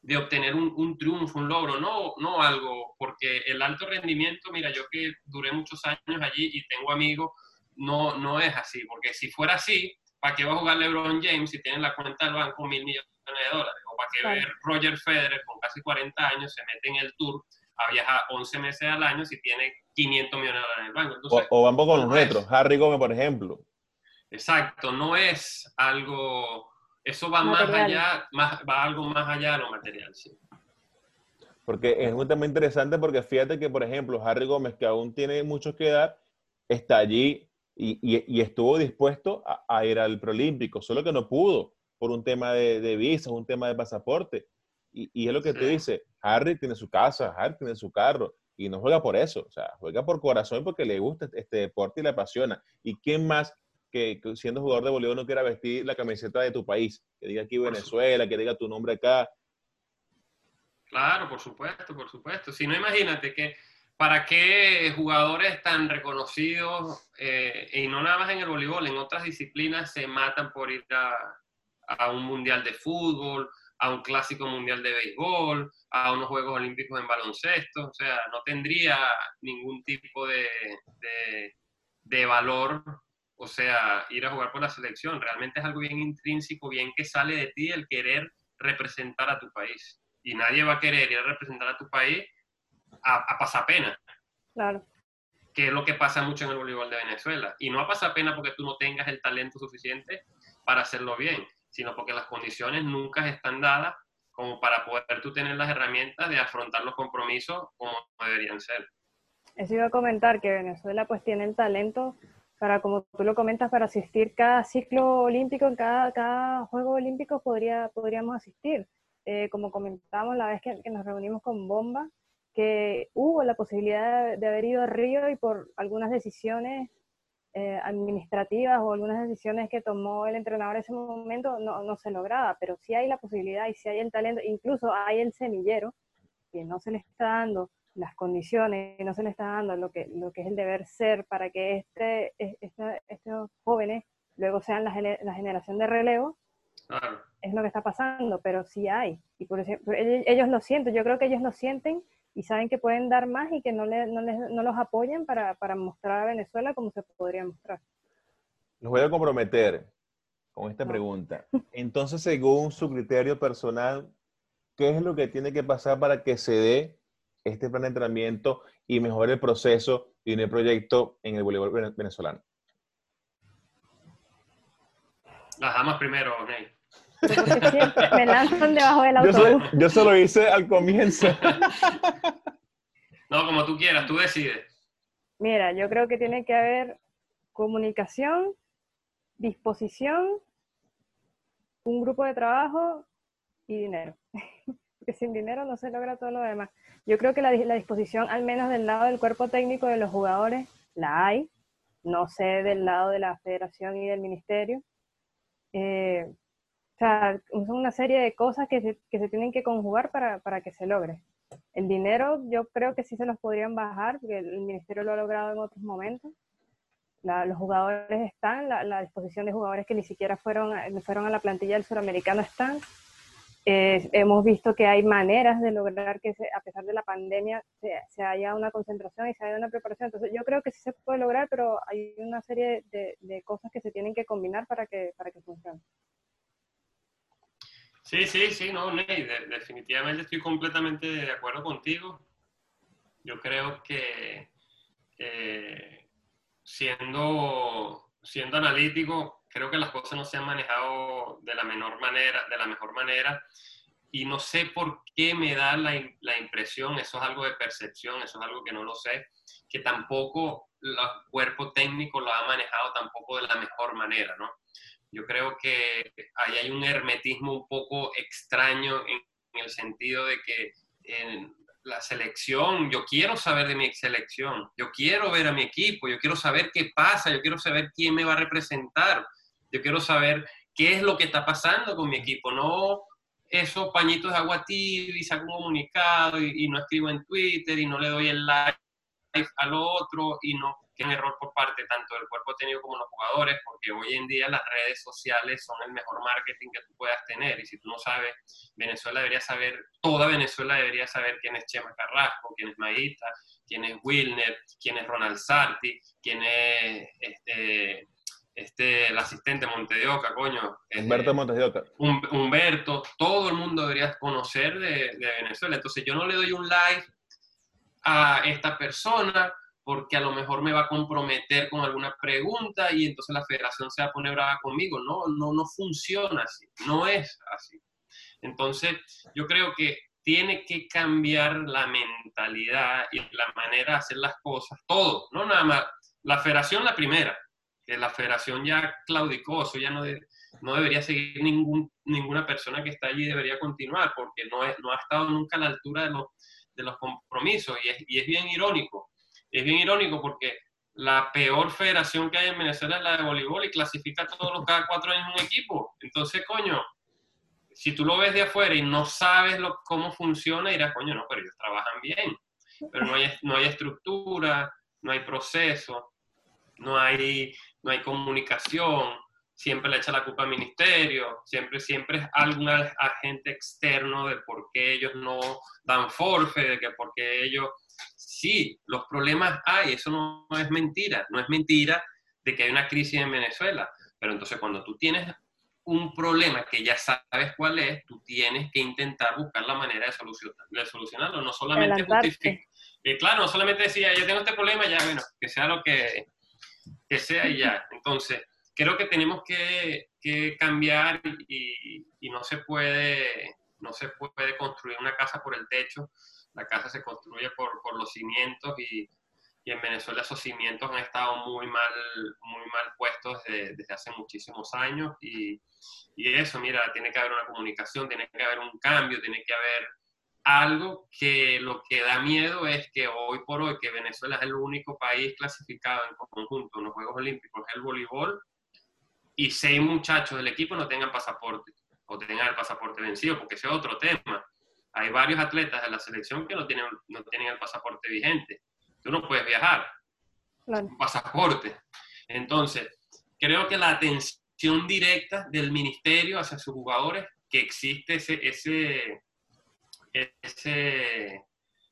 [0.03, 4.71] de obtener un, un, triunfo, un logro, no, no algo, porque el alto rendimiento, mira,
[4.71, 7.31] yo que duré muchos años allí y tengo amigos,
[7.77, 11.51] no, no es así, porque si fuera así, ¿para qué va a jugar LeBron James
[11.51, 13.83] si tiene la cuenta del banco mil millones de dólares?
[13.93, 17.43] ¿O para qué ver Roger Federer con casi 40 años se mete en el tour
[17.77, 21.47] a viajar 11 meses al año si tiene 500 millones de dólares en el banco?
[21.51, 23.61] o, vamos con los retros, Harry Gómez, por ejemplo.
[24.31, 26.71] Exacto, no es algo,
[27.05, 30.39] eso va más allá, más, va algo más allá de lo material, sí.
[31.65, 35.43] Porque es muy también interesante porque fíjate que, por ejemplo, Harry Gómez, que aún tiene
[35.43, 36.19] mucho que dar,
[36.69, 42.25] está allí y, estuvo dispuesto a, ir al Prolímpico, solo que no pudo por un
[42.25, 44.47] tema de, de visas, un tema de pasaporte.
[44.93, 48.69] Y, es lo que tú dices, Harry tiene su casa, Harry tiene su carro, y
[48.69, 52.03] no juega por eso, o sea, juega por corazón porque le gusta este deporte y
[52.03, 52.63] le apasiona.
[52.83, 53.55] ¿Y quién más
[53.91, 57.03] que, siendo jugador de voleibol no quiera vestir la camiseta de tu país?
[57.21, 59.29] Que diga aquí Venezuela, que diga tu nombre acá.
[60.87, 62.53] Claro, por supuesto, por supuesto.
[62.53, 63.57] Si no, imagínate que
[64.01, 69.25] ¿Para qué jugadores tan reconocidos, eh, y no nada más en el voleibol, en otras
[69.25, 74.95] disciplinas se matan por ir a, un mundial de fútbol, a un clásico mundial de
[74.95, 77.89] béisbol, a unos Juegos Olímpicos en baloncesto?
[77.89, 78.99] O sea, no tendría
[79.43, 80.49] ningún tipo de,
[82.03, 82.83] de valor,
[83.43, 85.19] o sea, ir a jugar por la selección.
[85.19, 89.51] Realmente es algo bien intrínseco, bien que sale de ti el querer representar a tu
[89.51, 89.99] país.
[90.23, 92.23] Y nadie va a querer ir a representar a tu país
[93.03, 93.99] a, pasar pena.
[94.53, 94.87] Claro.
[95.55, 97.55] Que es lo que pasa mucho en el voleibol de Venezuela.
[97.59, 100.25] Y no a pasar pena porque tú no tengas el talento suficiente
[100.67, 103.95] para hacerlo bien, sino porque las condiciones nunca están dadas
[104.33, 107.93] como para poder tú tener las herramientas de afrontar los compromisos como
[108.23, 108.87] deberían ser.
[109.57, 112.19] Eso iba a comentar que Venezuela pues tiene el talento
[112.61, 117.41] para, como tú lo comentas, para asistir cada ciclo olímpico, en cada, cada Juego Olímpico
[117.41, 118.87] podría, podríamos asistir.
[119.25, 122.11] Eh, como comentamos la vez que, nos reunimos con Bomba,
[122.55, 126.91] que hubo la posibilidad de haber ido a Río y por algunas decisiones
[127.55, 132.11] eh, administrativas o algunas decisiones que tomó el entrenador en ese momento no, no, se
[132.11, 135.95] lograba, pero sí hay la posibilidad y sí hay el talento, incluso hay el semillero
[136.53, 137.71] que no se le está dando
[138.01, 141.25] las condiciones, no se le está dando lo que, lo que es el deber ser
[141.27, 144.05] para que este, este estos jóvenes
[144.37, 146.39] luego sean la, la generación de relevo,
[147.43, 149.21] es lo que está pasando, pero sí hay.
[149.39, 152.03] Y por eso, ellos lo sienten, yo creo que ellos lo sienten
[152.35, 155.27] y saben que pueden dar más y que no, le, no, les, no los apoyen
[155.27, 157.81] para, para, mostrar a Venezuela como se podría mostrar.
[158.81, 159.87] Los voy a comprometer
[160.53, 161.47] con esta pregunta.
[161.73, 164.11] Entonces, según su criterio personal,
[164.77, 167.00] ¿qué es lo que tiene que pasar para que se dé
[167.45, 172.43] este plan de entrenamiento y mejore el proceso y el proyecto en el voleibol venezolano?
[175.59, 176.81] Las damas primero, Ney
[178.17, 179.63] me lanzan debajo del autobús.
[179.73, 181.29] Yo, solo, hice al comienzo.
[183.29, 184.67] No, como tú quieras, tú decides.
[185.39, 186.99] Mira, yo creo que tiene que haber
[187.53, 188.55] comunicación,
[189.37, 190.39] disposición,
[191.85, 193.07] un grupo de trabajo
[193.67, 194.17] y dinero.
[195.01, 196.71] Porque sin dinero no se logra todo lo demás.
[197.07, 200.69] Yo creo que la, disposición, al menos del lado del cuerpo técnico de los jugadores,
[200.95, 201.51] la hay.
[202.03, 204.83] No sé del lado de la federación y del ministerio.
[205.73, 210.11] Eh, o sea, son una serie de cosas que se, que se tienen que conjugar
[210.11, 211.19] para, para, que se logre.
[211.73, 215.17] El dinero yo creo que sí se los podrían bajar, porque el ministerio lo ha
[215.17, 216.33] logrado en otros momentos.
[217.23, 220.73] los jugadores están, la, la, disposición de jugadores que ni siquiera fueron,
[221.03, 222.79] fueron a la plantilla del suramericano están.
[223.67, 227.93] Eh, hemos visto que hay maneras de lograr que, a pesar de la pandemia, se,
[228.09, 230.07] se, haya una concentración y se haya una preparación.
[230.07, 233.81] Entonces, yo creo que sí se puede lograr, pero hay una serie de, cosas que
[233.81, 235.81] se tienen que combinar para que, para que funcione.
[238.03, 242.19] Sí, sí, sí, no, Ney, definitivamente estoy completamente de acuerdo contigo.
[243.25, 244.49] Yo creo que
[246.63, 252.47] siendo, siendo analítico, creo que las cosas no se han manejado de la menor manera,
[252.49, 253.45] de la mejor manera.
[254.13, 258.23] Y no sé por qué me da la, la impresión, eso es algo de percepción,
[258.23, 259.27] eso es algo que no lo sé,
[259.69, 260.97] que tampoco el
[261.31, 264.51] cuerpo técnico lo ha manejado tampoco de la mejor manera, ¿no?
[265.13, 269.21] Yo creo que ahí hay un hermetismo un poco extraño en,
[269.53, 270.73] el sentido de que
[271.03, 271.53] en
[271.83, 276.21] la selección, yo quiero saber de mi selección, yo quiero ver a mi equipo, yo
[276.21, 279.27] quiero saber qué pasa, yo quiero saber quién me va a representar,
[279.71, 283.03] yo quiero saber qué es lo que está pasando con mi equipo, no
[283.49, 287.87] esos pañitos de agua tibia y saco un comunicado y, no escribo en Twitter y
[287.87, 288.79] no le doy el like
[289.57, 292.99] al otro y no que es un error por parte tanto del cuerpo técnico como
[292.99, 296.95] los jugadores, porque hoy en día las redes sociales son el mejor marketing que tú
[296.95, 297.59] puedas tener.
[297.59, 298.35] Y si tú no sabes,
[298.77, 303.27] Venezuela debería saber, toda Venezuela debería saber quién es Chema Carrasco, quién es Maíta,
[303.67, 308.09] quién es Wilner, quién es Ronald Sarti, quién es este,
[308.55, 310.79] este, el asistente Montedioca, coño.
[310.97, 311.85] Humberto Montedioca.
[311.99, 315.77] Humberto, todo el mundo debería conocer de, de Venezuela.
[315.77, 317.07] Entonces yo no le doy un like
[318.03, 319.53] a esta persona
[319.83, 323.91] porque a lo mejor me va a comprometer con alguna pregunta y entonces la federación
[323.91, 324.99] se va a poner brava conmigo.
[325.01, 327.81] No, no, no funciona así, no es así.
[328.43, 328.97] Entonces,
[329.35, 334.79] yo creo que tiene que cambiar la mentalidad y la manera de hacer las cosas,
[334.87, 335.87] todo, no nada más.
[336.23, 337.37] La federación la primera,
[337.97, 340.03] la federación ya claudicó, eso ya no,
[340.63, 344.97] no debería seguir ningún, ninguna persona que está allí, debería continuar, porque no, no ha
[344.97, 346.27] estado nunca a la altura de los,
[346.75, 349.11] de los compromisos y es, y es bien irónico
[349.51, 350.59] es bien irónico porque
[350.95, 354.65] la peor federación que hay en Venezuela es la de voleibol y clasifica todos los
[354.65, 355.97] cada cuatro años un equipo.
[356.01, 356.83] Entonces, coño,
[357.73, 361.41] si tú lo ves de afuera y no sabes cómo funciona, dirás, coño, no, pero
[361.41, 362.37] ellos trabajan bien.
[362.93, 364.73] Pero no hay, no hay estructura,
[365.03, 366.13] no hay proceso,
[366.79, 369.15] no hay, no hay comunicación,
[369.55, 374.71] siempre le echa la culpa al ministerio, siempre, siempre es algún agente externo de por
[374.73, 375.39] qué ellos no
[375.85, 377.69] dan forfe, de que por qué ellos
[378.17, 382.03] sí, los problemas hay, eso no, es mentira, no es mentira
[382.43, 385.31] de que hay una crisis en Venezuela, pero entonces cuando tú tienes
[385.85, 390.87] un problema que ya sabes cuál es, tú tienes que intentar buscar la manera de,
[390.87, 392.59] solucionarlo, no solamente justificar.
[393.03, 396.27] Eh, claro, no solamente decir, yo tengo este problema, ya, bueno, que sea lo que,
[397.11, 397.87] que sea y ya.
[397.91, 398.41] Entonces,
[398.75, 400.09] creo que tenemos que,
[400.59, 406.11] cambiar y, y, no se puede no se puede construir una casa por el techo
[406.55, 409.09] la casa se construye por, por los cimientos y,
[409.65, 411.93] y, en Venezuela esos cimientos han estado muy mal,
[412.43, 415.61] muy mal puestos desde, desde hace muchísimos años y,
[416.17, 419.55] y, eso, mira, tiene que haber una comunicación, tiene que haber un cambio, tiene que
[419.55, 419.89] haber
[420.45, 424.55] algo que lo que da miedo es que hoy por hoy, que Venezuela es el
[424.55, 428.41] único país clasificado en conjunto en los Juegos Olímpicos, el voleibol,
[429.37, 431.73] y seis muchachos del equipo no tengan pasaporte
[432.07, 434.45] o tengan el pasaporte vencido, porque ese es otro tema
[434.93, 438.63] hay varios atletas de la selección que no tienen, no tienen el pasaporte vigente.
[439.03, 439.87] Tú no puedes viajar.
[440.67, 441.77] Un pasaporte.
[442.29, 442.89] Entonces,
[443.39, 449.23] creo que la atención directa del ministerio hacia sus jugadores, que existe ese, ese,
[450.13, 451.45] ese,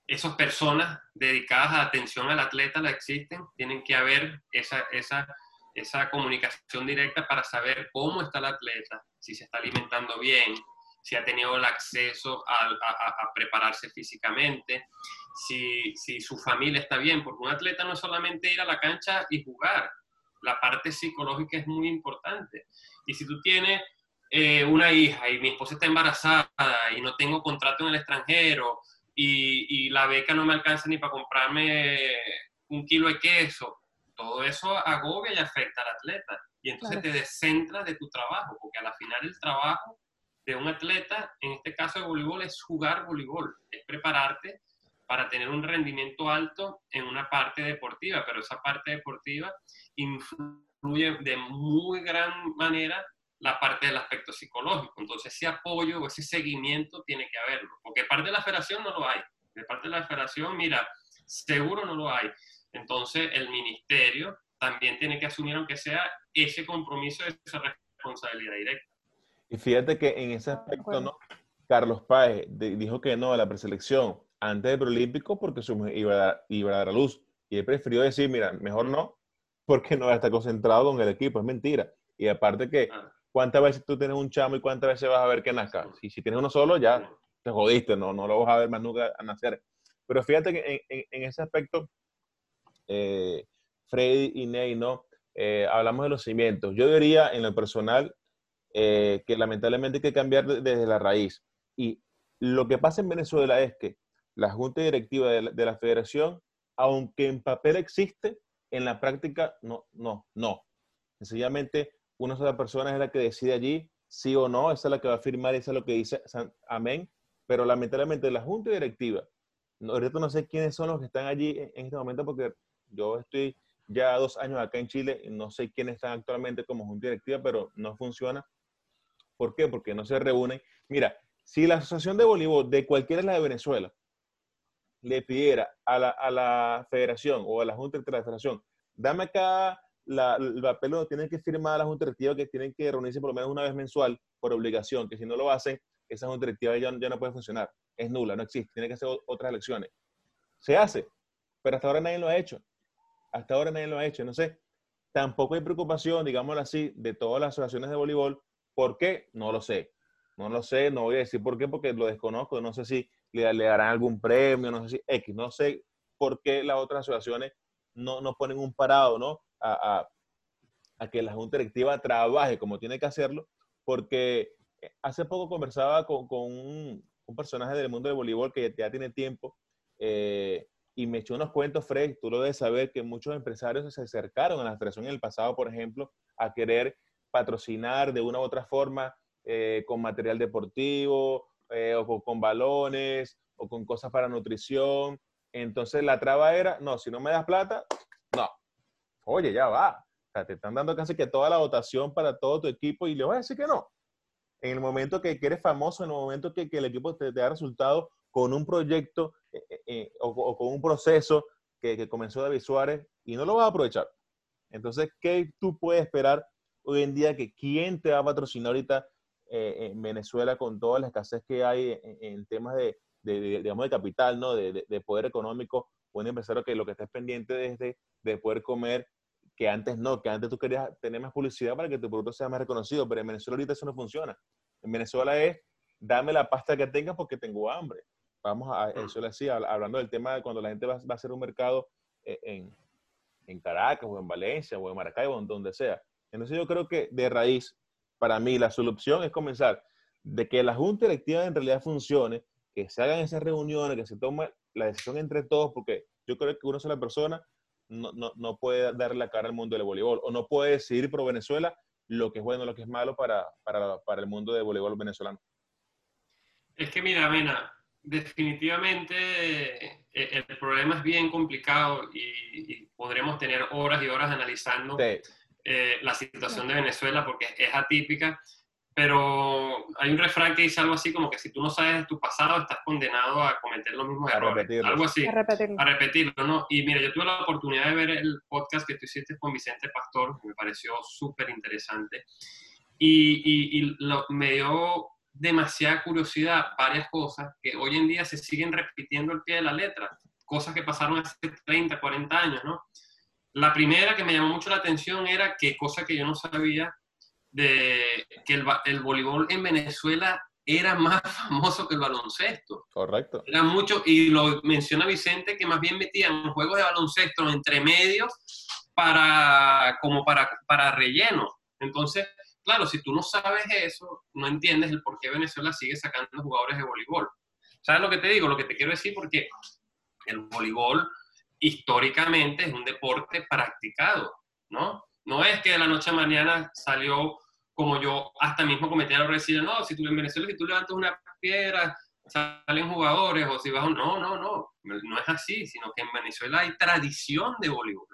[0.06, 5.26] esas personas dedicadas a atención al atleta, la existen, tienen que haber esa, esa,
[5.74, 10.54] esa comunicación directa para saber cómo está el atleta, si se está alimentando bien,
[11.02, 12.70] si ha tenido el acceso a,
[13.34, 14.86] prepararse físicamente,
[15.46, 18.80] si, si, su familia está bien, porque un atleta no es solamente ir a la
[18.80, 19.90] cancha y jugar,
[20.42, 22.66] la parte psicológica es muy importante.
[23.06, 23.80] Y si tú tienes
[24.30, 26.50] eh, una hija y mi esposa está embarazada
[26.96, 28.80] y no tengo contrato en el extranjero
[29.14, 31.98] y, y la beca no me alcanza ni para comprarme
[32.68, 33.78] un kilo de queso,
[34.14, 36.38] todo eso agobia y afecta al atleta.
[36.60, 39.98] Y entonces te descentras de tu trabajo, porque a la final el trabajo
[40.44, 44.62] de un atleta, en este caso de voleibol, es jugar voleibol, es prepararte
[45.06, 49.52] para tener un rendimiento alto en una parte deportiva, pero esa parte deportiva
[49.96, 53.04] influye de muy gran manera
[53.40, 54.94] la parte del aspecto psicológico.
[54.96, 58.90] Entonces, ese apoyo o ese seguimiento tiene que haberlo, porque parte de la federación no
[58.90, 59.20] lo hay.
[59.54, 60.86] De parte de la federación, mira,
[61.26, 62.30] seguro no lo hay.
[62.72, 68.86] Entonces, el ministerio también tiene que asumir, aunque sea ese compromiso, esa responsabilidad directa.
[69.50, 71.16] Y fíjate que en ese aspecto, ¿no?
[71.68, 76.16] Carlos Páez dijo que no a la preselección antes del preolímpico porque su iba a,
[76.16, 77.20] dar, iba a dar a luz.
[77.50, 79.18] Y él prefirió decir, mira, mejor no,
[79.64, 81.38] porque no va a estar concentrado con el equipo.
[81.38, 81.92] Es mentira.
[82.16, 83.12] Y aparte que, ah.
[83.38, 85.88] ¿Cuántas veces tú tienes un chamo y cuántas veces vas a ver que nazca?
[86.02, 87.08] Y si tienes uno solo, ya
[87.44, 89.62] te jodiste, no, no lo vas a ver más nunca a nacer.
[90.08, 91.88] Pero fíjate que en, en, ese aspecto,
[92.88, 93.44] eh,
[93.86, 95.06] Freddy y Ney, ¿no?
[95.36, 96.74] Eh, hablamos de los cimientos.
[96.74, 98.12] Yo diría, en lo personal,
[98.74, 101.44] eh, que lamentablemente hay que cambiar desde la raíz.
[101.76, 102.02] Y
[102.40, 103.98] lo que pasa en Venezuela es que
[104.34, 106.40] la junta directiva de la, federación,
[106.76, 108.40] aunque en papel existe,
[108.72, 110.64] en la práctica no, no, no.
[111.20, 115.00] Sencillamente una sola persona es la que decide allí sí o no, esa es la
[115.00, 116.22] que va a firmar, esa es lo que dice
[116.68, 117.10] amén,
[117.46, 119.24] pero lamentablemente la junta directiva,
[119.80, 122.54] ahorita no sé quiénes son los que están allí en, este momento porque
[122.90, 127.06] yo estoy ya dos años acá en Chile no sé quiénes están actualmente como junta
[127.06, 128.46] directiva, pero no funciona
[129.38, 129.68] ¿Por qué?
[129.68, 130.60] Porque no se reúnen.
[130.88, 133.94] Mira, si la Asociación de Voleibol de cualquiera la de Venezuela
[135.00, 138.62] le pidiera a la, federación o a la Junta de la Federación,
[138.96, 142.90] dame acá la, el papel donde tienen que firmar la junta directiva que tienen que
[142.90, 145.78] reunirse por lo menos una vez mensual por obligación, que si no lo hacen,
[146.08, 149.08] esa junta directiva ya, ya no puede funcionar, es nula, no existe, tiene que hacer
[149.26, 149.90] otras elecciones.
[150.58, 151.06] Se hace,
[151.62, 152.60] pero hasta ahora nadie lo ha hecho.
[153.32, 154.24] Hasta ahora nadie lo ha hecho.
[154.24, 154.58] No sé,
[155.12, 158.42] tampoco hay preocupación, digámoslo así, de todas las asociaciones de voleibol.
[158.74, 159.28] ¿Por qué?
[159.32, 159.92] No lo sé.
[160.36, 162.60] No lo sé, no voy a decir por qué, porque lo desconozco.
[162.60, 165.34] No sé si le, le darán algún premio, no sé si X.
[165.34, 165.84] No sé
[166.16, 167.52] por qué las otras asociaciones
[167.94, 169.40] no, no ponen un parado, ¿no?
[169.60, 170.08] A,
[171.12, 173.48] que la Junta Directiva trabaje como tiene que hacerlo,
[173.84, 178.90] porque eh, hace poco conversaba con, con un, personaje del mundo del voleibol que ya
[178.90, 179.54] tiene tiempo
[179.98, 184.02] eh, y me echó unos cuentos, Fred, tú lo debes saber, que muchos empresarios se
[184.02, 186.96] acercaron a la federación en el pasado, por ejemplo, a querer
[187.30, 189.14] patrocinar de una u otra forma
[189.44, 191.48] eh, con material deportivo
[191.96, 195.20] o con, balones o con cosas para nutrición.
[195.52, 197.84] Entonces la traba era, no, si no me das plata,
[198.34, 198.48] no.
[199.30, 199.90] Oye, ya va.
[199.90, 203.14] O sea, te están dando casi que toda la dotación para todo tu equipo y
[203.14, 203.86] le voy a decir que no.
[204.62, 208.06] En el momento que, eres famoso, en el momento que, el equipo te, da resultados,
[208.30, 211.44] con un proyecto eh, eh, eh, o, con un proceso
[211.82, 214.08] que, que, comenzó David Suárez y no lo vas a aprovechar.
[214.70, 216.46] Entonces, ¿qué tú puedes esperar
[216.84, 219.06] hoy en día que quién te va a patrocinar ahorita
[219.50, 224.54] en Venezuela con toda la escasez que hay en, temas de, digamos, de capital, ¿no?
[224.54, 225.90] De, de, poder económico?
[226.12, 229.06] Un empresario que lo que estés pendiente desde de poder comer,
[229.58, 232.48] que antes no, que antes tú querías tener más publicidad para que tu producto sea
[232.48, 234.38] más reconocido, pero en Venezuela ahorita eso no funciona.
[234.82, 235.58] En Venezuela es,
[235.98, 238.04] dame la pasta que tengas porque tengo hambre
[238.42, 241.32] vamos a, eso le decía, hablando del tema de cuando la gente va, a hacer
[241.32, 241.88] un mercado
[242.24, 242.76] eh, en,
[243.46, 246.00] en, Caracas o en Valencia o en Maracaibo, o donde sea.
[246.30, 247.76] Entonces yo creo que de raíz,
[248.18, 249.82] para mí, la solución es comenzar
[250.22, 252.44] de que la junta electiva en realidad funcione,
[252.74, 256.58] que se hagan esas reuniones, que se tome la decisión entre todos, porque yo creo
[256.58, 257.42] que una sola persona
[257.88, 261.10] no, no, no puede darle la cara al mundo del voleibol o no puede decidir
[261.10, 261.74] por Venezuela
[262.08, 264.96] lo que es bueno, lo que es malo para, para, para el mundo del voleibol
[264.96, 265.40] venezolano.
[266.76, 269.14] Es que mira, Mena, definitivamente
[269.84, 276.14] eh, el problema es bien complicado y, podremos tener horas y horas analizando eh, la
[276.14, 278.40] situación de Venezuela porque es atípica,
[278.98, 282.06] pero hay un refrán que dice algo así como que si tú no sabes de
[282.06, 284.68] tu pasado estás condenado a cometer los mismos errores.
[284.84, 285.24] Algo así.
[285.24, 285.76] A repetirlo.
[285.78, 286.66] A repetirlo, ¿no?
[286.68, 289.88] Y mira, yo tuve la oportunidad de ver el podcast que tú hiciste con Vicente
[289.90, 292.24] Pastor, que me pareció súper interesante.
[292.98, 298.72] Y, y, lo, me dio demasiada curiosidad varias cosas que hoy en día se siguen
[298.72, 300.10] repitiendo al pie de la letra,
[300.44, 302.82] cosas que pasaron hace 30, 40 años, ¿no?
[303.52, 306.92] La primera que me llamó mucho la atención era que cosa que yo no sabía,
[307.58, 312.86] de que el, el voleibol en Venezuela era más famoso que el baloncesto.
[312.92, 313.42] Correcto.
[313.46, 318.32] Era mucho, y lo menciona Vicente, que más bien metían juegos de baloncesto entre medios
[318.94, 321.48] para, como para, para relleno.
[321.80, 322.26] Entonces,
[322.68, 326.76] Claro, si tú no sabes eso, no entiendes el por qué Venezuela sigue sacando jugadores
[326.76, 327.26] de voleibol.
[327.80, 328.46] ¿Sabes lo que te digo?
[328.46, 329.48] Lo que te quiero decir porque
[330.26, 331.08] el voleibol
[331.58, 334.30] históricamente es un deporte practicado,
[334.68, 335.02] ¿no?
[335.24, 337.38] No es que de la noche a mañana salió
[337.78, 340.66] como yo hasta mismo cometí el error de no, si tú en Venezuela, si tú
[340.66, 341.96] levantas una piedra,
[342.26, 346.58] salen jugadores, o si vas no, no, no, no es así, sino que en Venezuela
[346.58, 348.04] hay tradición de voleibol.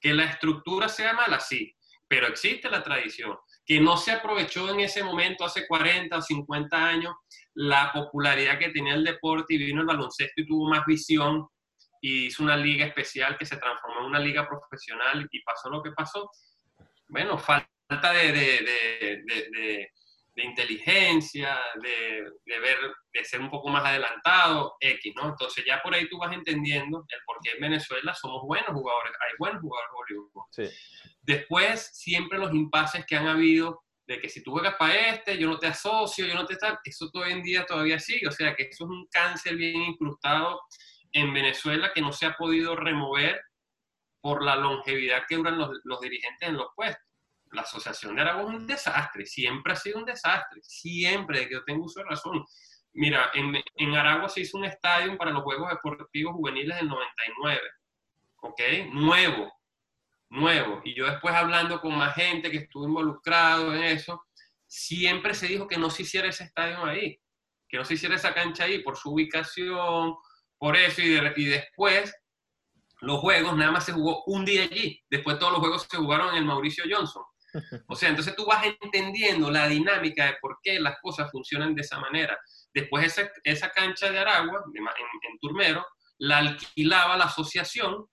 [0.00, 1.70] Que la estructura sea mala, sí,
[2.08, 3.36] pero existe la tradición
[3.66, 7.14] que no se aprovechó en ese momento, hace 40 o 50 años,
[7.52, 11.46] la popularidad que tenía el deporte y vino el baloncesto y tuvo más visión
[12.00, 15.82] y hizo una liga especial que se transformó en una liga profesional y pasó lo
[15.82, 16.30] que pasó.
[17.06, 19.90] Bueno, falta de, de, de,
[20.34, 22.78] de inteligencia, de, ver,
[23.12, 25.28] de ser un poco más adelantado, X, ¿no?
[25.28, 29.12] Entonces ya por ahí tú vas entendiendo el por qué en Venezuela somos buenos jugadores,
[29.20, 29.90] hay buenos jugadores
[30.50, 30.64] Sí.
[31.22, 35.46] Después, siempre los impases que han habido de que si tú juegas para este, yo
[35.46, 38.56] no te asocio, yo no te está, eso hoy en día todavía sigue, o sea
[38.56, 40.60] que eso es un cáncer bien incrustado
[41.12, 43.40] en Venezuela que no se ha podido remover
[44.20, 47.09] por la longevidad que duran los, los dirigentes en los puestos
[47.52, 51.54] la Asociación de Aragua es un desastre, siempre ha sido un desastre, siempre, de que
[51.54, 52.44] yo tengo uso de razón.
[52.92, 57.60] Mira, en, en Aragua se hizo un estadio para los Juegos Deportivos Juveniles del 99,
[58.42, 58.60] ¿ok?
[58.92, 59.52] Nuevo,
[60.30, 60.80] nuevo.
[60.84, 64.24] Y yo después hablando con más gente que estuvo involucrado en eso,
[64.66, 67.20] siempre se dijo que no se hiciera ese estadio ahí,
[67.68, 70.14] que no se hiciera esa cancha ahí por su ubicación,
[70.58, 72.14] por eso, y, y después
[73.00, 76.30] los juegos nada más se jugó un día allí, después todos los juegos se jugaron
[76.30, 77.24] en el Mauricio Johnson.
[77.88, 81.82] O sea, entonces tú vas entendiendo la dinámica de por qué las cosas funcionan de
[81.82, 82.38] esa manera.
[82.72, 85.86] Después esa, esa cancha de Aragua, en, Turmero,
[86.18, 88.06] la alquilaba la asociación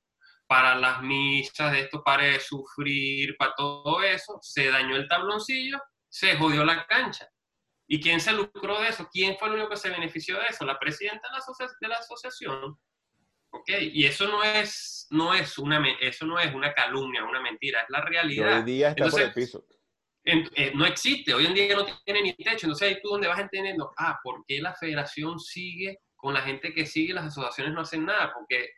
[0.47, 5.80] para las misas de estos pares de sufrir, para todo eso, se dañó el tabloncillo,
[6.09, 7.27] se jodió la cancha.
[7.89, 9.07] ¿Y quién se lucró de eso?
[9.11, 10.65] ¿Quién fue el único que se benefició de eso?
[10.65, 12.77] La presidenta de la, asociación.
[13.52, 13.69] ¿Ok?
[13.94, 17.90] Y eso no es, no es una, eso no es una calumnia, una mentira, es
[17.90, 18.60] la realidad.
[18.60, 19.65] hoy día está por el piso.
[20.30, 22.65] Eh, no existe, hoy en día no tiene ni techo.
[22.65, 26.74] Entonces ahí tú donde vas entendiendo, ah, ¿por qué la federación sigue con la gente
[26.74, 28.34] que sigue las asociaciones no hacen nada?
[28.34, 28.69] Porque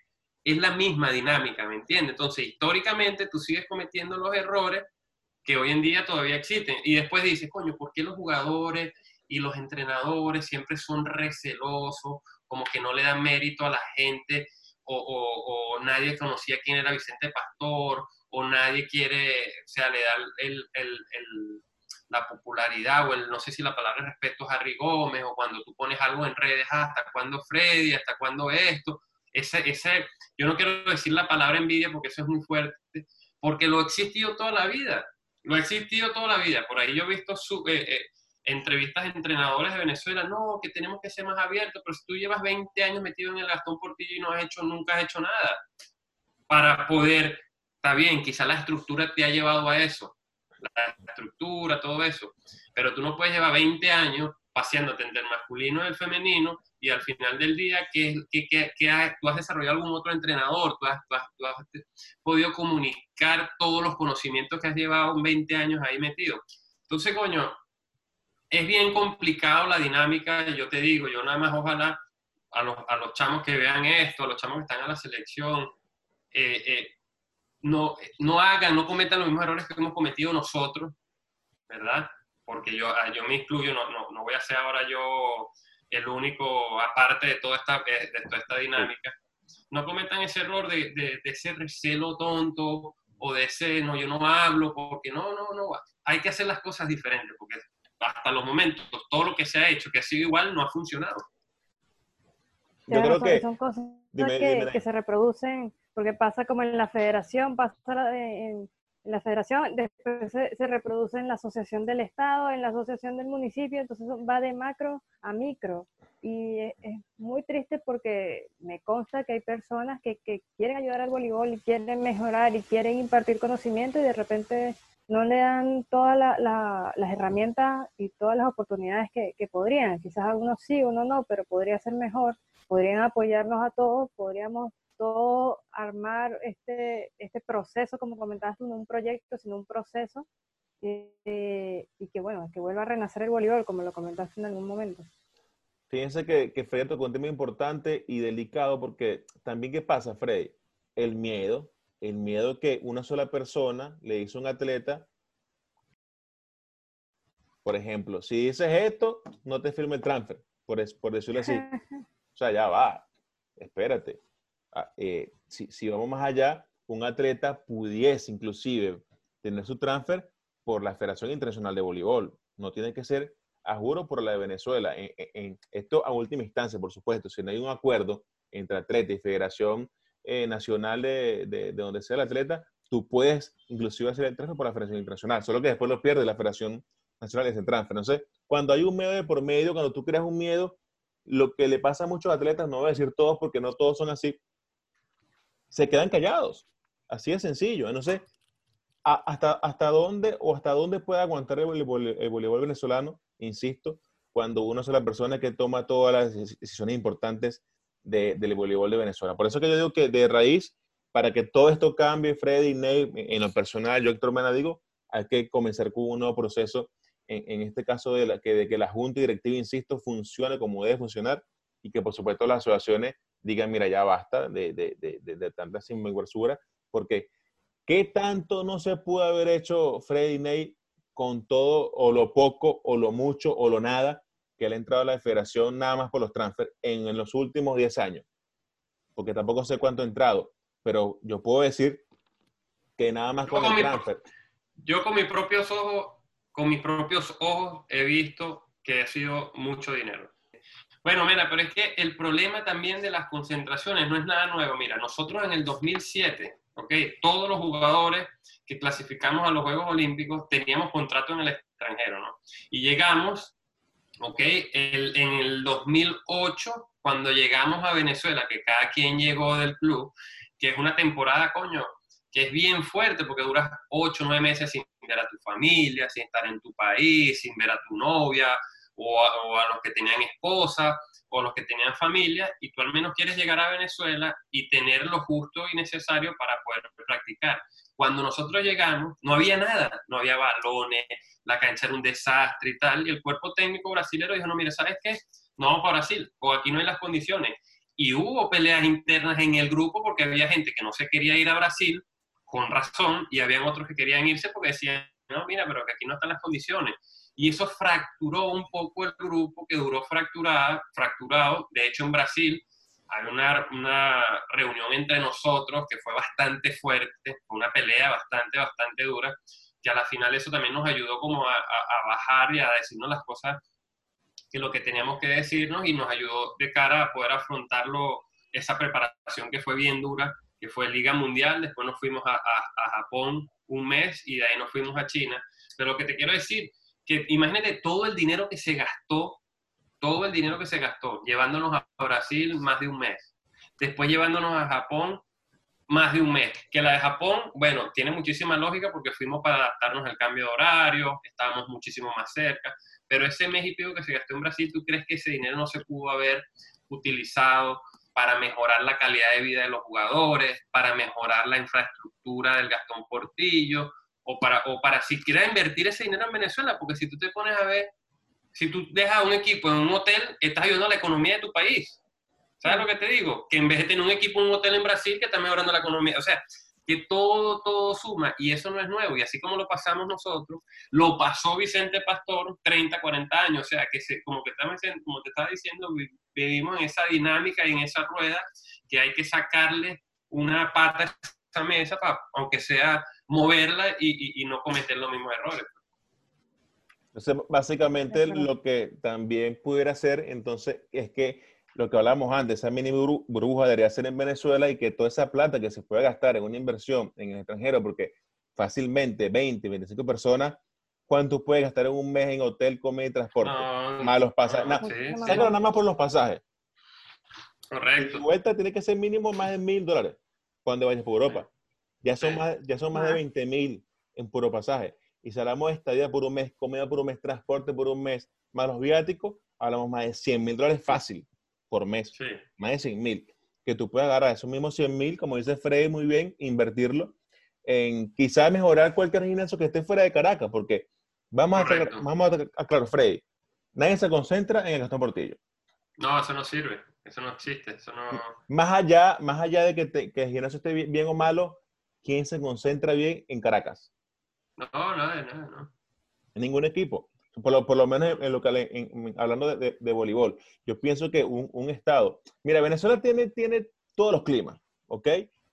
[0.43, 2.11] es la misma dinámica, ¿me entiendes?
[2.11, 4.83] Entonces, históricamente tú sigues cometiendo los errores
[5.43, 6.75] que hoy en día todavía existen.
[6.83, 8.93] Y después dices, coño, ¿por qué los jugadores
[9.27, 14.47] y los entrenadores siempre son recelosos, como que no le dan mérito a la gente,
[14.89, 20.65] o, nadie conocía quién era Vicente Pastor, o nadie quiere, o sea, le da el,
[22.09, 25.63] la popularidad, o el, no sé si la palabra respeto es Harry Gómez, o cuando
[25.63, 29.01] tú pones algo en redes, ah, hasta cuándo Freddy, hasta cuándo esto,
[29.31, 30.07] ese, ese,
[30.37, 32.75] yo no quiero decir la palabra envidia porque eso es muy fuerte,
[33.39, 35.05] porque lo ha existido toda la vida,
[35.43, 36.65] lo ha existido toda la vida.
[36.67, 38.05] Por ahí yo he visto su, eh, eh,
[38.43, 42.15] entrevistas de entrenadores de Venezuela, no, que tenemos que ser más abiertos, pero si tú
[42.15, 45.21] llevas 20 años metido en el Gastón Portillo y no has hecho, nunca has hecho
[45.21, 45.57] nada,
[46.47, 47.39] para poder,
[47.75, 50.15] está bien, quizá la estructura te ha llevado a eso,
[50.75, 52.33] la estructura, todo eso,
[52.73, 56.89] pero tú no puedes llevar 20 años paseándote entre el masculino y el femenino y
[56.89, 60.75] al final del día, ¿qué, qué, qué, tú has desarrollado algún otro entrenador?
[60.79, 60.99] ¿Tú has,
[61.37, 61.55] tú, has,
[62.23, 66.41] podido comunicar todos los conocimientos que has llevado 20 años ahí metido?
[66.83, 67.53] Entonces, coño,
[68.49, 71.99] es bien complicado la dinámica, yo te digo, yo nada más ojalá
[72.51, 74.95] a los, a los chamos que vean esto, a los chamos que están a la
[74.95, 75.69] selección,
[76.31, 76.87] eh, eh,
[77.61, 80.93] no, no hagan, no cometan los mismos errores que hemos cometido nosotros,
[81.67, 82.09] ¿verdad?
[82.43, 85.51] Porque yo, ah, yo me incluyo, no, no, no voy a ser ahora yo
[85.91, 89.13] el único, aparte de toda esta, eh, de toda esta dinámica,
[89.71, 94.25] no cometan ese error de, de, ese recelo tonto o de ese, no, yo no
[94.25, 95.69] hablo, porque no, no, no,
[96.05, 97.59] hay que hacer las cosas diferentes, porque
[97.99, 100.69] hasta los momentos, todo lo que se ha hecho, que ha sido igual, no ha
[100.69, 101.17] funcionado.
[102.87, 103.39] Yo creo que...
[103.39, 103.85] Son cosas
[104.15, 108.69] que, que, se reproducen, porque pasa como en la federación, pasa en,
[109.05, 113.27] en la federación, después se, reproduce en la asociación del Estado, en la asociación del
[113.27, 115.87] municipio, entonces va de macro a micro.
[116.21, 116.75] Y es,
[117.17, 120.19] muy triste porque me consta que hay personas que,
[120.57, 124.75] quieren ayudar al voleibol y quieren mejorar y quieren impartir conocimiento y de repente
[125.09, 129.99] no le dan todas las herramientas y todas las oportunidades que, que podrían.
[129.99, 132.35] Quizás algunos sí, uno no, pero podría ser mejor.
[132.67, 139.37] Podrían apoyarnos a todos, podríamos todo armar este, este proceso, como comentaste, no un proyecto,
[139.37, 140.27] sino un proceso,
[140.81, 144.67] eh, y que bueno, que vuelva a renacer el voleibol, como lo comentaste en algún
[144.67, 145.03] momento.
[145.87, 150.51] Fíjense que, que Freddy tocó un tema importante y delicado, porque también, ¿qué pasa, Freddy?
[150.95, 155.07] El miedo, el miedo que una sola persona le hizo a un atleta.
[157.63, 161.53] Por ejemplo, si dices esto, no te firme el transfer, por, por decirlo así.
[162.31, 163.05] O sea, ya va,
[163.57, 164.21] espérate.
[164.73, 169.01] Ah, eh, si, vamos más allá, un atleta pudiese inclusive
[169.41, 170.31] tener su transfer
[170.63, 172.37] por la Federación Internacional de Voleibol.
[172.57, 173.35] No tiene que ser,
[173.65, 174.93] a juro, por la de Venezuela.
[174.95, 179.19] En, esto a última instancia, por supuesto, si no hay un acuerdo entre atleta y
[179.19, 179.89] Federación
[180.23, 184.65] eh, Nacional de, de, donde sea el atleta, tú puedes inclusive hacer el transfer por
[184.65, 186.83] la Federación Internacional, solo que después lo pierde la Federación
[187.21, 187.97] Nacional de ese transfer.
[187.97, 190.77] Entonces, cuando hay un miedo de por medio, cuando tú creas un miedo,
[191.25, 193.97] lo que le pasa a muchos atletas, no voy a decir todos porque no todos
[193.97, 194.39] son así,
[195.69, 196.67] se quedan callados.
[197.07, 197.91] Así de sencillo.
[197.91, 198.21] No sé
[199.03, 203.99] hasta, hasta dónde o hasta dónde puede aguantar el voleibol, venezolano, insisto,
[204.31, 207.63] cuando uno es la persona que toma todas las decisiones importantes
[208.03, 209.35] del voleibol de Venezuela.
[209.35, 210.75] Por eso que yo digo que de raíz,
[211.11, 215.25] para que todo esto cambie, Freddy, Ney, en lo personal, yo Héctor Mena digo, hay
[215.25, 216.89] que comenzar con un nuevo proceso,
[217.27, 221.43] en, este caso de, que, de que la junta directiva, insisto, funcione como debe funcionar
[221.83, 225.79] y que por supuesto las asociaciones digan, mira, ya basta de, de, de, de tanta
[225.79, 226.59] sinvergüenzura,
[226.89, 227.29] porque
[227.85, 230.75] ¿qué tanto no se pudo haber hecho Freddy Ney
[231.13, 234.23] con todo o lo poco o lo mucho o lo nada
[234.59, 237.77] que le ha entrado a la federación nada más por los transfer en, los últimos
[237.77, 238.25] 10 años?
[239.15, 240.51] Porque tampoco sé cuánto ha entrado,
[240.83, 242.01] pero yo puedo decir
[242.97, 244.21] que nada más con, el transfer.
[244.75, 246.17] yo con mis propios ojos,
[246.51, 250.29] con mis propios ojos he visto que ha sido mucho dinero.
[251.03, 254.75] Bueno, mira, pero es que el problema también de las concentraciones no es nada nuevo.
[254.75, 256.93] Mira, nosotros en el 2007, ¿ok?
[257.21, 258.27] Todos los jugadores
[258.65, 262.39] que clasificamos a los Juegos Olímpicos teníamos contrato en el extranjero, ¿no?
[262.69, 263.57] Y llegamos,
[264.19, 264.39] ¿ok?
[264.73, 270.13] en el 2008, cuando llegamos a Venezuela, que cada quien llegó del club,
[270.57, 271.85] que es una temporada, coño,
[272.31, 276.09] que es bien fuerte porque duras 8 o 9 meses sin ver a tu familia,
[276.09, 278.57] sin estar en tu país, sin ver a tu novia
[278.95, 283.13] o a, los que tenían esposa o los que tenían familia y tú al menos
[283.13, 287.61] quieres llegar a Venezuela y tener lo justo y necesario para poder practicar.
[287.99, 291.03] Cuando nosotros llegamos no había nada, no había balones,
[291.43, 294.71] la cancha era un desastre y tal, y el cuerpo técnico brasileño dijo, no, mire,
[294.71, 295.17] ¿sabes qué?
[295.57, 297.51] No vamos para Brasil, o aquí no hay las condiciones.
[297.97, 301.49] Y hubo peleas internas en el grupo porque había gente que no se quería ir
[301.49, 302.01] a Brasil
[302.45, 306.05] con razón y habían otros que querían irse porque decían, no, mira, pero que aquí
[306.05, 306.95] no están las condiciones.
[307.35, 311.67] Y eso fracturó un poco el grupo que duró fracturado, fracturado.
[311.71, 312.63] De hecho, en Brasil
[313.31, 314.23] una, una,
[314.53, 319.33] reunión entre nosotros que fue bastante fuerte, fue una pelea bastante, bastante dura,
[319.81, 323.09] que a la final eso también nos ayudó como a, a, bajar y a decirnos
[323.09, 323.57] las cosas
[324.51, 328.21] que lo que teníamos que decirnos y nos ayudó de cara a poder afrontarlo,
[328.51, 332.89] esa preparación que fue bien dura que fue Liga Mundial, después nos fuimos a, a,
[332.97, 335.41] Japón un mes y de ahí nos fuimos a China.
[335.77, 336.69] Pero lo que te quiero decir,
[337.05, 339.37] que imagínate todo el dinero que se gastó,
[339.99, 343.35] todo el dinero que se gastó, llevándonos a Brasil más de un mes,
[343.79, 345.19] después llevándonos a Japón
[345.89, 346.51] más de un mes.
[346.69, 350.51] Que la de Japón, bueno, tiene muchísima lógica porque fuimos para adaptarnos al cambio de
[350.51, 352.73] horario, estábamos muchísimo más cerca,
[353.07, 355.57] pero ese mes y pico que se gastó en Brasil, ¿tú crees que ese dinero
[355.57, 356.43] no se pudo haber
[356.89, 357.81] utilizado
[358.13, 363.05] para mejorar la calidad de vida de los jugadores, para mejorar la infraestructura del Gastón
[363.09, 363.91] Portillo,
[364.23, 367.57] o para, o para siquiera invertir ese dinero en Venezuela, porque si tú te pones
[367.57, 367.87] a ver,
[368.59, 371.51] si tú dejas un equipo en un hotel, estás ayudando a la economía de tu
[371.53, 372.03] país.
[372.57, 373.47] ¿Sabes lo que te digo?
[373.49, 375.71] Que en vez de tener un equipo en un hotel en Brasil, que está mejorando
[375.71, 376.17] la economía.
[376.17, 376.43] O sea,
[376.85, 380.59] que todo, todo suma, y eso no es nuevo, y así como lo pasamos nosotros,
[380.91, 384.51] lo pasó Vicente Pastor 30, 40 años, o sea, que se, como, que
[385.05, 385.87] como te estaba diciendo,
[386.35, 388.43] vivimos en esa dinámica y en esa rueda
[388.89, 391.15] que hay que sacarle una pata a
[391.49, 395.63] esa mesa, para, aunque sea moverla y, y, no cometer los mismos errores.
[397.19, 401.43] Entonces, básicamente lo que también pudiera ser, entonces, es que
[401.75, 405.29] lo que hablamos antes, esa mini burbuja debería ser en Venezuela y que toda esa
[405.29, 408.13] plata que se puede gastar en una inversión en el extranjero, porque
[408.55, 410.57] fácilmente 20, 25 personas,
[411.05, 413.51] ¿cuánto puede gastar en un mes en hotel, comida y transporte?
[414.01, 414.65] más los pasajes.
[415.27, 416.41] nada más por los pasajes.
[417.69, 418.17] Correcto.
[418.17, 420.15] Tu vuelta tiene que ser mínimo más de mil dólares
[420.63, 421.49] cuando vayas por Europa.
[422.01, 423.85] Ya son, más, ya son más de 20 mil
[424.15, 424.95] en puro pasaje.
[425.21, 428.01] Y si hablamos de estadía por un mes, comida por un mes, transporte por un
[428.01, 431.27] mes, más los viáticos, hablamos más de 100 mil dólares fácil
[431.67, 432.11] por mes,
[432.57, 433.35] más de 100 mil,
[433.65, 437.13] que tú puedas agarrar esos mismos 100 mil, como dice Freddy muy bien, invertirlo
[437.63, 440.87] en quizá mejorar cualquier gimnasio que esté fuera de Caracas, porque
[441.29, 443.21] vamos a, vamos a aclarar, Freddy,
[443.73, 445.35] nadie se concentra en el Gastón Portillo.
[445.97, 448.19] No, eso no sirve, eso no existe, eso no...
[448.47, 451.59] Más allá, más allá de que, que el gimnasio esté bien, o malo,
[452.03, 453.93] ¿quién se concentra bien en Caracas?
[454.59, 455.71] No, nada, nada, no.
[456.35, 457.09] En ningún equipo
[457.41, 461.23] por lo, por lo menos en, lo que, hablando de, de, voleibol, yo pienso que
[461.23, 465.07] un, un, estado, mira, Venezuela tiene, tiene todos los climas, ¿ok?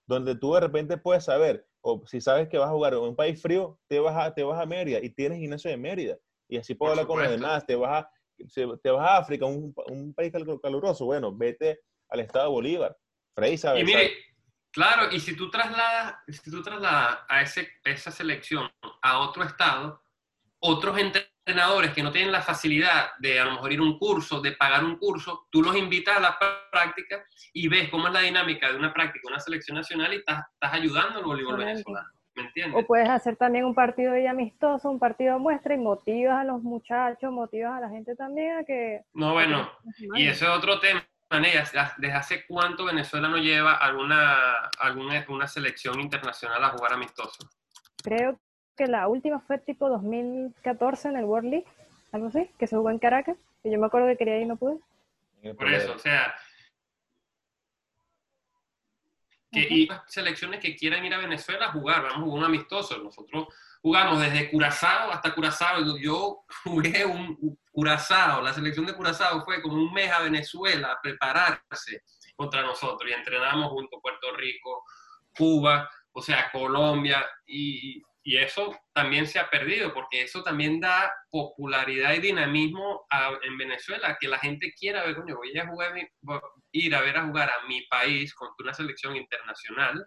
[0.07, 3.17] Donde tú de repente puedes saber, o si sabes que vas a jugar en un
[3.17, 6.17] país frío, te vas a, te vas a Mérida y tienes gimnasio de Mérida.
[6.49, 8.11] Y así puedo hablar con los demás, te vas a,
[8.83, 12.97] te vas a África, un, un país caluroso, bueno, vete al estado de Bolívar.
[13.35, 13.81] Frey sabe.
[13.81, 14.11] Y mire,
[14.77, 18.71] claro, y si tú trasladas, si tú trasladas a ese, esa selección
[19.01, 20.03] a otro estado,
[20.59, 24.43] otros entrenadores que no tienen la facilidad de a lo mejor ir a un curso,
[24.43, 26.39] de pagar un curso, tú los invitas a la
[26.71, 27.25] práctica
[27.55, 30.75] y ves cómo es la dinámica de una práctica, una selección nacional y estás, estás
[30.75, 32.09] ayudando al voleibol venezolano.
[32.35, 32.83] ¿Me entiendes?
[32.85, 36.61] O puedes hacer también un partido de amistoso, un partido muestra y motivas a los
[36.61, 39.01] muchachos, motivas a la gente también a que...
[39.15, 39.71] No, bueno,
[40.17, 41.03] y ese es otro tema.
[41.29, 47.51] ¿Desde hace cuánto Venezuela no lleva alguna, alguna una selección internacional a jugar amistoso?
[48.03, 48.39] Creo
[48.77, 51.67] que la última fue tipo 2014 en el World League,
[52.13, 54.47] algo así, que se jugó en Caracas, y yo me acuerdo que quería ir y
[54.47, 54.79] no pude.
[55.55, 56.35] Por eso, o sea,
[59.51, 62.99] que y selecciones que quieran ir a Venezuela a jugar, vamos a jugar un amistoso.
[62.99, 63.49] Nosotros
[63.87, 65.97] jugamos desde Curazao hasta Curazao.
[65.97, 71.01] Yo jugué un Curazao, la selección de Curazao fue como un mes a Venezuela a
[71.01, 72.03] prepararse
[72.35, 74.83] contra nosotros y entrenamos junto a Puerto Rico,
[75.37, 81.13] Cuba, o sea, Colombia y y eso también se ha perdido, porque eso también da
[81.31, 83.07] popularidad y dinamismo
[83.41, 85.95] en Venezuela, que la gente quiera ver, coño, voy a jugar,
[86.73, 90.05] ir a ver a jugar a mi país contra una selección internacional.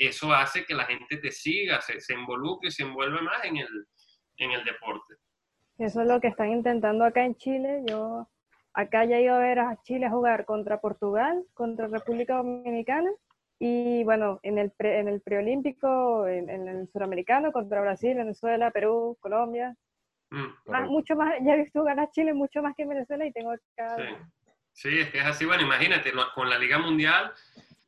[0.00, 3.58] Eso hace que la gente te siga, se, se involucre y se envuelve más en
[3.58, 3.68] el,
[4.38, 5.16] en el deporte.
[5.76, 7.82] Eso es lo que están intentando acá en Chile.
[7.86, 8.26] Yo
[8.72, 13.10] acá ya he ido a ver a Chile a jugar contra Portugal, contra República Dominicana
[13.58, 18.70] Y bueno, en el, pre, en el preolímpico, en, en, el suramericano, contra Brasil, Venezuela,
[18.70, 19.76] Perú, Colombia.
[20.30, 23.96] Mm, mucho más, ya he visto ganar Chile mucho más que Venezuela y tengo acá.
[23.96, 24.02] Sí.
[24.72, 25.44] sí, es que es así.
[25.44, 27.32] Bueno, imagínate, con la Liga Mundial,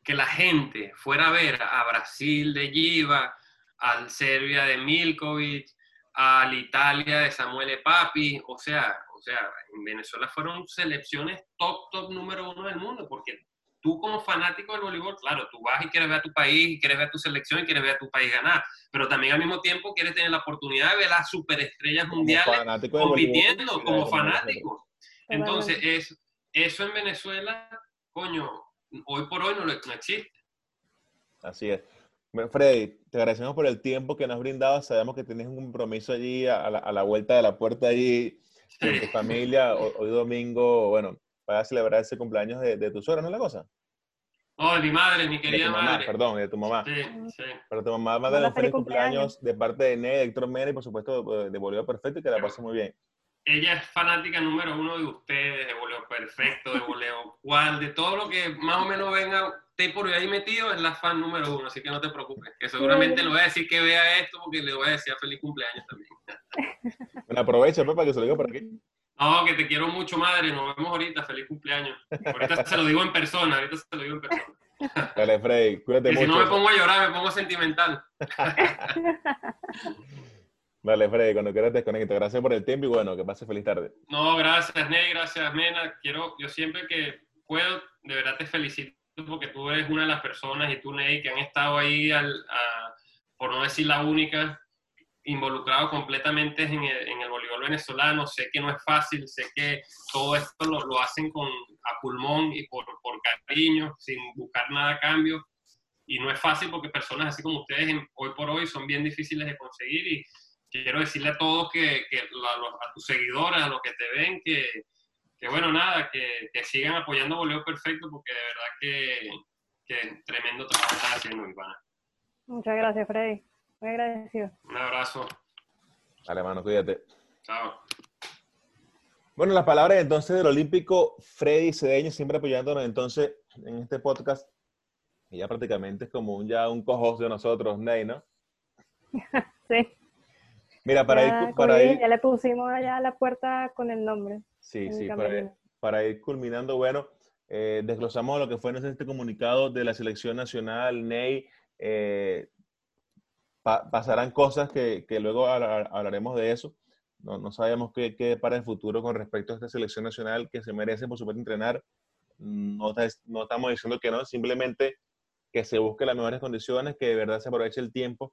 [0.03, 3.35] que la gente fuera a ver a Brasil de Giva,
[3.79, 5.69] al Serbia de Milkovic,
[6.15, 12.11] al Italia de Samuel Papi, o sea, o sea, en Venezuela fueron selecciones top, top
[12.13, 13.47] número uno del mundo, porque
[13.81, 16.81] tú como fanático del voleibol, claro, tú vas y quieres ver a tu país, y
[16.81, 19.39] quieres ver a tu selección y quieres ver a tu país ganar, pero también al
[19.41, 24.87] mismo tiempo quieres tener la oportunidad de ver las superestrellas mundiales compitiendo como fanático.
[25.29, 26.21] Entonces, es,
[26.53, 27.69] eso en Venezuela,
[28.13, 28.63] coño,
[29.07, 30.31] hoy por hoy no, no existe.
[31.43, 31.83] Así es.
[32.51, 34.81] Freddy, te agradecemos por el tiempo que nos has brindado.
[34.83, 38.41] Sabemos que tienes un compromiso allí a la, a la vuelta de la puerta allí
[38.81, 39.75] con tu familia.
[39.75, 43.67] Hoy, domingo, bueno, para celebrar ese cumpleaños de, de tu suegra, ¿no es la cosa?
[44.57, 46.07] Oh, de mi madre, mi querida madre.
[46.07, 46.85] Perdón, de tu mamá.
[46.85, 47.03] Sí,
[47.37, 47.43] sí.
[47.69, 49.41] Pero tu mamá manda un feliz cumpleaños.
[49.41, 52.41] de parte de Ned, Héctor Mena y por supuesto de Bolívar Perfecto y que la
[52.41, 52.95] pase muy bien.
[53.45, 58.17] Ella es fanática número uno de ustedes, de Boleo Perfecto, de Boleo Cual, de todo
[58.17, 61.67] lo que más o menos venga te por ahí metido, es la fan número uno,
[61.67, 64.63] así que no te preocupes, que seguramente le voy a decir que vea esto porque
[64.63, 66.11] le voy a decir feliz cumpleaños también.
[67.27, 68.69] Bueno, aprovecha pues, para que se lo diga por aquí.
[69.19, 70.53] No, que te quiero mucho, madre.
[70.53, 71.23] Nos vemos ahorita.
[71.23, 71.97] Feliz cumpleaños.
[72.25, 73.57] Ahorita se lo digo en persona.
[73.57, 75.13] Ahorita se lo digo en persona.
[75.17, 75.81] Dale, Freddy.
[75.83, 76.23] Cuídate mucho.
[76.23, 78.03] Si no me pongo a llorar, me pongo sentimental.
[80.85, 82.15] Dale, Freddy, cuando quieras desconecta.
[82.15, 83.93] Gracias por el tiempo y bueno, que pase feliz tarde.
[84.09, 85.11] No, gracias, Ney.
[85.11, 85.95] Gracias, Mena.
[86.03, 88.97] Quiero, yo siempre que puedo, de verdad te felicito
[89.29, 92.35] porque tú eres una de las personas y tú, Ney, que han estado ahí, al,
[93.37, 94.61] por no decir la única,
[95.25, 98.27] involucrado completamente en el, en el, voleibol venezolano.
[98.27, 99.83] Sé que no es fácil, sé que
[100.13, 104.93] todo esto lo, lo hacen con, a pulmón y por, por, cariño, sin buscar nada
[104.95, 105.45] a cambio.
[106.07, 109.47] Y no es fácil porque personas así como ustedes hoy por hoy son bien difíciles
[109.47, 110.07] de conseguir.
[110.09, 110.25] Y
[110.73, 112.25] quiero decirle a todos que, que a,
[112.95, 114.67] tus seguidores, a los que te ven, que,
[115.39, 119.31] que bueno, nada, que, que, sigan apoyando Voleo Perfecto porque de verdad que,
[119.85, 121.79] que tremendo trabajo estás haciendo, Ivana.
[122.47, 123.45] Muchas gracias, Freddy.
[123.81, 124.51] Muy agradecido.
[124.65, 125.29] Un abrazo.
[126.27, 127.03] Dale, cuídate.
[127.43, 127.81] Chao.
[129.35, 133.35] Bueno, las palabras entonces del olímpico Freddy Cedeño, siempre apoyándonos entonces
[133.65, 134.49] en este podcast.
[135.31, 138.23] Y ya prácticamente es como un, ya un cojos de nosotros, Ney, ¿no?
[139.69, 139.99] sí.
[140.85, 141.99] Mira, para ir, para ir...
[142.01, 144.43] Ya le pusimos allá la puerta con el nombre.
[144.59, 145.09] Sí, sí,
[145.81, 147.09] para ir, culminando, bueno,
[147.49, 151.47] eh, desglosamos lo que fue este comunicado de la selección nacional, Ney.
[151.79, 152.49] Eh,
[153.63, 156.75] pasarán cosas que, que luego hablaremos de eso.
[157.21, 160.63] No, no sabemos qué, qué, para el futuro con respecto a esta selección nacional que
[160.63, 161.83] se merece, por supuesto, entrenar.
[162.39, 162.93] No,
[163.27, 164.97] no estamos diciendo que no, simplemente
[165.53, 168.33] que se busque las mejores condiciones, que de verdad se aproveche el tiempo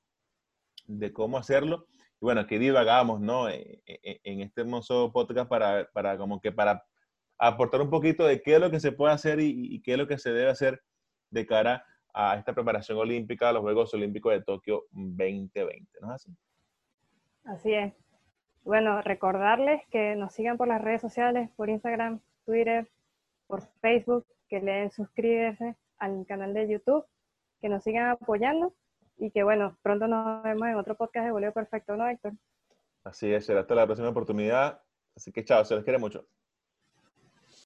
[0.87, 1.85] de cómo hacerlo.
[2.21, 3.49] Y bueno, que divagamos, ¿no?
[3.49, 6.83] E, e, e, en, este hermoso podcast para, para como que para
[7.37, 9.97] aportar un poquito de qué es lo que se puede hacer y, y qué es
[9.97, 10.81] lo que se debe hacer
[11.29, 16.13] de cara a esta preparación olímpica, a los Juegos Olímpicos de Tokio 2020, ¿no es
[16.13, 16.35] así?
[17.45, 17.93] Así es.
[18.63, 22.89] Bueno, recordarles que nos sigan por las redes sociales, por Instagram, Twitter,
[23.47, 27.05] por Facebook, que le den suscribirse al canal de YouTube,
[27.61, 28.73] que nos sigan apoyando
[29.19, 32.33] y que bueno, pronto nos vemos en otro podcast de Bolívar Perfecto, ¿no, Héctor?
[33.03, 34.81] Así es, será hasta la próxima oportunidad.
[35.15, 36.25] Así que chao, se les quiere mucho.